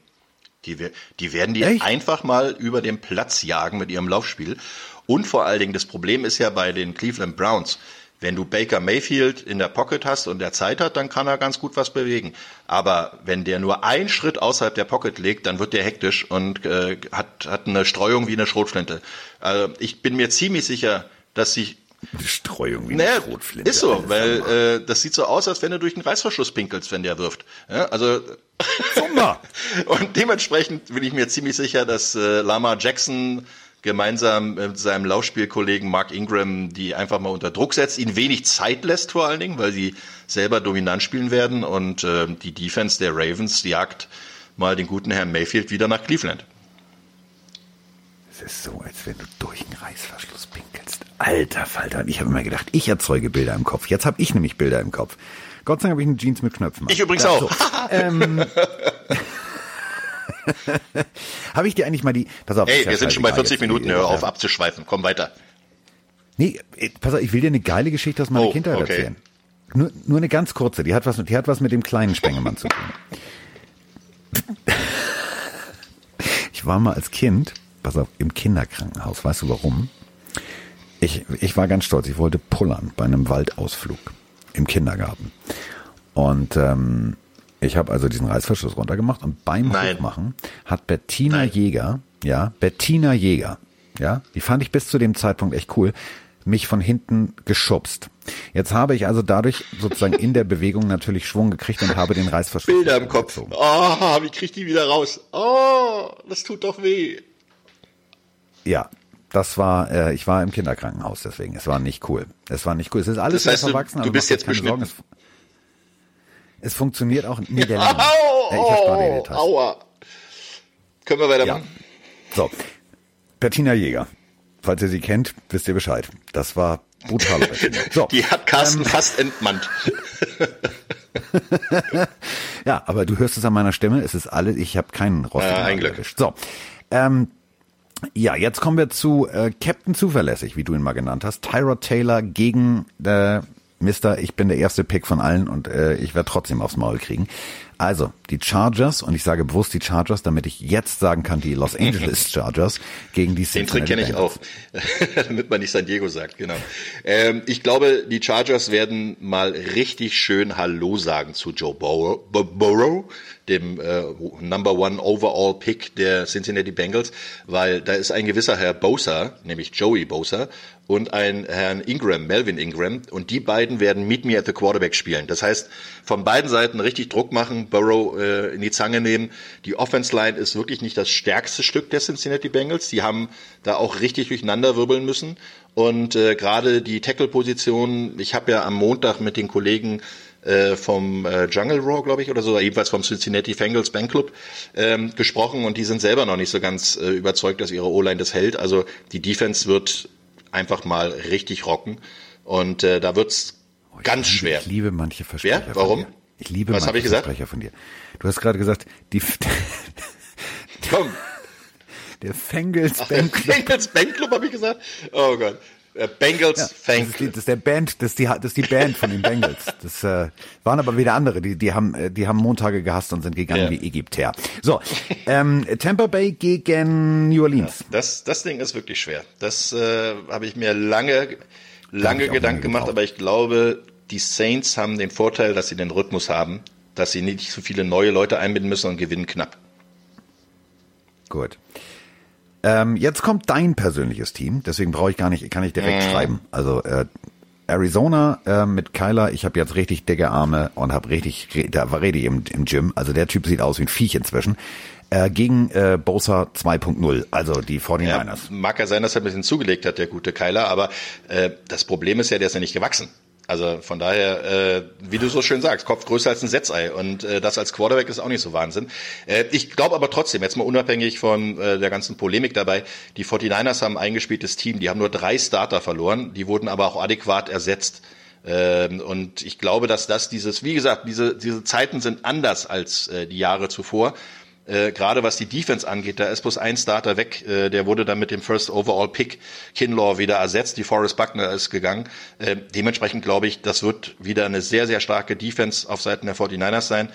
Die, 0.66 0.78
die 1.20 1.34
werden 1.34 1.54
die 1.54 1.64
Echt? 1.64 1.84
einfach 1.84 2.24
mal 2.24 2.52
über 2.58 2.82
den 2.82 3.00
Platz 3.00 3.44
jagen 3.44 3.78
mit 3.78 3.92
ihrem 3.92 4.08
Laufspiel. 4.08 4.58
Und 5.06 5.26
vor 5.26 5.46
allen 5.46 5.60
Dingen, 5.60 5.74
das 5.74 5.86
Problem 5.86 6.26
ist 6.26 6.38
ja 6.38 6.50
bei 6.50 6.72
den 6.72 6.94
Cleveland 6.94 7.38
Browns, 7.38 7.80
Wenn 8.20 8.36
du 8.36 8.46
Baker 8.46 8.80
Mayfield 8.80 9.42
in 9.42 9.60
der 9.60 9.68
Pocket 9.68 10.04
hast 10.06 10.28
und 10.28 10.40
der 10.40 10.52
Zeit 10.52 10.82
hat, 10.82 10.98
dann 10.98 11.08
kann 11.08 11.28
er 11.28 11.38
ganz 11.38 11.60
gut 11.60 11.76
was 11.76 11.92
bewegen. 11.92 12.34
Aber 12.66 13.20
wenn 13.24 13.44
der 13.44 13.60
nur 13.60 13.84
einen 13.84 14.10
Schritt 14.10 14.42
außerhalb 14.42 14.74
der 14.74 14.86
Pocket 14.86 15.20
legt, 15.20 15.46
dann 15.46 15.60
wird 15.60 15.74
der 15.74 15.84
hektisch 15.84 16.30
und 16.30 16.66
äh, 16.66 16.98
hat, 17.12 17.46
hat 17.46 17.68
eine 17.68 17.86
Streuung 17.86 18.28
wie 18.28 18.34
eine 18.34 18.48
Schrotflinte. 18.48 19.02
Also 19.40 19.72
ich 19.78 20.02
bin 20.02 20.16
mir 20.16 20.30
ziemlich 20.32 20.66
sicher, 20.66 21.06
dass 21.36 21.54
sich 21.54 21.78
Streuung 22.24 22.90
wie 22.90 22.96
naja, 22.96 23.16
eine 23.16 23.22
Schrotflinte. 23.24 23.70
Ist 23.70 23.80
so, 23.80 24.04
weil 24.08 24.80
äh, 24.82 24.86
das 24.86 25.02
sieht 25.02 25.14
so 25.14 25.26
aus, 25.26 25.48
als 25.48 25.62
wenn 25.62 25.72
du 25.72 25.80
durch 25.80 25.96
den 25.96 26.04
Reißverschluss 26.04 26.52
pinkelst, 26.52 26.92
wenn 26.92 27.04
der 27.04 27.18
wirft. 27.18 27.46
Ja, 27.70 27.86
also 27.86 28.22
und 29.86 30.16
dementsprechend 30.16 30.94
bin 30.94 31.04
ich 31.04 31.14
mir 31.14 31.28
ziemlich 31.28 31.56
sicher, 31.56 31.86
dass 31.86 32.16
äh, 32.16 32.42
Lama 32.42 32.78
Jackson 32.80 33.46
gemeinsam 33.82 34.56
mit 34.56 34.78
seinem 34.80 35.06
Laufspielkollegen 35.06 35.90
Mark 35.90 36.12
Ingram 36.12 36.74
die 36.74 36.96
einfach 36.96 37.20
mal 37.20 37.30
unter 37.30 37.52
Druck 37.52 37.74
setzt, 37.74 37.98
ihn 38.00 38.16
wenig 38.16 38.46
Zeit 38.46 38.84
lässt 38.84 39.12
vor 39.12 39.28
allen 39.28 39.40
Dingen, 39.40 39.58
weil 39.58 39.72
sie 39.72 39.96
selber 40.26 40.60
dominant 40.60 41.04
spielen 41.04 41.32
werden 41.32 41.64
und 41.64 42.04
äh, 42.04 42.28
die 42.28 42.54
Defense 42.54 43.00
der 43.00 43.16
Ravens 43.16 43.64
jagt 43.64 44.08
mal 44.58 44.76
den 44.76 44.88
guten 44.88 45.12
Herrn 45.12 45.32
Mayfield 45.32 45.70
wieder 45.72 45.88
nach 45.88 46.04
Cleveland. 46.04 46.46
Es 48.32 48.42
ist 48.42 48.64
so, 48.64 48.82
als 48.86 49.06
wenn 49.06 49.18
du 49.18 49.26
durch 49.40 49.64
den 49.64 49.74
Reißverschluss 49.74 50.48
pinkelst. 50.48 51.06
Alter 51.18 51.66
Falter. 51.66 52.08
Ich 52.08 52.20
habe 52.20 52.30
immer 52.30 52.44
gedacht, 52.44 52.68
ich 52.72 52.88
erzeuge 52.88 53.30
Bilder 53.32 53.56
im 53.56 53.64
Kopf. 53.64 53.88
Jetzt 53.88 54.06
habe 54.06 54.22
ich 54.22 54.34
nämlich 54.34 54.58
Bilder 54.58 54.80
im 54.80 54.92
Kopf. 54.92 55.18
Gott 55.66 55.82
sei 55.82 55.88
Dank 55.88 55.94
habe 55.94 56.02
ich 56.04 56.08
eine 56.08 56.18
Jeans 56.18 56.44
mit 56.44 56.54
Knöpfen. 56.54 56.88
Ich 56.90 57.00
übrigens 57.00 57.24
Ja, 57.24 57.30
auch. 57.32 57.52
So. 57.52 57.70
ähm, 57.90 58.46
habe 61.54 61.68
ich 61.68 61.76
dir 61.76 61.86
eigentlich 61.88 62.04
mal 62.04 62.14
die... 62.14 62.28
Pass 62.46 62.58
auf. 62.58 62.70
ja 62.70 62.90
wir 62.90 62.98
sind 62.98 63.14
schon 63.14 63.24
bei 63.24 63.30
scheißegal 63.30 63.46
40 63.46 63.52
jetzt. 63.52 63.62
Minuten, 63.62 63.90
hör 63.90 64.08
auf 64.08 64.22
Ja. 64.22 64.28
abzuschweifen. 64.28 64.86
Komm 64.88 65.04
weiter. 65.04 65.32
Nee, 66.38 66.60
äh, 66.76 66.90
pass 67.02 67.14
auf, 67.14 67.22
ich 67.22 67.34
will 67.34 67.42
dir 67.42 67.48
eine 67.48 67.60
geile 67.60 67.92
Geschichte 67.92 68.22
aus 68.22 68.30
meiner 68.30 68.48
Oh, 68.48 68.52
Kindheit 68.52 68.76
okay. 68.78 68.92
erzählen. 68.94 69.16
Nur, 69.74 69.92
nur 70.06 70.18
eine 70.18 70.30
ganz 70.30 70.54
kurze, 70.54 70.84
die 70.84 70.94
hat 70.96 71.06
was, 71.06 71.18
die 71.24 71.36
hat 71.38 71.48
was 71.48 71.60
mit 71.60 71.72
dem 71.72 71.84
kleinen 71.84 72.16
Spengemann 72.16 72.58
zu 72.58 72.68
tun. 72.68 72.80
Ich 76.54 76.66
war 76.66 76.80
mal 76.80 76.94
als 76.96 77.12
Kind, 77.12 77.54
pass 77.84 77.96
auf, 77.98 78.08
im 78.18 78.34
Kinderkrankenhaus. 78.34 79.24
Weißt 79.24 79.44
du 79.44 79.50
warum? 79.50 79.90
Ich, 81.00 81.24
ich 81.40 81.56
war 81.56 81.68
ganz 81.68 81.86
stolz. 81.86 82.08
Ich 82.08 82.18
wollte 82.18 82.40
pullern 82.40 82.92
bei 82.98 83.06
einem 83.06 83.30
Waldausflug 83.30 84.00
im 84.54 84.66
Kindergarten. 84.66 85.32
Und 86.16 86.58
ähm, 86.58 87.16
ich 87.60 87.78
habe 87.78 87.92
also 87.92 88.08
diesen 88.10 88.28
Reißverschluss 88.28 88.78
runtergemacht 88.78 89.24
und 89.24 89.44
beim 89.46 89.70
Nein. 89.70 89.96
Hochmachen 89.98 90.36
hat 90.66 90.88
Bettina 90.88 91.38
Nein. 91.38 91.50
Jäger, 91.52 92.00
ja, 92.24 92.54
Bettina 92.60 93.14
Jäger, 93.14 93.58
ja, 94.00 94.22
die 94.36 94.42
fand 94.42 94.62
ich 94.64 94.72
bis 94.72 94.88
zu 94.88 94.98
dem 94.98 95.16
Zeitpunkt 95.16 95.56
echt 95.56 95.76
cool, 95.78 95.94
mich 96.46 96.68
von 96.68 96.80
hinten 96.80 97.34
geschubst. 97.46 98.10
Jetzt 98.54 98.74
habe 98.74 98.96
ich 98.96 99.06
also 99.08 99.22
dadurch 99.22 99.66
sozusagen 99.80 100.14
in 100.14 100.34
der 100.34 100.44
Bewegung 100.46 100.88
natürlich 100.88 101.28
Schwung 101.28 101.50
gekriegt 101.52 101.82
und 101.82 101.96
habe 101.96 102.14
den 102.14 102.28
Reißverschluss. 102.28 102.74
Bilder 102.76 102.98
im 102.98 103.08
Kopf. 103.10 103.36
gezogen. 103.36 103.52
Oh, 103.56 104.22
wie 104.22 104.30
krieg 104.30 104.44
ich 104.44 104.52
die 104.54 104.66
wieder 104.66 104.88
raus? 104.88 105.20
Oh, 105.34 106.10
das 106.30 106.44
tut 106.44 106.64
doch 106.64 106.82
weh. 106.82 107.18
Ja, 108.66 108.90
das 109.30 109.58
war, 109.58 109.92
äh, 109.92 110.14
ich 110.14 110.28
war 110.28 110.42
im 110.44 110.52
Kinderkrankenhaus, 110.52 111.22
deswegen. 111.24 111.56
Es 111.56 111.68
war 111.68 111.80
nicht 111.80 112.08
cool. 112.10 112.26
Es 112.50 112.66
war 112.66 112.76
nicht 112.76 112.94
cool. 112.96 113.02
Es 113.02 113.08
ist 113.08 113.18
alles 113.18 113.44
Das 113.44 113.52
heißt, 113.54 113.62
sehr 113.62 113.68
du- 113.70 113.74
verwachsen. 113.74 113.98
du 113.98 114.04
aber 114.04 114.12
bist 114.12 114.30
jetzt 114.30 114.46
keine 114.46 114.58
Sorgen. 114.58 114.88
Es, 116.62 116.74
funktioniert 116.74 117.26
auch 117.26 117.40
in 117.40 117.56
der 117.56 117.68
Länge. 117.68 117.82
Au, 118.00 118.52
Ja, 118.52 118.58
ich 118.58 118.80
dir 118.80 118.92
au, 118.92 119.18
Details. 119.22 119.38
aua. 119.40 119.78
Können 121.06 121.20
wir 121.22 121.30
weitermachen? 121.30 121.68
So, 122.36 122.50
Bettina 123.40 123.74
Jäger. 123.74 124.08
Falls 124.62 124.82
ihr 124.82 124.88
sie 124.90 125.00
kennt, 125.00 125.34
wisst 125.50 125.68
ihr 125.68 125.74
Bescheid. 125.74 126.10
Das 126.34 126.56
war 126.56 126.82
brutal. 127.08 127.40
So, 127.92 128.08
Die 128.08 128.26
hat 128.26 128.46
Carsten 128.48 128.80
Ähm. 128.80 128.86
fast 128.86 129.20
entmannt. 129.20 129.70
ja, 132.66 132.84
aber 132.86 133.06
du 133.06 133.18
hörst 133.18 133.38
es 133.38 133.46
an 133.46 133.54
meiner 133.54 133.72
Stimme. 133.72 134.02
Es 134.02 134.14
ist 134.16 134.28
alles. 134.28 134.56
Ich 134.58 134.78
habe 134.78 134.88
keinen 134.92 135.26
rostigen 135.26 135.58
Ja, 135.58 135.66
ein 135.66 135.80
Glück. 135.80 135.94
erwischt. 135.94 136.18
So, 136.18 136.34
ähm, 136.92 137.30
ja, 138.14 138.36
jetzt 138.36 138.62
kommen 138.62 138.78
wir 138.78 138.90
zu 138.90 139.28
äh, 139.28 139.52
Captain 139.62 139.96
Zuverlässig, 139.96 140.56
wie 140.56 140.64
du 140.64 140.74
ihn 140.76 140.82
mal 140.82 140.94
genannt 140.94 141.24
hast. 141.24 141.42
Tyrod 141.44 141.82
Taylor 141.82 142.22
gegen 142.22 142.86
äh, 143.04 143.40
Mister, 143.80 144.20
ich 144.20 144.36
bin 144.36 144.48
der 144.48 144.58
erste 144.58 144.84
Pick 144.84 145.06
von 145.06 145.22
allen 145.22 145.48
und 145.48 145.68
äh, 145.68 145.96
ich 145.96 146.16
werde 146.16 146.30
trotzdem 146.30 146.62
aufs 146.62 146.78
Maul 146.78 146.98
kriegen. 146.98 147.28
Also, 147.78 148.12
die 148.30 148.40
Chargers, 148.42 149.04
und 149.04 149.14
ich 149.14 149.24
sage 149.24 149.46
bewusst 149.46 149.74
die 149.74 149.82
Chargers, 149.82 150.24
damit 150.24 150.46
ich 150.48 150.60
jetzt 150.60 151.00
sagen 151.00 151.24
kann, 151.24 151.42
die 151.42 151.54
Los 151.54 151.76
Angeles 151.76 152.30
Chargers 152.32 152.80
gegen 153.14 153.36
die 153.36 153.44
Den 153.46 153.68
Trick 153.68 153.86
Cincinnati 153.86 153.94
kenne 153.94 154.02
ich 154.10 154.16
auch, 154.16 154.36
damit 155.28 155.50
man 155.50 155.62
nicht 155.62 155.72
San 155.72 155.86
Diego 155.86 156.08
sagt, 156.08 156.38
genau. 156.38 156.56
Ähm, 157.04 157.44
ich 157.46 157.62
glaube, 157.62 158.06
die 158.10 158.22
Chargers 158.22 158.72
werden 158.72 159.16
mal 159.20 159.52
richtig 159.52 160.18
schön 160.18 160.58
Hallo 160.58 160.98
sagen 160.98 161.34
zu 161.34 161.52
Joe 161.52 161.74
Burrow, 161.74 162.20
Bur- 162.32 162.46
Burrow 162.58 163.06
dem 163.48 163.80
äh, 163.80 164.04
Number 164.42 164.74
One 164.74 165.02
Overall 165.02 165.54
Pick 165.58 165.96
der 165.96 166.26
Cincinnati 166.26 166.72
Bengals, 166.72 167.12
weil 167.46 167.82
da 167.82 167.94
ist 167.94 168.12
ein 168.12 168.26
gewisser 168.26 168.58
Herr 168.58 168.74
Bosa, 168.74 169.38
nämlich 169.46 169.72
Joey 169.74 170.04
Bosa, 170.06 170.50
und 170.86 171.14
ein 171.14 171.46
Herrn 171.46 171.82
Ingram, 171.82 172.28
Melvin 172.28 172.58
Ingram, 172.58 173.02
und 173.12 173.30
die 173.30 173.40
beiden 173.40 173.80
werden 173.80 174.08
Meet 174.08 174.26
Me 174.26 174.38
at 174.38 174.46
the 174.46 174.54
Quarterback 174.54 174.96
spielen. 174.96 175.28
Das 175.28 175.42
heißt, 175.42 175.70
von 176.08 176.24
beiden 176.24 176.50
Seiten 176.50 176.80
richtig 176.80 177.10
Druck 177.10 177.34
machen, 177.34 177.68
Burrow 177.68 178.18
äh, 178.18 178.56
in 178.56 178.62
die 178.62 178.72
Zange 178.72 179.02
nehmen. 179.02 179.30
Die 179.66 179.76
Offense 179.76 180.16
Line 180.16 180.38
ist 180.38 180.56
wirklich 180.56 180.82
nicht 180.82 180.98
das 180.98 181.10
stärkste 181.10 181.64
Stück 181.64 181.90
der 181.90 182.00
Cincinnati 182.00 182.48
Bengals. 182.48 182.88
Die 182.88 183.02
haben 183.02 183.28
da 183.64 183.76
auch 183.76 184.00
richtig 184.00 184.30
durcheinander 184.30 184.78
wirbeln 184.78 185.06
müssen. 185.06 185.38
Und 185.76 186.16
äh, 186.16 186.36
gerade 186.36 186.82
die 186.82 187.02
Tackle-Position, 187.02 188.20
ich 188.20 188.34
habe 188.34 188.54
ja 188.54 188.64
am 188.64 188.74
Montag 188.74 189.20
mit 189.20 189.36
den 189.36 189.50
Kollegen 189.50 190.02
äh, 190.44 190.78
vom 190.78 191.26
äh, 191.26 191.46
Jungle 191.46 191.80
Raw, 191.80 192.02
glaube 192.04 192.22
ich, 192.22 192.32
oder 192.32 192.42
so, 192.42 192.58
jedenfalls 192.58 192.90
vom 192.90 193.04
Cincinnati 193.04 193.54
Bengals 193.54 193.90
Bank 193.90 194.10
Club 194.10 194.32
ähm, 194.76 195.14
gesprochen 195.16 195.66
und 195.66 195.78
die 195.78 195.84
sind 195.84 196.00
selber 196.00 196.26
noch 196.26 196.38
nicht 196.38 196.50
so 196.50 196.62
ganz 196.62 196.96
äh, 196.96 197.10
überzeugt, 197.10 197.60
dass 197.60 197.70
ihre 197.70 197.88
O-Line 197.88 198.18
das 198.18 198.34
hält. 198.34 198.58
Also 198.58 198.86
die 199.12 199.22
Defense 199.22 199.68
wird 199.68 200.08
einfach 200.52 200.86
mal 200.86 201.10
richtig 201.10 201.66
rocken 201.66 201.98
und 202.46 202.84
äh, 202.84 203.02
da 203.02 203.18
wird's 203.18 203.57
Oh, 203.98 204.02
ganz 204.04 204.28
liebe- 204.28 204.38
schwer. 204.40 204.60
Ich 204.62 204.68
liebe 204.68 204.92
manche 204.92 205.24
Versprecher. 205.24 205.64
Wer? 205.66 205.76
Warum? 205.76 206.04
Von 206.04 206.12
dir. 206.12 206.18
Ich 206.40 206.50
liebe 206.50 206.74
Was 206.74 206.86
manche 206.86 206.98
ich 207.00 207.04
gesagt? 207.04 207.24
Versprecher 207.26 207.48
von 207.48 207.60
dir. 207.60 207.72
Du 208.20 208.28
hast 208.28 208.40
gerade 208.40 208.60
gesagt, 208.60 208.86
die, 209.12 209.22
Komm, 210.90 211.10
der 212.22 212.34
Fengels 212.34 213.00
Bank 213.08 213.32
Club. 213.34 213.56
Bengals 213.58 213.88
Bank 213.88 214.14
Club 214.16 214.32
habe 214.32 214.46
ich 214.46 214.52
gesagt. 214.52 214.82
Oh 215.12 215.36
Gott. 215.38 215.60
Äh, 215.96 216.08
Bengals 216.20 216.60
Ja, 216.60 216.68
Fan 216.68 217.00
das, 217.00 217.08
ist 217.08 217.14
die, 217.14 217.18
Club. 217.24 217.30
das 217.34 217.38
ist 217.40 217.48
der 217.48 217.56
Band, 217.56 218.02
das 218.04 218.12
ist 218.12 218.20
die, 218.20 218.26
das 218.26 218.46
ist 218.46 218.58
die 218.58 218.62
Band 218.62 218.96
von 218.98 219.10
den 219.10 219.24
Bengals. 219.24 219.66
Das 219.82 220.04
äh, 220.04 220.30
waren 220.64 220.80
aber 220.80 220.96
wieder 220.96 221.14
andere, 221.16 221.42
die, 221.42 221.56
die 221.56 221.74
haben, 221.74 221.96
äh, 221.96 222.12
die 222.12 222.28
haben 222.28 222.38
Montage 222.38 222.84
gehasst 222.84 223.14
und 223.14 223.24
sind 223.24 223.36
gegangen 223.36 223.64
Ja. 223.64 223.70
wie 223.72 223.88
Ägypter. 223.88 224.32
So, 224.62 224.80
ähm, 225.26 225.66
Tampa 225.80 226.06
Bay 226.06 226.34
gegen 226.34 227.30
New 227.30 227.42
Orleans. 227.42 227.84
Das, 227.90 228.24
das 228.24 228.44
Ding 228.44 228.60
ist 228.60 228.76
wirklich 228.76 229.02
schwer. 229.02 229.24
Das 229.40 229.74
äh, 229.74 230.14
habe 230.30 230.46
ich 230.46 230.56
mir 230.56 230.76
lange, 230.76 231.38
lange 231.92 232.28
Gedanken 232.30 232.62
gemacht, 232.62 232.90
aber 232.90 233.04
ich 233.04 233.16
glaube, 233.16 233.84
die 234.12 234.20
Saints 234.20 234.78
haben 234.78 234.98
den 234.98 235.10
Vorteil, 235.10 235.54
dass 235.54 235.68
sie 235.68 235.76
den 235.76 235.92
Rhythmus 235.92 236.30
haben, 236.30 236.62
dass 236.96 237.12
sie 237.12 237.22
nicht 237.22 237.52
so 237.52 237.62
viele 237.62 237.84
neue 237.84 238.12
Leute 238.12 238.40
einbinden 238.40 238.70
müssen 238.70 238.90
und 238.90 238.98
gewinnen 238.98 239.26
knapp. 239.26 239.58
Gut. 241.30 241.58
Ähm, 242.64 242.96
jetzt 242.96 243.22
kommt 243.22 243.50
dein 243.50 243.76
persönliches 243.76 244.34
Team, 244.34 244.64
deswegen 244.66 244.92
brauche 244.92 245.12
ich 245.12 245.18
gar 245.18 245.30
nicht, 245.30 245.50
kann 245.52 245.64
ich 245.64 245.74
direkt 245.74 246.04
Mhm. 246.06 246.12
schreiben. 246.12 246.40
Also 246.52 246.84
äh, 246.84 247.06
Arizona 247.68 248.40
äh, 248.46 248.66
mit 248.66 248.94
Kyler, 248.94 249.32
ich 249.32 249.46
habe 249.46 249.60
jetzt 249.60 249.76
richtig 249.76 250.06
dicke 250.06 250.30
Arme 250.30 250.72
und 250.76 250.94
habe 250.94 251.10
richtig, 251.10 251.50
da 251.70 251.92
war 251.92 252.02
richtig 252.02 252.24
im, 252.24 252.44
im 252.52 252.66
Gym. 252.66 252.94
Also 252.96 253.14
der 253.14 253.28
Typ 253.28 253.46
sieht 253.46 253.62
aus 253.62 253.78
wie 253.78 253.84
ein 253.84 253.88
Viech 253.90 254.16
inzwischen. 254.16 254.58
Äh, 255.10 255.30
gegen 255.30 255.70
äh, 255.72 255.98
Bosa 256.04 256.50
2.0, 256.54 257.28
also 257.32 257.62
die 257.62 257.80
49ers. 257.80 258.08
Ja, 258.08 258.36
mag 258.50 258.78
ja 258.78 258.88
sein, 258.88 259.04
dass 259.04 259.16
er 259.16 259.22
ein 259.22 259.24
bisschen 259.24 259.44
zugelegt 259.44 259.86
hat, 259.86 260.00
der 260.00 260.08
gute 260.08 260.34
Keiler, 260.34 260.68
aber 260.68 260.90
äh, 261.30 261.52
das 261.70 261.86
Problem 261.86 262.20
ist 262.20 262.30
ja, 262.30 262.38
der 262.40 262.48
ist 262.48 262.54
ja 262.54 262.60
nicht 262.60 262.74
gewachsen. 262.74 263.08
Also 263.48 263.80
von 263.82 263.98
daher, 263.98 264.44
äh, 264.44 264.84
wie 265.00 265.18
du 265.18 265.30
so 265.30 265.42
schön 265.42 265.62
sagst, 265.62 265.86
Kopf 265.86 266.04
größer 266.06 266.30
als 266.30 266.44
ein 266.44 266.50
Setzei 266.50 266.92
und 266.92 267.24
äh, 267.24 267.40
das 267.40 267.58
als 267.58 267.72
Quarterback 267.72 268.10
ist 268.10 268.20
auch 268.20 268.28
nicht 268.28 268.42
so 268.42 268.52
Wahnsinn. 268.52 268.90
Äh, 269.26 269.46
ich 269.52 269.72
glaube 269.72 269.96
aber 269.96 270.10
trotzdem, 270.10 270.42
jetzt 270.42 270.58
mal 270.58 270.66
unabhängig 270.66 271.20
von 271.20 271.58
äh, 271.58 271.80
der 271.80 271.90
ganzen 271.90 272.18
Polemik 272.18 272.54
dabei, 272.54 272.84
die 273.16 273.24
49ers 273.24 273.82
haben 273.82 273.98
ein 273.98 274.04
eingespieltes 274.04 274.58
Team, 274.58 274.80
die 274.80 274.90
haben 274.90 275.00
nur 275.00 275.10
drei 275.10 275.38
Starter 275.38 275.80
verloren, 275.80 276.34
die 276.34 276.48
wurden 276.48 276.68
aber 276.68 276.86
auch 276.86 277.02
adäquat 277.02 277.48
ersetzt. 277.48 278.02
Ähm, 278.46 279.00
und 279.00 279.42
ich 279.44 279.60
glaube, 279.60 279.88
dass 279.88 280.08
das 280.08 280.28
dieses, 280.28 280.64
wie 280.64 280.74
gesagt, 280.74 281.08
diese, 281.08 281.36
diese 281.36 281.64
Zeiten 281.64 282.02
sind 282.02 282.26
anders 282.26 282.66
als 282.66 283.08
äh, 283.08 283.28
die 283.28 283.38
Jahre 283.38 283.70
zuvor. 283.70 284.14
Äh, 284.68 284.92
gerade 284.92 285.24
was 285.24 285.38
die 285.38 285.46
Defense 285.46 285.88
angeht, 285.88 286.20
da 286.20 286.26
ist 286.26 286.42
bloß 286.42 286.58
ein 286.58 286.76
Starter 286.78 287.18
weg. 287.18 287.48
Äh, 287.48 287.70
der 287.70 287.86
wurde 287.86 288.04
dann 288.06 288.20
mit 288.20 288.32
dem 288.32 288.42
First 288.42 288.70
Overall 288.70 289.08
Pick 289.08 289.40
Kinlaw 289.76 290.18
wieder 290.18 290.36
ersetzt. 290.36 290.78
Die 290.78 290.84
Forrest 290.84 291.16
Buckner 291.16 291.52
ist 291.52 291.70
gegangen. 291.70 292.10
Äh, 292.40 292.58
dementsprechend 292.76 293.24
glaube 293.24 293.48
ich, 293.48 293.62
das 293.62 293.82
wird 293.84 294.16
wieder 294.20 294.46
eine 294.46 294.62
sehr, 294.62 294.86
sehr 294.86 295.00
starke 295.00 295.36
Defense 295.36 295.90
auf 295.90 296.02
Seiten 296.02 296.26
der 296.26 296.36
49ers 296.36 296.82
sein. 296.82 297.10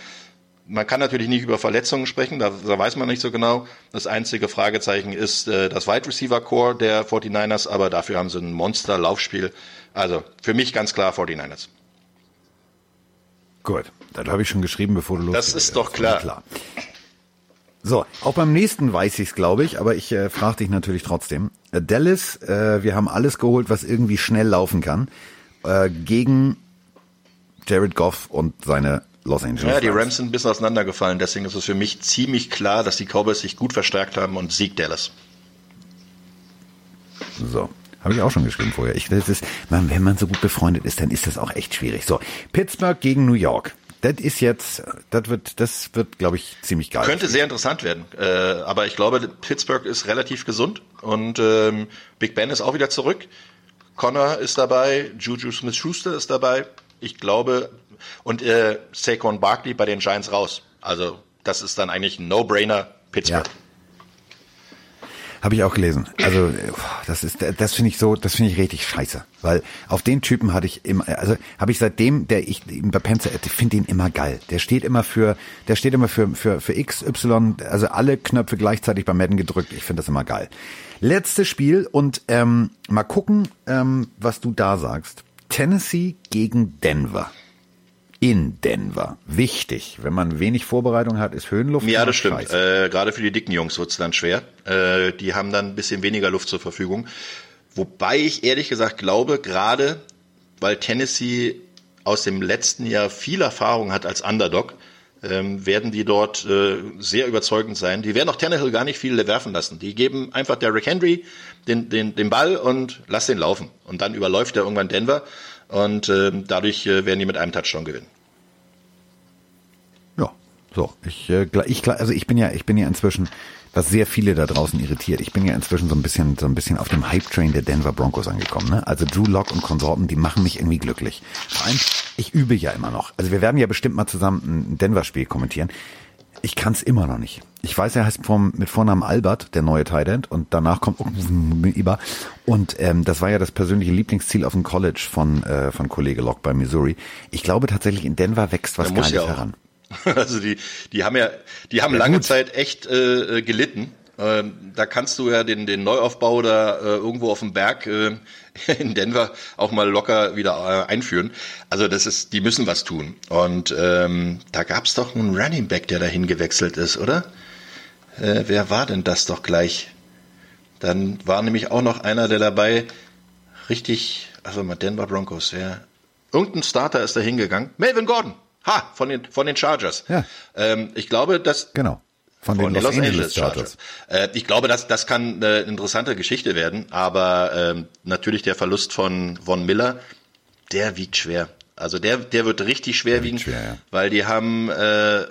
Man 0.67 0.87
kann 0.87 1.01
natürlich 1.01 1.29
nicht 1.29 1.43
über 1.43 1.59
Verletzungen 1.59 2.07
sprechen, 2.07 2.39
da, 2.39 2.51
da 2.51 2.79
weiß 2.79 2.97
man 2.97 3.09
nicht 3.09 3.21
so 3.21 3.31
genau. 3.33 3.67
Das 3.91 4.07
einzige 4.07 4.49
Fragezeichen 4.49 5.13
ist 5.13 5.49
äh, 5.49 5.69
das 5.69 5.87
Wide 5.89 6.07
Receiver 6.07 6.41
Core 6.41 6.77
der 6.77 7.05
49ers, 7.07 7.69
aber 7.69 7.91
dafür 7.91 8.19
haben 8.19 8.31
sie 8.31 8.39
ein 8.39 8.53
Monster-Laufspiel 8.53 9.53
Also 9.93 10.23
für 10.41 10.55
mich 10.55 10.73
ganz 10.73 10.95
klar 10.95 11.13
49ers. 11.13 11.67
Gut, 13.65 13.93
das 14.13 14.27
habe 14.27 14.43
ich 14.43 14.49
schon 14.49 14.63
geschrieben, 14.63 14.95
bevor 14.95 15.19
du 15.19 15.25
los 15.25 15.35
Das 15.35 15.53
ist 15.53 15.77
doch 15.77 15.93
klar. 15.93 16.21
klar. 16.21 16.43
So, 17.83 18.07
auch 18.23 18.35
beim 18.35 18.53
nächsten 18.53 18.93
weiß 18.93 19.19
ich 19.19 19.31
es, 19.31 19.35
glaube 19.35 19.65
ich, 19.65 19.81
aber 19.81 19.97
ich 19.97 20.13
äh, 20.13 20.31
frage 20.31 20.59
dich 20.59 20.71
natürlich 20.71 21.03
trotzdem. 21.03 21.51
Äh, 21.73 21.83
Dallas, 21.83 22.37
äh, 22.37 22.83
wir 22.83 22.95
haben 22.95 23.09
alles 23.09 23.39
geholt, 23.39 23.71
was 23.71 23.83
irgendwie 23.83 24.19
schnell 24.19 24.47
laufen 24.47 24.81
kann, 24.81 25.09
äh, 25.65 25.91
gegen 25.91 26.57
Jared 27.67 27.95
Goff 27.97 28.27
und 28.29 28.65
seine 28.65 29.03
Los 29.25 29.43
Angeles. 29.43 29.75
Ja, 29.75 29.81
die 29.81 29.89
Rams 29.89 30.17
sind 30.17 30.27
ein 30.27 30.33
bisschen 30.33 30.51
auseinandergefallen, 30.51 31.19
deswegen 31.19 31.45
ist 31.45 31.55
es 31.55 31.65
für 31.65 31.75
mich 31.75 32.01
ziemlich 32.03 32.51
klar, 32.51 32.85
dass 32.85 32.97
die 32.97 33.07
Cowboys 33.07 33.41
sich 33.41 33.57
gut 33.57 33.73
verstärkt 33.73 34.17
haben 34.17 34.37
und 34.37 34.53
Sieg 34.53 34.77
Dallas. 34.77 35.11
So. 37.45 37.69
Habe 38.03 38.15
ich 38.15 38.21
auch 38.21 38.33
schon 38.33 38.45
geschrieben 38.45 38.73
vorher. 38.73 38.97
Ich, 38.97 39.09
das 39.09 39.29
ist, 39.29 39.45
man, 39.71 39.89
wenn 39.89 40.03
man 40.03 40.19
so 40.19 40.27
gut 40.27 40.41
befreundet 40.41 40.85
ist, 40.85 41.01
dann 41.01 41.11
ist 41.11 41.29
das 41.29 41.39
auch 41.39 41.55
echt 41.55 41.75
schwierig. 41.75 42.05
So, 42.05 42.19
Pittsburgh 42.53 43.01
gegen 43.01 43.27
New 43.27 43.35
York. 43.35 43.77
Das 44.03 44.15
ist 44.19 44.41
jetzt, 44.41 44.83
das 45.11 45.29
wird, 45.29 45.61
das 45.61 45.91
wird, 45.95 46.19
glaube 46.19 46.37
ich, 46.37 46.57
ziemlich 46.63 46.91
geil. 46.91 47.05
Könnte 47.07 47.29
sehr 47.29 47.45
interessant 47.45 47.85
werden. 47.85 48.05
Äh, 48.19 48.25
aber 48.25 48.87
ich 48.87 48.97
glaube, 48.97 49.21
Pittsburgh 49.29 49.87
ist 49.87 50.07
relativ 50.07 50.45
gesund 50.45 50.83
und 51.01 51.39
ähm, 51.39 51.87
Big 52.19 52.35
Ben 52.35 52.51
ist 52.51 52.61
auch 52.61 52.75
wieder 52.75 52.91
zurück. 52.91 53.29
Connor 53.95 54.39
ist 54.39 54.59
dabei, 54.59 55.13
Juju 55.19 55.53
Smith-Schuster 55.53 56.15
ist 56.15 56.31
dabei. 56.31 56.67
Ich 57.01 57.19
glaube, 57.19 57.71
und 58.25 58.43
äh, 58.43 58.79
Saquon 58.93 59.39
Barkley 59.39 59.73
bei 59.73 59.85
den 59.85 60.01
Giants 60.01 60.33
raus. 60.33 60.63
Also 60.81 61.21
das 61.45 61.63
ist 61.63 61.79
dann 61.79 61.89
eigentlich 61.89 62.19
ein 62.19 62.27
No-Brainer 62.27 62.89
Pittsburgh. 63.13 63.47
Ja. 63.47 63.62
Habe 65.43 65.57
ich 65.57 65.65
auch 65.65 65.75
gelesen. 65.75 66.09
Also 66.23 66.53
das 67.09 67.25
ist, 67.25 67.39
das 67.59 67.75
finde 67.75 67.89
ich 67.89 67.99
so, 67.99 68.15
das 68.15 68.37
finde 68.37 68.53
ich 68.53 68.59
richtig 68.59 68.87
scheiße, 68.87 69.25
weil 69.43 69.63
auf 69.89 70.01
den 70.01 70.21
Typen 70.21 70.53
hatte 70.55 70.67
ich 70.67 70.85
immer, 70.85 71.07
also 71.19 71.37
habe 71.59 71.73
ich 71.73 71.79
seitdem, 71.79 72.29
der 72.29 72.49
ich 72.49 72.63
bei 72.65 73.01
Penzer, 73.01 73.31
ich 73.35 73.51
finde 73.51 73.77
ihn 73.77 73.85
immer 73.85 74.09
geil. 74.09 74.39
Der 74.51 74.61
steht 74.61 74.85
immer 74.85 75.03
für, 75.03 75.37
der 75.67 75.75
steht 75.75 75.95
immer 75.95 76.07
für 76.07 76.29
für 76.29 76.61
für 76.61 76.75
X, 76.75 77.03
Y, 77.03 77.57
also 77.69 77.89
alle 77.89 78.19
Knöpfe 78.19 78.57
gleichzeitig 78.57 79.05
beim 79.05 79.17
Madden 79.17 79.37
gedrückt. 79.37 79.73
Ich 79.73 79.83
finde 79.83 80.01
das 80.01 80.09
immer 80.09 80.23
geil. 80.23 80.49
Letztes 81.01 81.49
Spiel 81.49 81.89
und 81.91 82.23
ähm, 82.29 82.71
mal 82.89 83.03
gucken, 83.03 83.49
ähm, 83.67 84.07
was 84.19 84.41
du 84.41 84.53
da 84.53 84.77
sagst. 84.77 85.25
Tennessee 85.49 86.15
gegen 86.31 86.79
Denver 86.81 87.33
in 88.23 88.61
Denver. 88.61 89.19
Wichtig. 89.27 89.99
Wenn 90.01 90.13
man 90.13 90.39
wenig 90.39 90.65
Vorbereitung 90.65 91.19
hat, 91.19 91.35
ist 91.35 91.51
Höhenluft. 91.51 91.89
Ja, 91.89 92.07
das 92.07 92.15
stimmt. 92.15 92.53
Äh, 92.53 92.89
gerade 92.89 93.11
für 93.11 93.21
die 93.21 93.33
dicken 93.33 93.51
Jungs 93.51 93.77
wird's 93.81 93.97
dann 93.97 94.13
schwer. 94.13 94.43
Äh, 94.65 95.11
die 95.13 95.35
haben 95.35 95.51
dann 95.51 95.71
ein 95.71 95.75
bisschen 95.75 96.05
weniger 96.05 96.31
Luft 96.31 96.49
zur 96.49 96.61
Verfügung. 96.61 97.09
Wobei 97.75 98.19
ich 98.19 98.45
ehrlich 98.45 98.69
gesagt 98.69 98.99
glaube, 98.99 99.41
gerade 99.41 100.01
weil 100.61 100.77
Tennessee 100.77 101.57
aus 102.05 102.23
dem 102.23 102.43
letzten 102.43 102.87
Jahr 102.87 103.11
viel 103.11 103.43
Erfahrung 103.43 103.93
hat 103.93 104.07
als 104.07 104.21
Underdog, 104.21 104.75
ähm, 105.25 105.67
werden 105.67 105.91
die 105.91 106.05
dort 106.05 106.47
äh, 106.47 106.77
sehr 107.01 107.27
überzeugend 107.27 107.77
sein. 107.77 108.03
Die 108.03 108.15
werden 108.15 108.29
auch 108.29 108.37
Tannehill 108.37 108.71
gar 108.71 108.85
nicht 108.85 109.01
viel 109.01 109.27
werfen 109.27 109.53
lassen. 109.53 109.81
Die 109.81 109.97
geben 109.97 110.33
einfach 110.33 110.55
Derrick 110.55 110.87
Henry 110.87 111.25
den, 111.67 111.89
den, 111.89 112.15
den 112.15 112.31
Ball 112.31 112.55
und 112.55 113.01
lass 113.09 113.27
den 113.27 113.39
laufen. 113.39 113.69
Und 113.83 114.01
dann 114.01 114.15
überläuft 114.15 114.57
er 114.57 114.63
irgendwann 114.63 114.87
Denver 114.87 115.25
und 115.73 116.09
äh, 116.09 116.31
dadurch 116.47 116.87
äh, 116.87 117.05
werden 117.07 117.19
die 117.19 117.27
mit 117.27 117.37
einem 117.37 117.51
Touchdown 117.51 117.85
gewinnen. 117.85 118.07
So. 120.75 120.93
Ich, 121.07 121.29
äh, 121.31 121.47
ich, 121.67 121.89
also 121.89 122.13
ich 122.13 122.27
bin 122.27 122.39
ja, 122.39 122.51
ich 122.51 122.65
bin 122.65 122.77
ja 122.77 122.87
inzwischen, 122.87 123.29
was 123.75 123.89
sehr 123.89 124.07
viele 124.07 124.35
da 124.35 124.47
draußen 124.47 124.79
irritiert. 124.81 125.21
Ich 125.21 125.33
bin 125.33 125.45
ja 125.45 125.55
inzwischen 125.55 125.89
so 125.89 125.95
ein 125.95 126.03
bisschen, 126.03 126.37
so 126.39 126.47
ein 126.47 126.55
bisschen 126.55 126.79
auf 126.79 126.89
dem 126.89 127.11
Hype-Train 127.11 127.53
der 127.53 127.63
Denver 127.63 127.93
Broncos 127.93 128.29
angekommen. 128.29 128.71
Ne? 128.71 128.87
Also 128.87 129.05
Drew 129.05 129.25
Lock 129.25 129.51
und 129.53 129.63
Konsorten, 129.63 130.09
die 130.09 130.17
machen 130.17 130.43
mich 130.43 130.59
irgendwie 130.59 130.79
glücklich. 130.79 131.23
Vor 131.49 131.67
allem, 131.67 131.79
ich 132.17 132.35
übe 132.35 132.55
ja 132.55 132.71
immer 132.73 132.91
noch. 132.91 133.13
Also 133.17 133.31
wir 133.31 133.41
werden 133.41 133.57
ja 133.57 133.67
bestimmt 133.67 133.95
mal 133.95 134.07
zusammen 134.07 134.73
ein 134.73 134.79
Denver-Spiel 134.79 135.27
kommentieren. 135.27 135.69
Ich 136.45 136.57
kann 136.57 136.73
es 136.73 136.83
immer 136.83 137.07
noch 137.07 137.19
nicht. 137.19 137.43
Ich 137.61 137.77
weiß, 137.77 137.95
er 137.95 138.05
heißt 138.05 138.25
vom, 138.27 138.53
mit 138.57 138.69
Vornamen 138.69 139.05
Albert, 139.05 139.55
der 139.55 139.63
neue 139.63 139.85
Tight 139.85 140.31
und 140.31 140.49
danach 140.51 140.81
kommt 140.81 140.99
Iba. 141.77 141.99
Und 142.47 142.77
ähm, 142.81 143.05
das 143.05 143.21
war 143.21 143.31
ja 143.31 143.39
das 143.39 143.53
persönliche 143.53 143.93
Lieblingsziel 143.93 144.45
auf 144.45 144.53
dem 144.53 144.65
College 144.65 145.07
von, 145.09 145.45
äh, 145.45 145.71
von 145.71 145.89
Kollege 145.89 146.23
Locke 146.23 146.41
bei 146.43 146.53
Missouri. 146.53 146.97
Ich 147.31 147.45
glaube 147.45 147.69
tatsächlich, 147.69 148.05
in 148.05 148.17
Denver 148.17 148.51
wächst 148.51 148.79
was 148.79 148.93
gar 148.93 149.03
nicht 149.03 149.13
ja 149.13 149.27
heran. 149.27 149.55
Also 150.05 150.41
die, 150.41 150.57
die 150.93 151.05
haben 151.05 151.17
ja, 151.17 151.31
die 151.71 151.83
haben 151.83 151.95
ja, 151.95 151.99
lange 151.99 152.17
gut. 152.19 152.25
Zeit 152.25 152.55
echt 152.55 152.87
äh, 152.87 153.39
äh, 153.39 153.43
gelitten. 153.43 153.93
Ähm, 154.19 154.73
da 154.77 154.85
kannst 154.87 155.19
du 155.19 155.31
ja 155.31 155.43
den, 155.43 155.67
den 155.67 155.85
Neuaufbau 155.85 156.43
da 156.43 156.79
äh, 156.79 156.83
irgendwo 156.97 157.31
auf 157.31 157.41
dem 157.41 157.53
Berg 157.53 157.87
äh, 157.87 158.17
in 158.79 158.95
Denver 158.95 159.33
auch 159.57 159.73
mal 159.73 159.89
locker 159.89 160.37
wieder 160.37 160.87
äh, 160.89 160.93
einführen. 160.93 161.33
Also 161.71 161.89
das 161.89 162.07
ist, 162.07 162.33
die 162.33 162.41
müssen 162.41 162.67
was 162.67 162.85
tun. 162.85 163.17
Und 163.31 163.75
ähm, 163.77 164.41
da 164.53 164.65
gab's 164.65 164.95
doch 164.95 165.15
einen 165.15 165.37
Running 165.37 165.67
Back, 165.67 165.89
der 165.89 165.99
dahin 165.99 166.27
gewechselt 166.27 166.77
ist, 166.77 166.99
oder? 166.99 167.25
Äh, 168.21 168.45
wer 168.47 168.69
war 168.69 168.87
denn 168.87 169.05
das 169.05 169.27
doch 169.27 169.43
gleich? 169.43 169.91
Dann 170.79 171.19
war 171.25 171.41
nämlich 171.43 171.71
auch 171.71 171.83
noch 171.83 172.01
einer, 172.01 172.29
der 172.29 172.39
dabei 172.39 172.85
richtig, 173.69 174.29
also 174.43 174.63
mal 174.63 174.75
Denver 174.75 175.07
Broncos, 175.07 175.53
ja. 175.53 175.81
Irgendein 176.33 176.63
Starter 176.63 177.03
ist 177.03 177.15
da 177.15 177.21
hingegangen. 177.21 177.71
Melvin 177.77 178.07
Gordon. 178.07 178.35
Ha, 178.67 178.91
von 178.95 179.09
den, 179.09 179.25
von 179.25 179.47
den 179.47 179.57
Chargers. 179.57 180.05
Ja. 180.09 180.25
Ähm, 180.55 180.91
ich 180.95 181.09
glaube, 181.09 181.41
dass. 181.41 181.73
Genau. 181.73 182.01
Von, 182.41 182.57
von 182.57 182.65
den 182.65 182.75
Los, 182.75 182.83
Los 182.83 182.95
Angeles, 182.95 183.11
Angeles 183.11 183.35
Chargers. 183.35 183.77
Chargers. 184.09 184.33
Äh, 184.33 184.37
ich 184.37 184.47
glaube, 184.47 184.67
dass 184.67 184.89
das 184.89 185.07
kann 185.07 185.37
eine 185.37 185.61
interessante 185.61 186.17
Geschichte 186.17 186.57
werden, 186.57 186.87
aber 186.91 187.53
ähm, 187.55 187.87
natürlich 188.03 188.43
der 188.43 188.57
Verlust 188.57 188.93
von 188.93 189.39
Von 189.45 189.65
Miller, 189.65 190.01
der 190.73 190.97
wiegt 190.97 191.17
schwer. 191.17 191.49
Also 191.77 191.99
der, 191.99 192.19
der 192.19 192.45
wird 192.45 192.61
richtig 192.63 192.99
schwer 192.99 193.17
der 193.17 193.25
wiegen, 193.25 193.39
schwer, 193.39 193.63
ja. 193.63 193.79
weil 193.91 194.11
die 194.11 194.27
haben, 194.27 194.69
äh, 194.71 195.25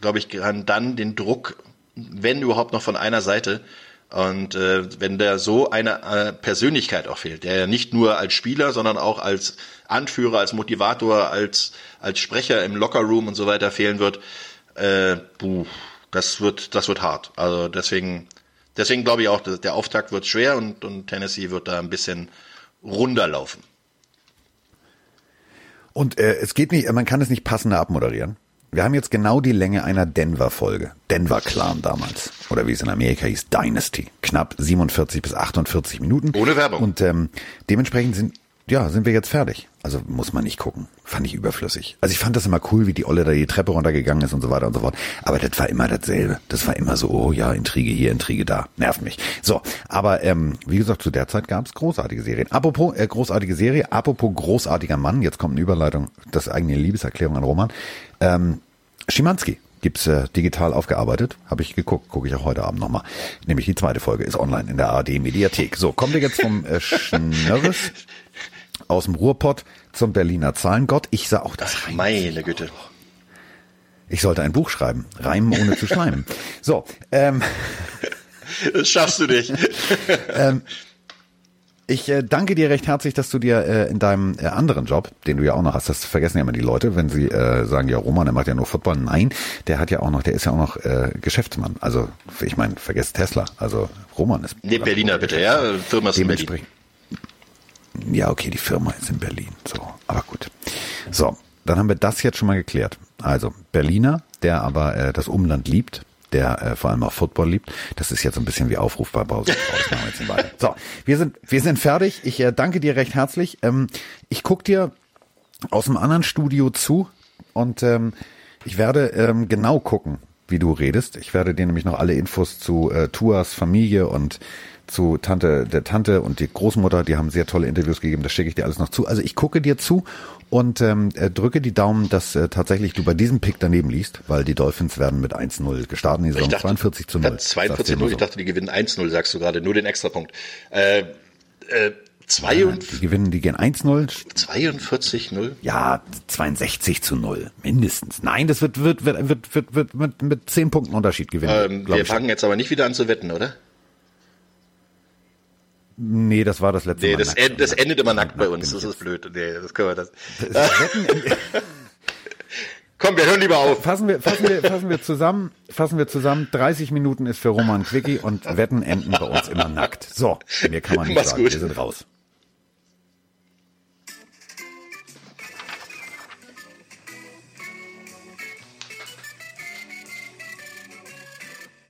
glaube 0.00 0.18
ich, 0.18 0.28
dann 0.28 0.96
den 0.96 1.16
Druck, 1.16 1.56
wenn 1.94 2.42
überhaupt 2.42 2.72
noch 2.72 2.82
von 2.82 2.96
einer 2.96 3.22
Seite. 3.22 3.60
Und 4.12 4.56
äh, 4.56 5.00
wenn 5.00 5.18
der 5.18 5.38
so 5.38 5.70
eine 5.70 6.02
äh, 6.02 6.32
Persönlichkeit 6.32 7.06
auch 7.06 7.18
fehlt, 7.18 7.44
der 7.44 7.56
ja 7.56 7.66
nicht 7.66 7.94
nur 7.94 8.18
als 8.18 8.32
Spieler, 8.32 8.72
sondern 8.72 8.98
auch 8.98 9.20
als 9.20 9.56
Anführer, 9.86 10.40
als 10.40 10.52
Motivator, 10.52 11.30
als 11.30 11.72
als 12.00 12.18
Sprecher 12.18 12.64
im 12.64 12.74
Lockerroom 12.74 13.28
und 13.28 13.34
so 13.34 13.46
weiter 13.46 13.70
fehlen 13.70 13.98
wird, 13.98 14.18
äh, 14.74 15.16
buh, 15.38 15.66
das 16.10 16.40
wird, 16.40 16.74
das 16.74 16.88
wird 16.88 17.02
hart. 17.02 17.32
Also 17.36 17.68
deswegen, 17.68 18.26
deswegen 18.76 19.04
glaube 19.04 19.22
ich 19.22 19.28
auch, 19.28 19.40
der 19.40 19.74
Auftakt 19.74 20.12
wird 20.12 20.26
schwer 20.26 20.56
und, 20.56 20.84
und 20.84 21.06
Tennessee 21.06 21.50
wird 21.50 21.68
da 21.68 21.78
ein 21.78 21.90
bisschen 21.90 22.30
runterlaufen. 22.82 23.62
Und 25.92 26.18
äh, 26.18 26.34
es 26.36 26.54
geht 26.54 26.72
nicht, 26.72 26.90
man 26.90 27.04
kann 27.04 27.20
es 27.20 27.30
nicht 27.30 27.44
passender 27.44 27.78
abmoderieren. 27.78 28.36
Wir 28.72 28.84
haben 28.84 28.94
jetzt 28.94 29.10
genau 29.10 29.40
die 29.40 29.50
Länge 29.50 29.82
einer 29.82 30.06
Denver-Folge. 30.06 30.92
Denver 31.10 31.40
Clan 31.40 31.82
damals. 31.82 32.30
Oder 32.50 32.68
wie 32.68 32.72
es 32.72 32.80
in 32.80 32.88
Amerika 32.88 33.26
hieß, 33.26 33.48
Dynasty. 33.48 34.06
Knapp 34.22 34.54
47 34.58 35.22
bis 35.22 35.34
48 35.34 36.00
Minuten. 36.00 36.32
Ohne 36.36 36.54
Werbung. 36.54 36.80
Und 36.80 37.00
ähm, 37.00 37.30
dementsprechend 37.68 38.14
sind 38.14 38.34
ja, 38.70 38.88
sind 38.88 39.04
wir 39.04 39.12
jetzt 39.12 39.28
fertig. 39.28 39.68
Also 39.82 40.00
muss 40.06 40.32
man 40.32 40.44
nicht 40.44 40.56
gucken. 40.56 40.86
Fand 41.02 41.26
ich 41.26 41.34
überflüssig. 41.34 41.96
Also 42.00 42.12
ich 42.12 42.20
fand 42.20 42.36
das 42.36 42.46
immer 42.46 42.60
cool, 42.70 42.86
wie 42.86 42.92
die 42.92 43.04
Olle 43.04 43.24
da 43.24 43.32
die 43.32 43.46
Treppe 43.46 43.72
runtergegangen 43.72 44.22
ist 44.22 44.32
und 44.32 44.42
so 44.42 44.50
weiter 44.50 44.68
und 44.68 44.74
so 44.74 44.80
fort. 44.80 44.94
Aber 45.24 45.40
das 45.40 45.58
war 45.58 45.68
immer 45.68 45.88
dasselbe. 45.88 46.38
Das 46.48 46.68
war 46.68 46.76
immer 46.76 46.96
so, 46.96 47.10
oh 47.10 47.32
ja, 47.32 47.52
Intrige 47.52 47.90
hier, 47.90 48.12
Intrige 48.12 48.44
da. 48.44 48.66
Nervt 48.76 49.02
mich. 49.02 49.18
So, 49.42 49.60
aber 49.88 50.22
ähm, 50.22 50.52
wie 50.66 50.78
gesagt, 50.78 51.02
zu 51.02 51.10
der 51.10 51.26
Zeit 51.26 51.48
gab 51.48 51.66
es 51.66 51.74
großartige 51.74 52.22
Serien. 52.22 52.52
Apropos 52.52 52.94
äh, 52.96 53.04
großartige 53.04 53.56
Serie, 53.56 53.90
apropos 53.90 54.30
großartiger 54.36 54.96
Mann, 54.96 55.22
jetzt 55.22 55.38
kommt 55.38 55.54
eine 55.54 55.62
Überleitung, 55.62 56.08
das 56.30 56.48
eigene 56.48 56.76
Liebeserklärung 56.76 57.36
an 57.36 57.42
Roman. 57.42 57.72
Ähm, 58.20 58.60
Schimanski 59.08 59.58
gibt's 59.80 60.06
äh, 60.06 60.28
digital 60.36 60.72
aufgearbeitet. 60.72 61.36
Habe 61.46 61.62
ich 61.62 61.74
geguckt, 61.74 62.08
gucke 62.08 62.28
ich 62.28 62.34
auch 62.34 62.44
heute 62.44 62.64
Abend 62.64 62.80
nochmal. 62.80 63.02
Nämlich 63.46 63.66
die 63.66 63.74
zweite 63.74 64.00
Folge 64.00 64.24
ist 64.24 64.36
online 64.38 64.70
in 64.70 64.76
der 64.76 64.90
ARD 64.90 65.20
Mediathek. 65.20 65.76
So, 65.76 65.92
kommen 65.92 66.12
wir 66.12 66.20
jetzt 66.20 66.40
vom 66.40 66.64
äh, 66.64 66.80
Schnörres 66.80 67.92
aus 68.88 69.04
dem 69.04 69.14
Ruhrpott 69.14 69.64
zum 69.92 70.12
Berliner 70.12 70.54
Zahlengott. 70.54 71.08
Ich 71.10 71.28
sah 71.28 71.40
auch 71.40 71.56
das. 71.56 71.74
Ach, 71.76 71.90
meine 71.90 72.42
Güte. 72.42 72.70
Ich 74.08 74.22
sollte 74.22 74.42
ein 74.42 74.52
Buch 74.52 74.70
schreiben. 74.70 75.06
Reimen 75.18 75.58
ohne 75.58 75.76
zu 75.76 75.86
schleimen. 75.86 76.26
So, 76.62 76.84
ähm. 77.12 77.42
Das 78.74 78.88
schaffst 78.88 79.20
du 79.20 79.26
nicht. 79.26 79.52
ähm, 80.34 80.62
ich 81.90 82.08
äh, 82.08 82.22
danke 82.22 82.54
dir 82.54 82.70
recht 82.70 82.86
herzlich, 82.86 83.14
dass 83.14 83.30
du 83.30 83.38
dir 83.38 83.66
äh, 83.66 83.90
in 83.90 83.98
deinem 83.98 84.36
äh, 84.38 84.46
anderen 84.46 84.86
Job, 84.86 85.10
den 85.26 85.36
du 85.36 85.44
ja 85.44 85.54
auch 85.54 85.62
noch 85.62 85.74
hast, 85.74 85.88
das 85.88 86.04
vergessen 86.04 86.38
ja 86.38 86.42
immer 86.42 86.52
die 86.52 86.60
Leute, 86.60 86.94
wenn 86.94 87.08
sie 87.08 87.26
äh, 87.26 87.66
sagen, 87.66 87.88
ja, 87.88 87.98
Roman, 87.98 88.26
der 88.26 88.32
macht 88.32 88.46
ja 88.46 88.54
nur 88.54 88.66
Football. 88.66 88.96
Nein, 88.96 89.30
der 89.66 89.78
hat 89.78 89.90
ja 89.90 90.00
auch 90.00 90.10
noch, 90.10 90.22
der 90.22 90.34
ist 90.34 90.44
ja 90.44 90.52
auch 90.52 90.56
noch 90.56 90.76
äh, 90.76 91.10
Geschäftsmann. 91.20 91.76
Also 91.80 92.08
ich 92.40 92.56
meine, 92.56 92.76
vergesst 92.76 93.16
Tesla. 93.16 93.44
Also 93.56 93.90
Roman 94.16 94.44
ist. 94.44 94.56
Nee, 94.62 94.78
Berliner 94.78 95.18
bitte, 95.18 95.40
ja. 95.40 95.58
Firma 95.78 96.10
ist 96.10 96.18
in 96.18 96.28
Berlin. 96.28 96.66
Ja, 98.12 98.30
okay, 98.30 98.50
die 98.50 98.58
Firma 98.58 98.92
ist 98.92 99.10
in 99.10 99.18
Berlin. 99.18 99.48
So, 99.66 99.82
aber 100.06 100.22
gut. 100.26 100.50
So, 101.10 101.36
dann 101.64 101.78
haben 101.78 101.88
wir 101.88 101.96
das 101.96 102.22
jetzt 102.22 102.38
schon 102.38 102.46
mal 102.46 102.56
geklärt. 102.56 102.98
Also 103.20 103.52
Berliner, 103.72 104.22
der 104.42 104.62
aber 104.62 104.96
äh, 104.96 105.12
das 105.12 105.28
Umland 105.28 105.68
liebt, 105.68 106.02
der 106.32 106.62
äh, 106.62 106.76
vor 106.76 106.90
allem 106.90 107.02
auch 107.02 107.12
Football 107.12 107.50
liebt. 107.50 107.72
Das 107.96 108.12
ist 108.12 108.22
jetzt 108.22 108.34
so 108.34 108.40
ein 108.40 108.44
bisschen 108.44 108.70
wie 108.70 108.76
Aufruf 108.76 109.10
bei 109.12 109.24
Pause. 109.24 109.52
So, 110.58 110.74
wir 111.04 111.18
sind, 111.18 111.38
wir 111.46 111.60
sind 111.60 111.78
fertig. 111.78 112.20
Ich 112.24 112.40
äh, 112.40 112.52
danke 112.52 112.80
dir 112.80 112.96
recht 112.96 113.14
herzlich. 113.14 113.58
Ähm, 113.62 113.88
ich 114.28 114.42
guck 114.42 114.64
dir 114.64 114.92
aus 115.70 115.86
dem 115.86 115.96
anderen 115.96 116.22
Studio 116.22 116.70
zu 116.70 117.08
und 117.52 117.82
ähm, 117.82 118.12
ich 118.64 118.78
werde 118.78 119.08
ähm, 119.08 119.48
genau 119.48 119.80
gucken, 119.80 120.18
wie 120.48 120.58
du 120.58 120.72
redest. 120.72 121.16
Ich 121.16 121.34
werde 121.34 121.54
dir 121.54 121.66
nämlich 121.66 121.84
noch 121.84 121.98
alle 121.98 122.14
Infos 122.14 122.58
zu 122.58 122.90
äh, 122.90 123.08
Tuas 123.08 123.54
Familie 123.54 124.08
und 124.08 124.40
zu 124.90 125.18
Tante, 125.18 125.66
der 125.66 125.84
Tante 125.84 126.20
und 126.20 126.40
die 126.40 126.48
Großmutter, 126.52 127.04
die 127.04 127.16
haben 127.16 127.30
sehr 127.30 127.46
tolle 127.46 127.66
Interviews 127.66 128.00
gegeben, 128.00 128.22
das 128.22 128.32
schicke 128.32 128.48
ich 128.48 128.54
dir 128.54 128.64
alles 128.64 128.78
noch 128.78 128.88
zu. 128.88 129.06
Also 129.06 129.22
ich 129.22 129.34
gucke 129.34 129.60
dir 129.60 129.78
zu 129.78 130.04
und 130.50 130.80
ähm, 130.80 131.10
äh, 131.14 131.30
drücke 131.30 131.60
die 131.60 131.72
Daumen, 131.72 132.08
dass 132.08 132.34
äh, 132.34 132.48
tatsächlich 132.48 132.92
du 132.92 133.04
bei 133.04 133.14
diesem 133.14 133.40
Pick 133.40 133.56
daneben 133.58 133.88
liest, 133.90 134.20
weil 134.26 134.44
die 134.44 134.54
Dolphins 134.54 134.98
werden 134.98 135.20
mit 135.20 135.34
1-0 135.34 135.86
gestartet 135.86 136.26
in 136.26 136.32
die 136.32 136.38
Saison, 136.38 136.50
42 136.50 137.06
zu 137.06 137.18
0. 137.18 137.38
42 137.38 137.98
0, 137.98 138.10
ich 138.10 138.16
dachte, 138.16 138.38
die 138.38 138.44
gewinnen 138.44 138.68
1-0, 138.68 139.08
sagst 139.08 139.32
du 139.34 139.38
gerade, 139.38 139.60
nur 139.60 139.74
den 139.74 139.86
Extrapunkt. 139.86 140.32
Äh, 140.70 141.00
äh, 141.68 141.92
42, 142.26 142.90
die 142.90 143.00
gewinnen, 143.00 143.30
die 143.30 143.40
gehen 143.40 143.56
1-0. 143.56 144.08
42-0? 144.34 145.52
Ja, 145.62 146.02
62 146.28 147.02
zu 147.02 147.16
0, 147.16 147.50
mindestens. 147.62 148.22
Nein, 148.22 148.46
das 148.46 148.62
wird, 148.62 148.82
wird, 148.82 149.04
wird, 149.04 149.28
wird, 149.28 149.54
wird, 149.54 149.74
wird 149.74 149.94
mit, 149.94 150.22
mit 150.22 150.50
10 150.50 150.70
Punkten 150.70 150.94
Unterschied 150.94 151.30
gewinnen. 151.30 151.86
Ähm, 151.88 151.88
wir 151.88 152.06
fangen 152.06 152.28
jetzt 152.28 152.44
aber 152.44 152.54
nicht 152.54 152.70
wieder 152.70 152.84
an 152.84 152.94
zu 152.94 153.08
wetten, 153.08 153.32
oder? 153.32 153.54
Nee, 156.02 156.44
das 156.44 156.62
war 156.62 156.72
das 156.72 156.86
letzte 156.86 157.04
nee, 157.08 157.12
Mal. 157.12 157.18
Das, 157.18 157.34
end, 157.34 157.60
das 157.60 157.72
endet 157.72 158.00
immer 158.00 158.14
nackt 158.14 158.38
bei 158.38 158.48
uns. 158.48 158.72
Das 158.72 158.84
ist 158.84 158.98
blöd. 158.98 159.30
Nee, 159.34 159.52
das 159.52 159.74
können 159.74 159.88
wir 159.88 159.94
das. 159.96 160.10
Komm, 162.96 163.18
wir 163.18 163.26
hören 163.26 163.40
lieber 163.40 163.58
auf. 163.58 163.82
Fassen 163.82 164.08
wir, 164.08 164.18
fassen 164.22 164.48
wir, 164.48 164.62
fassen 164.62 164.88
wir 164.88 165.02
zusammen, 165.02 165.52
fassen 165.68 165.98
wir 165.98 166.08
zusammen. 166.08 166.48
30 166.52 166.90
Minuten 166.90 167.26
ist 167.26 167.38
für 167.38 167.50
Roman 167.50 167.84
Quickie 167.84 168.18
und 168.18 168.46
Wetten 168.56 168.82
enden 168.82 169.10
bei 169.10 169.26
uns 169.26 169.48
immer 169.48 169.68
nackt. 169.68 170.04
So, 170.04 170.38
mir 170.70 170.80
kann 170.80 170.96
man 170.96 171.06
nicht 171.06 171.16
Mach's 171.16 171.30
sagen, 171.30 171.42
gut. 171.42 171.52
wir 171.52 171.60
sind 171.60 171.76
raus. 171.76 172.06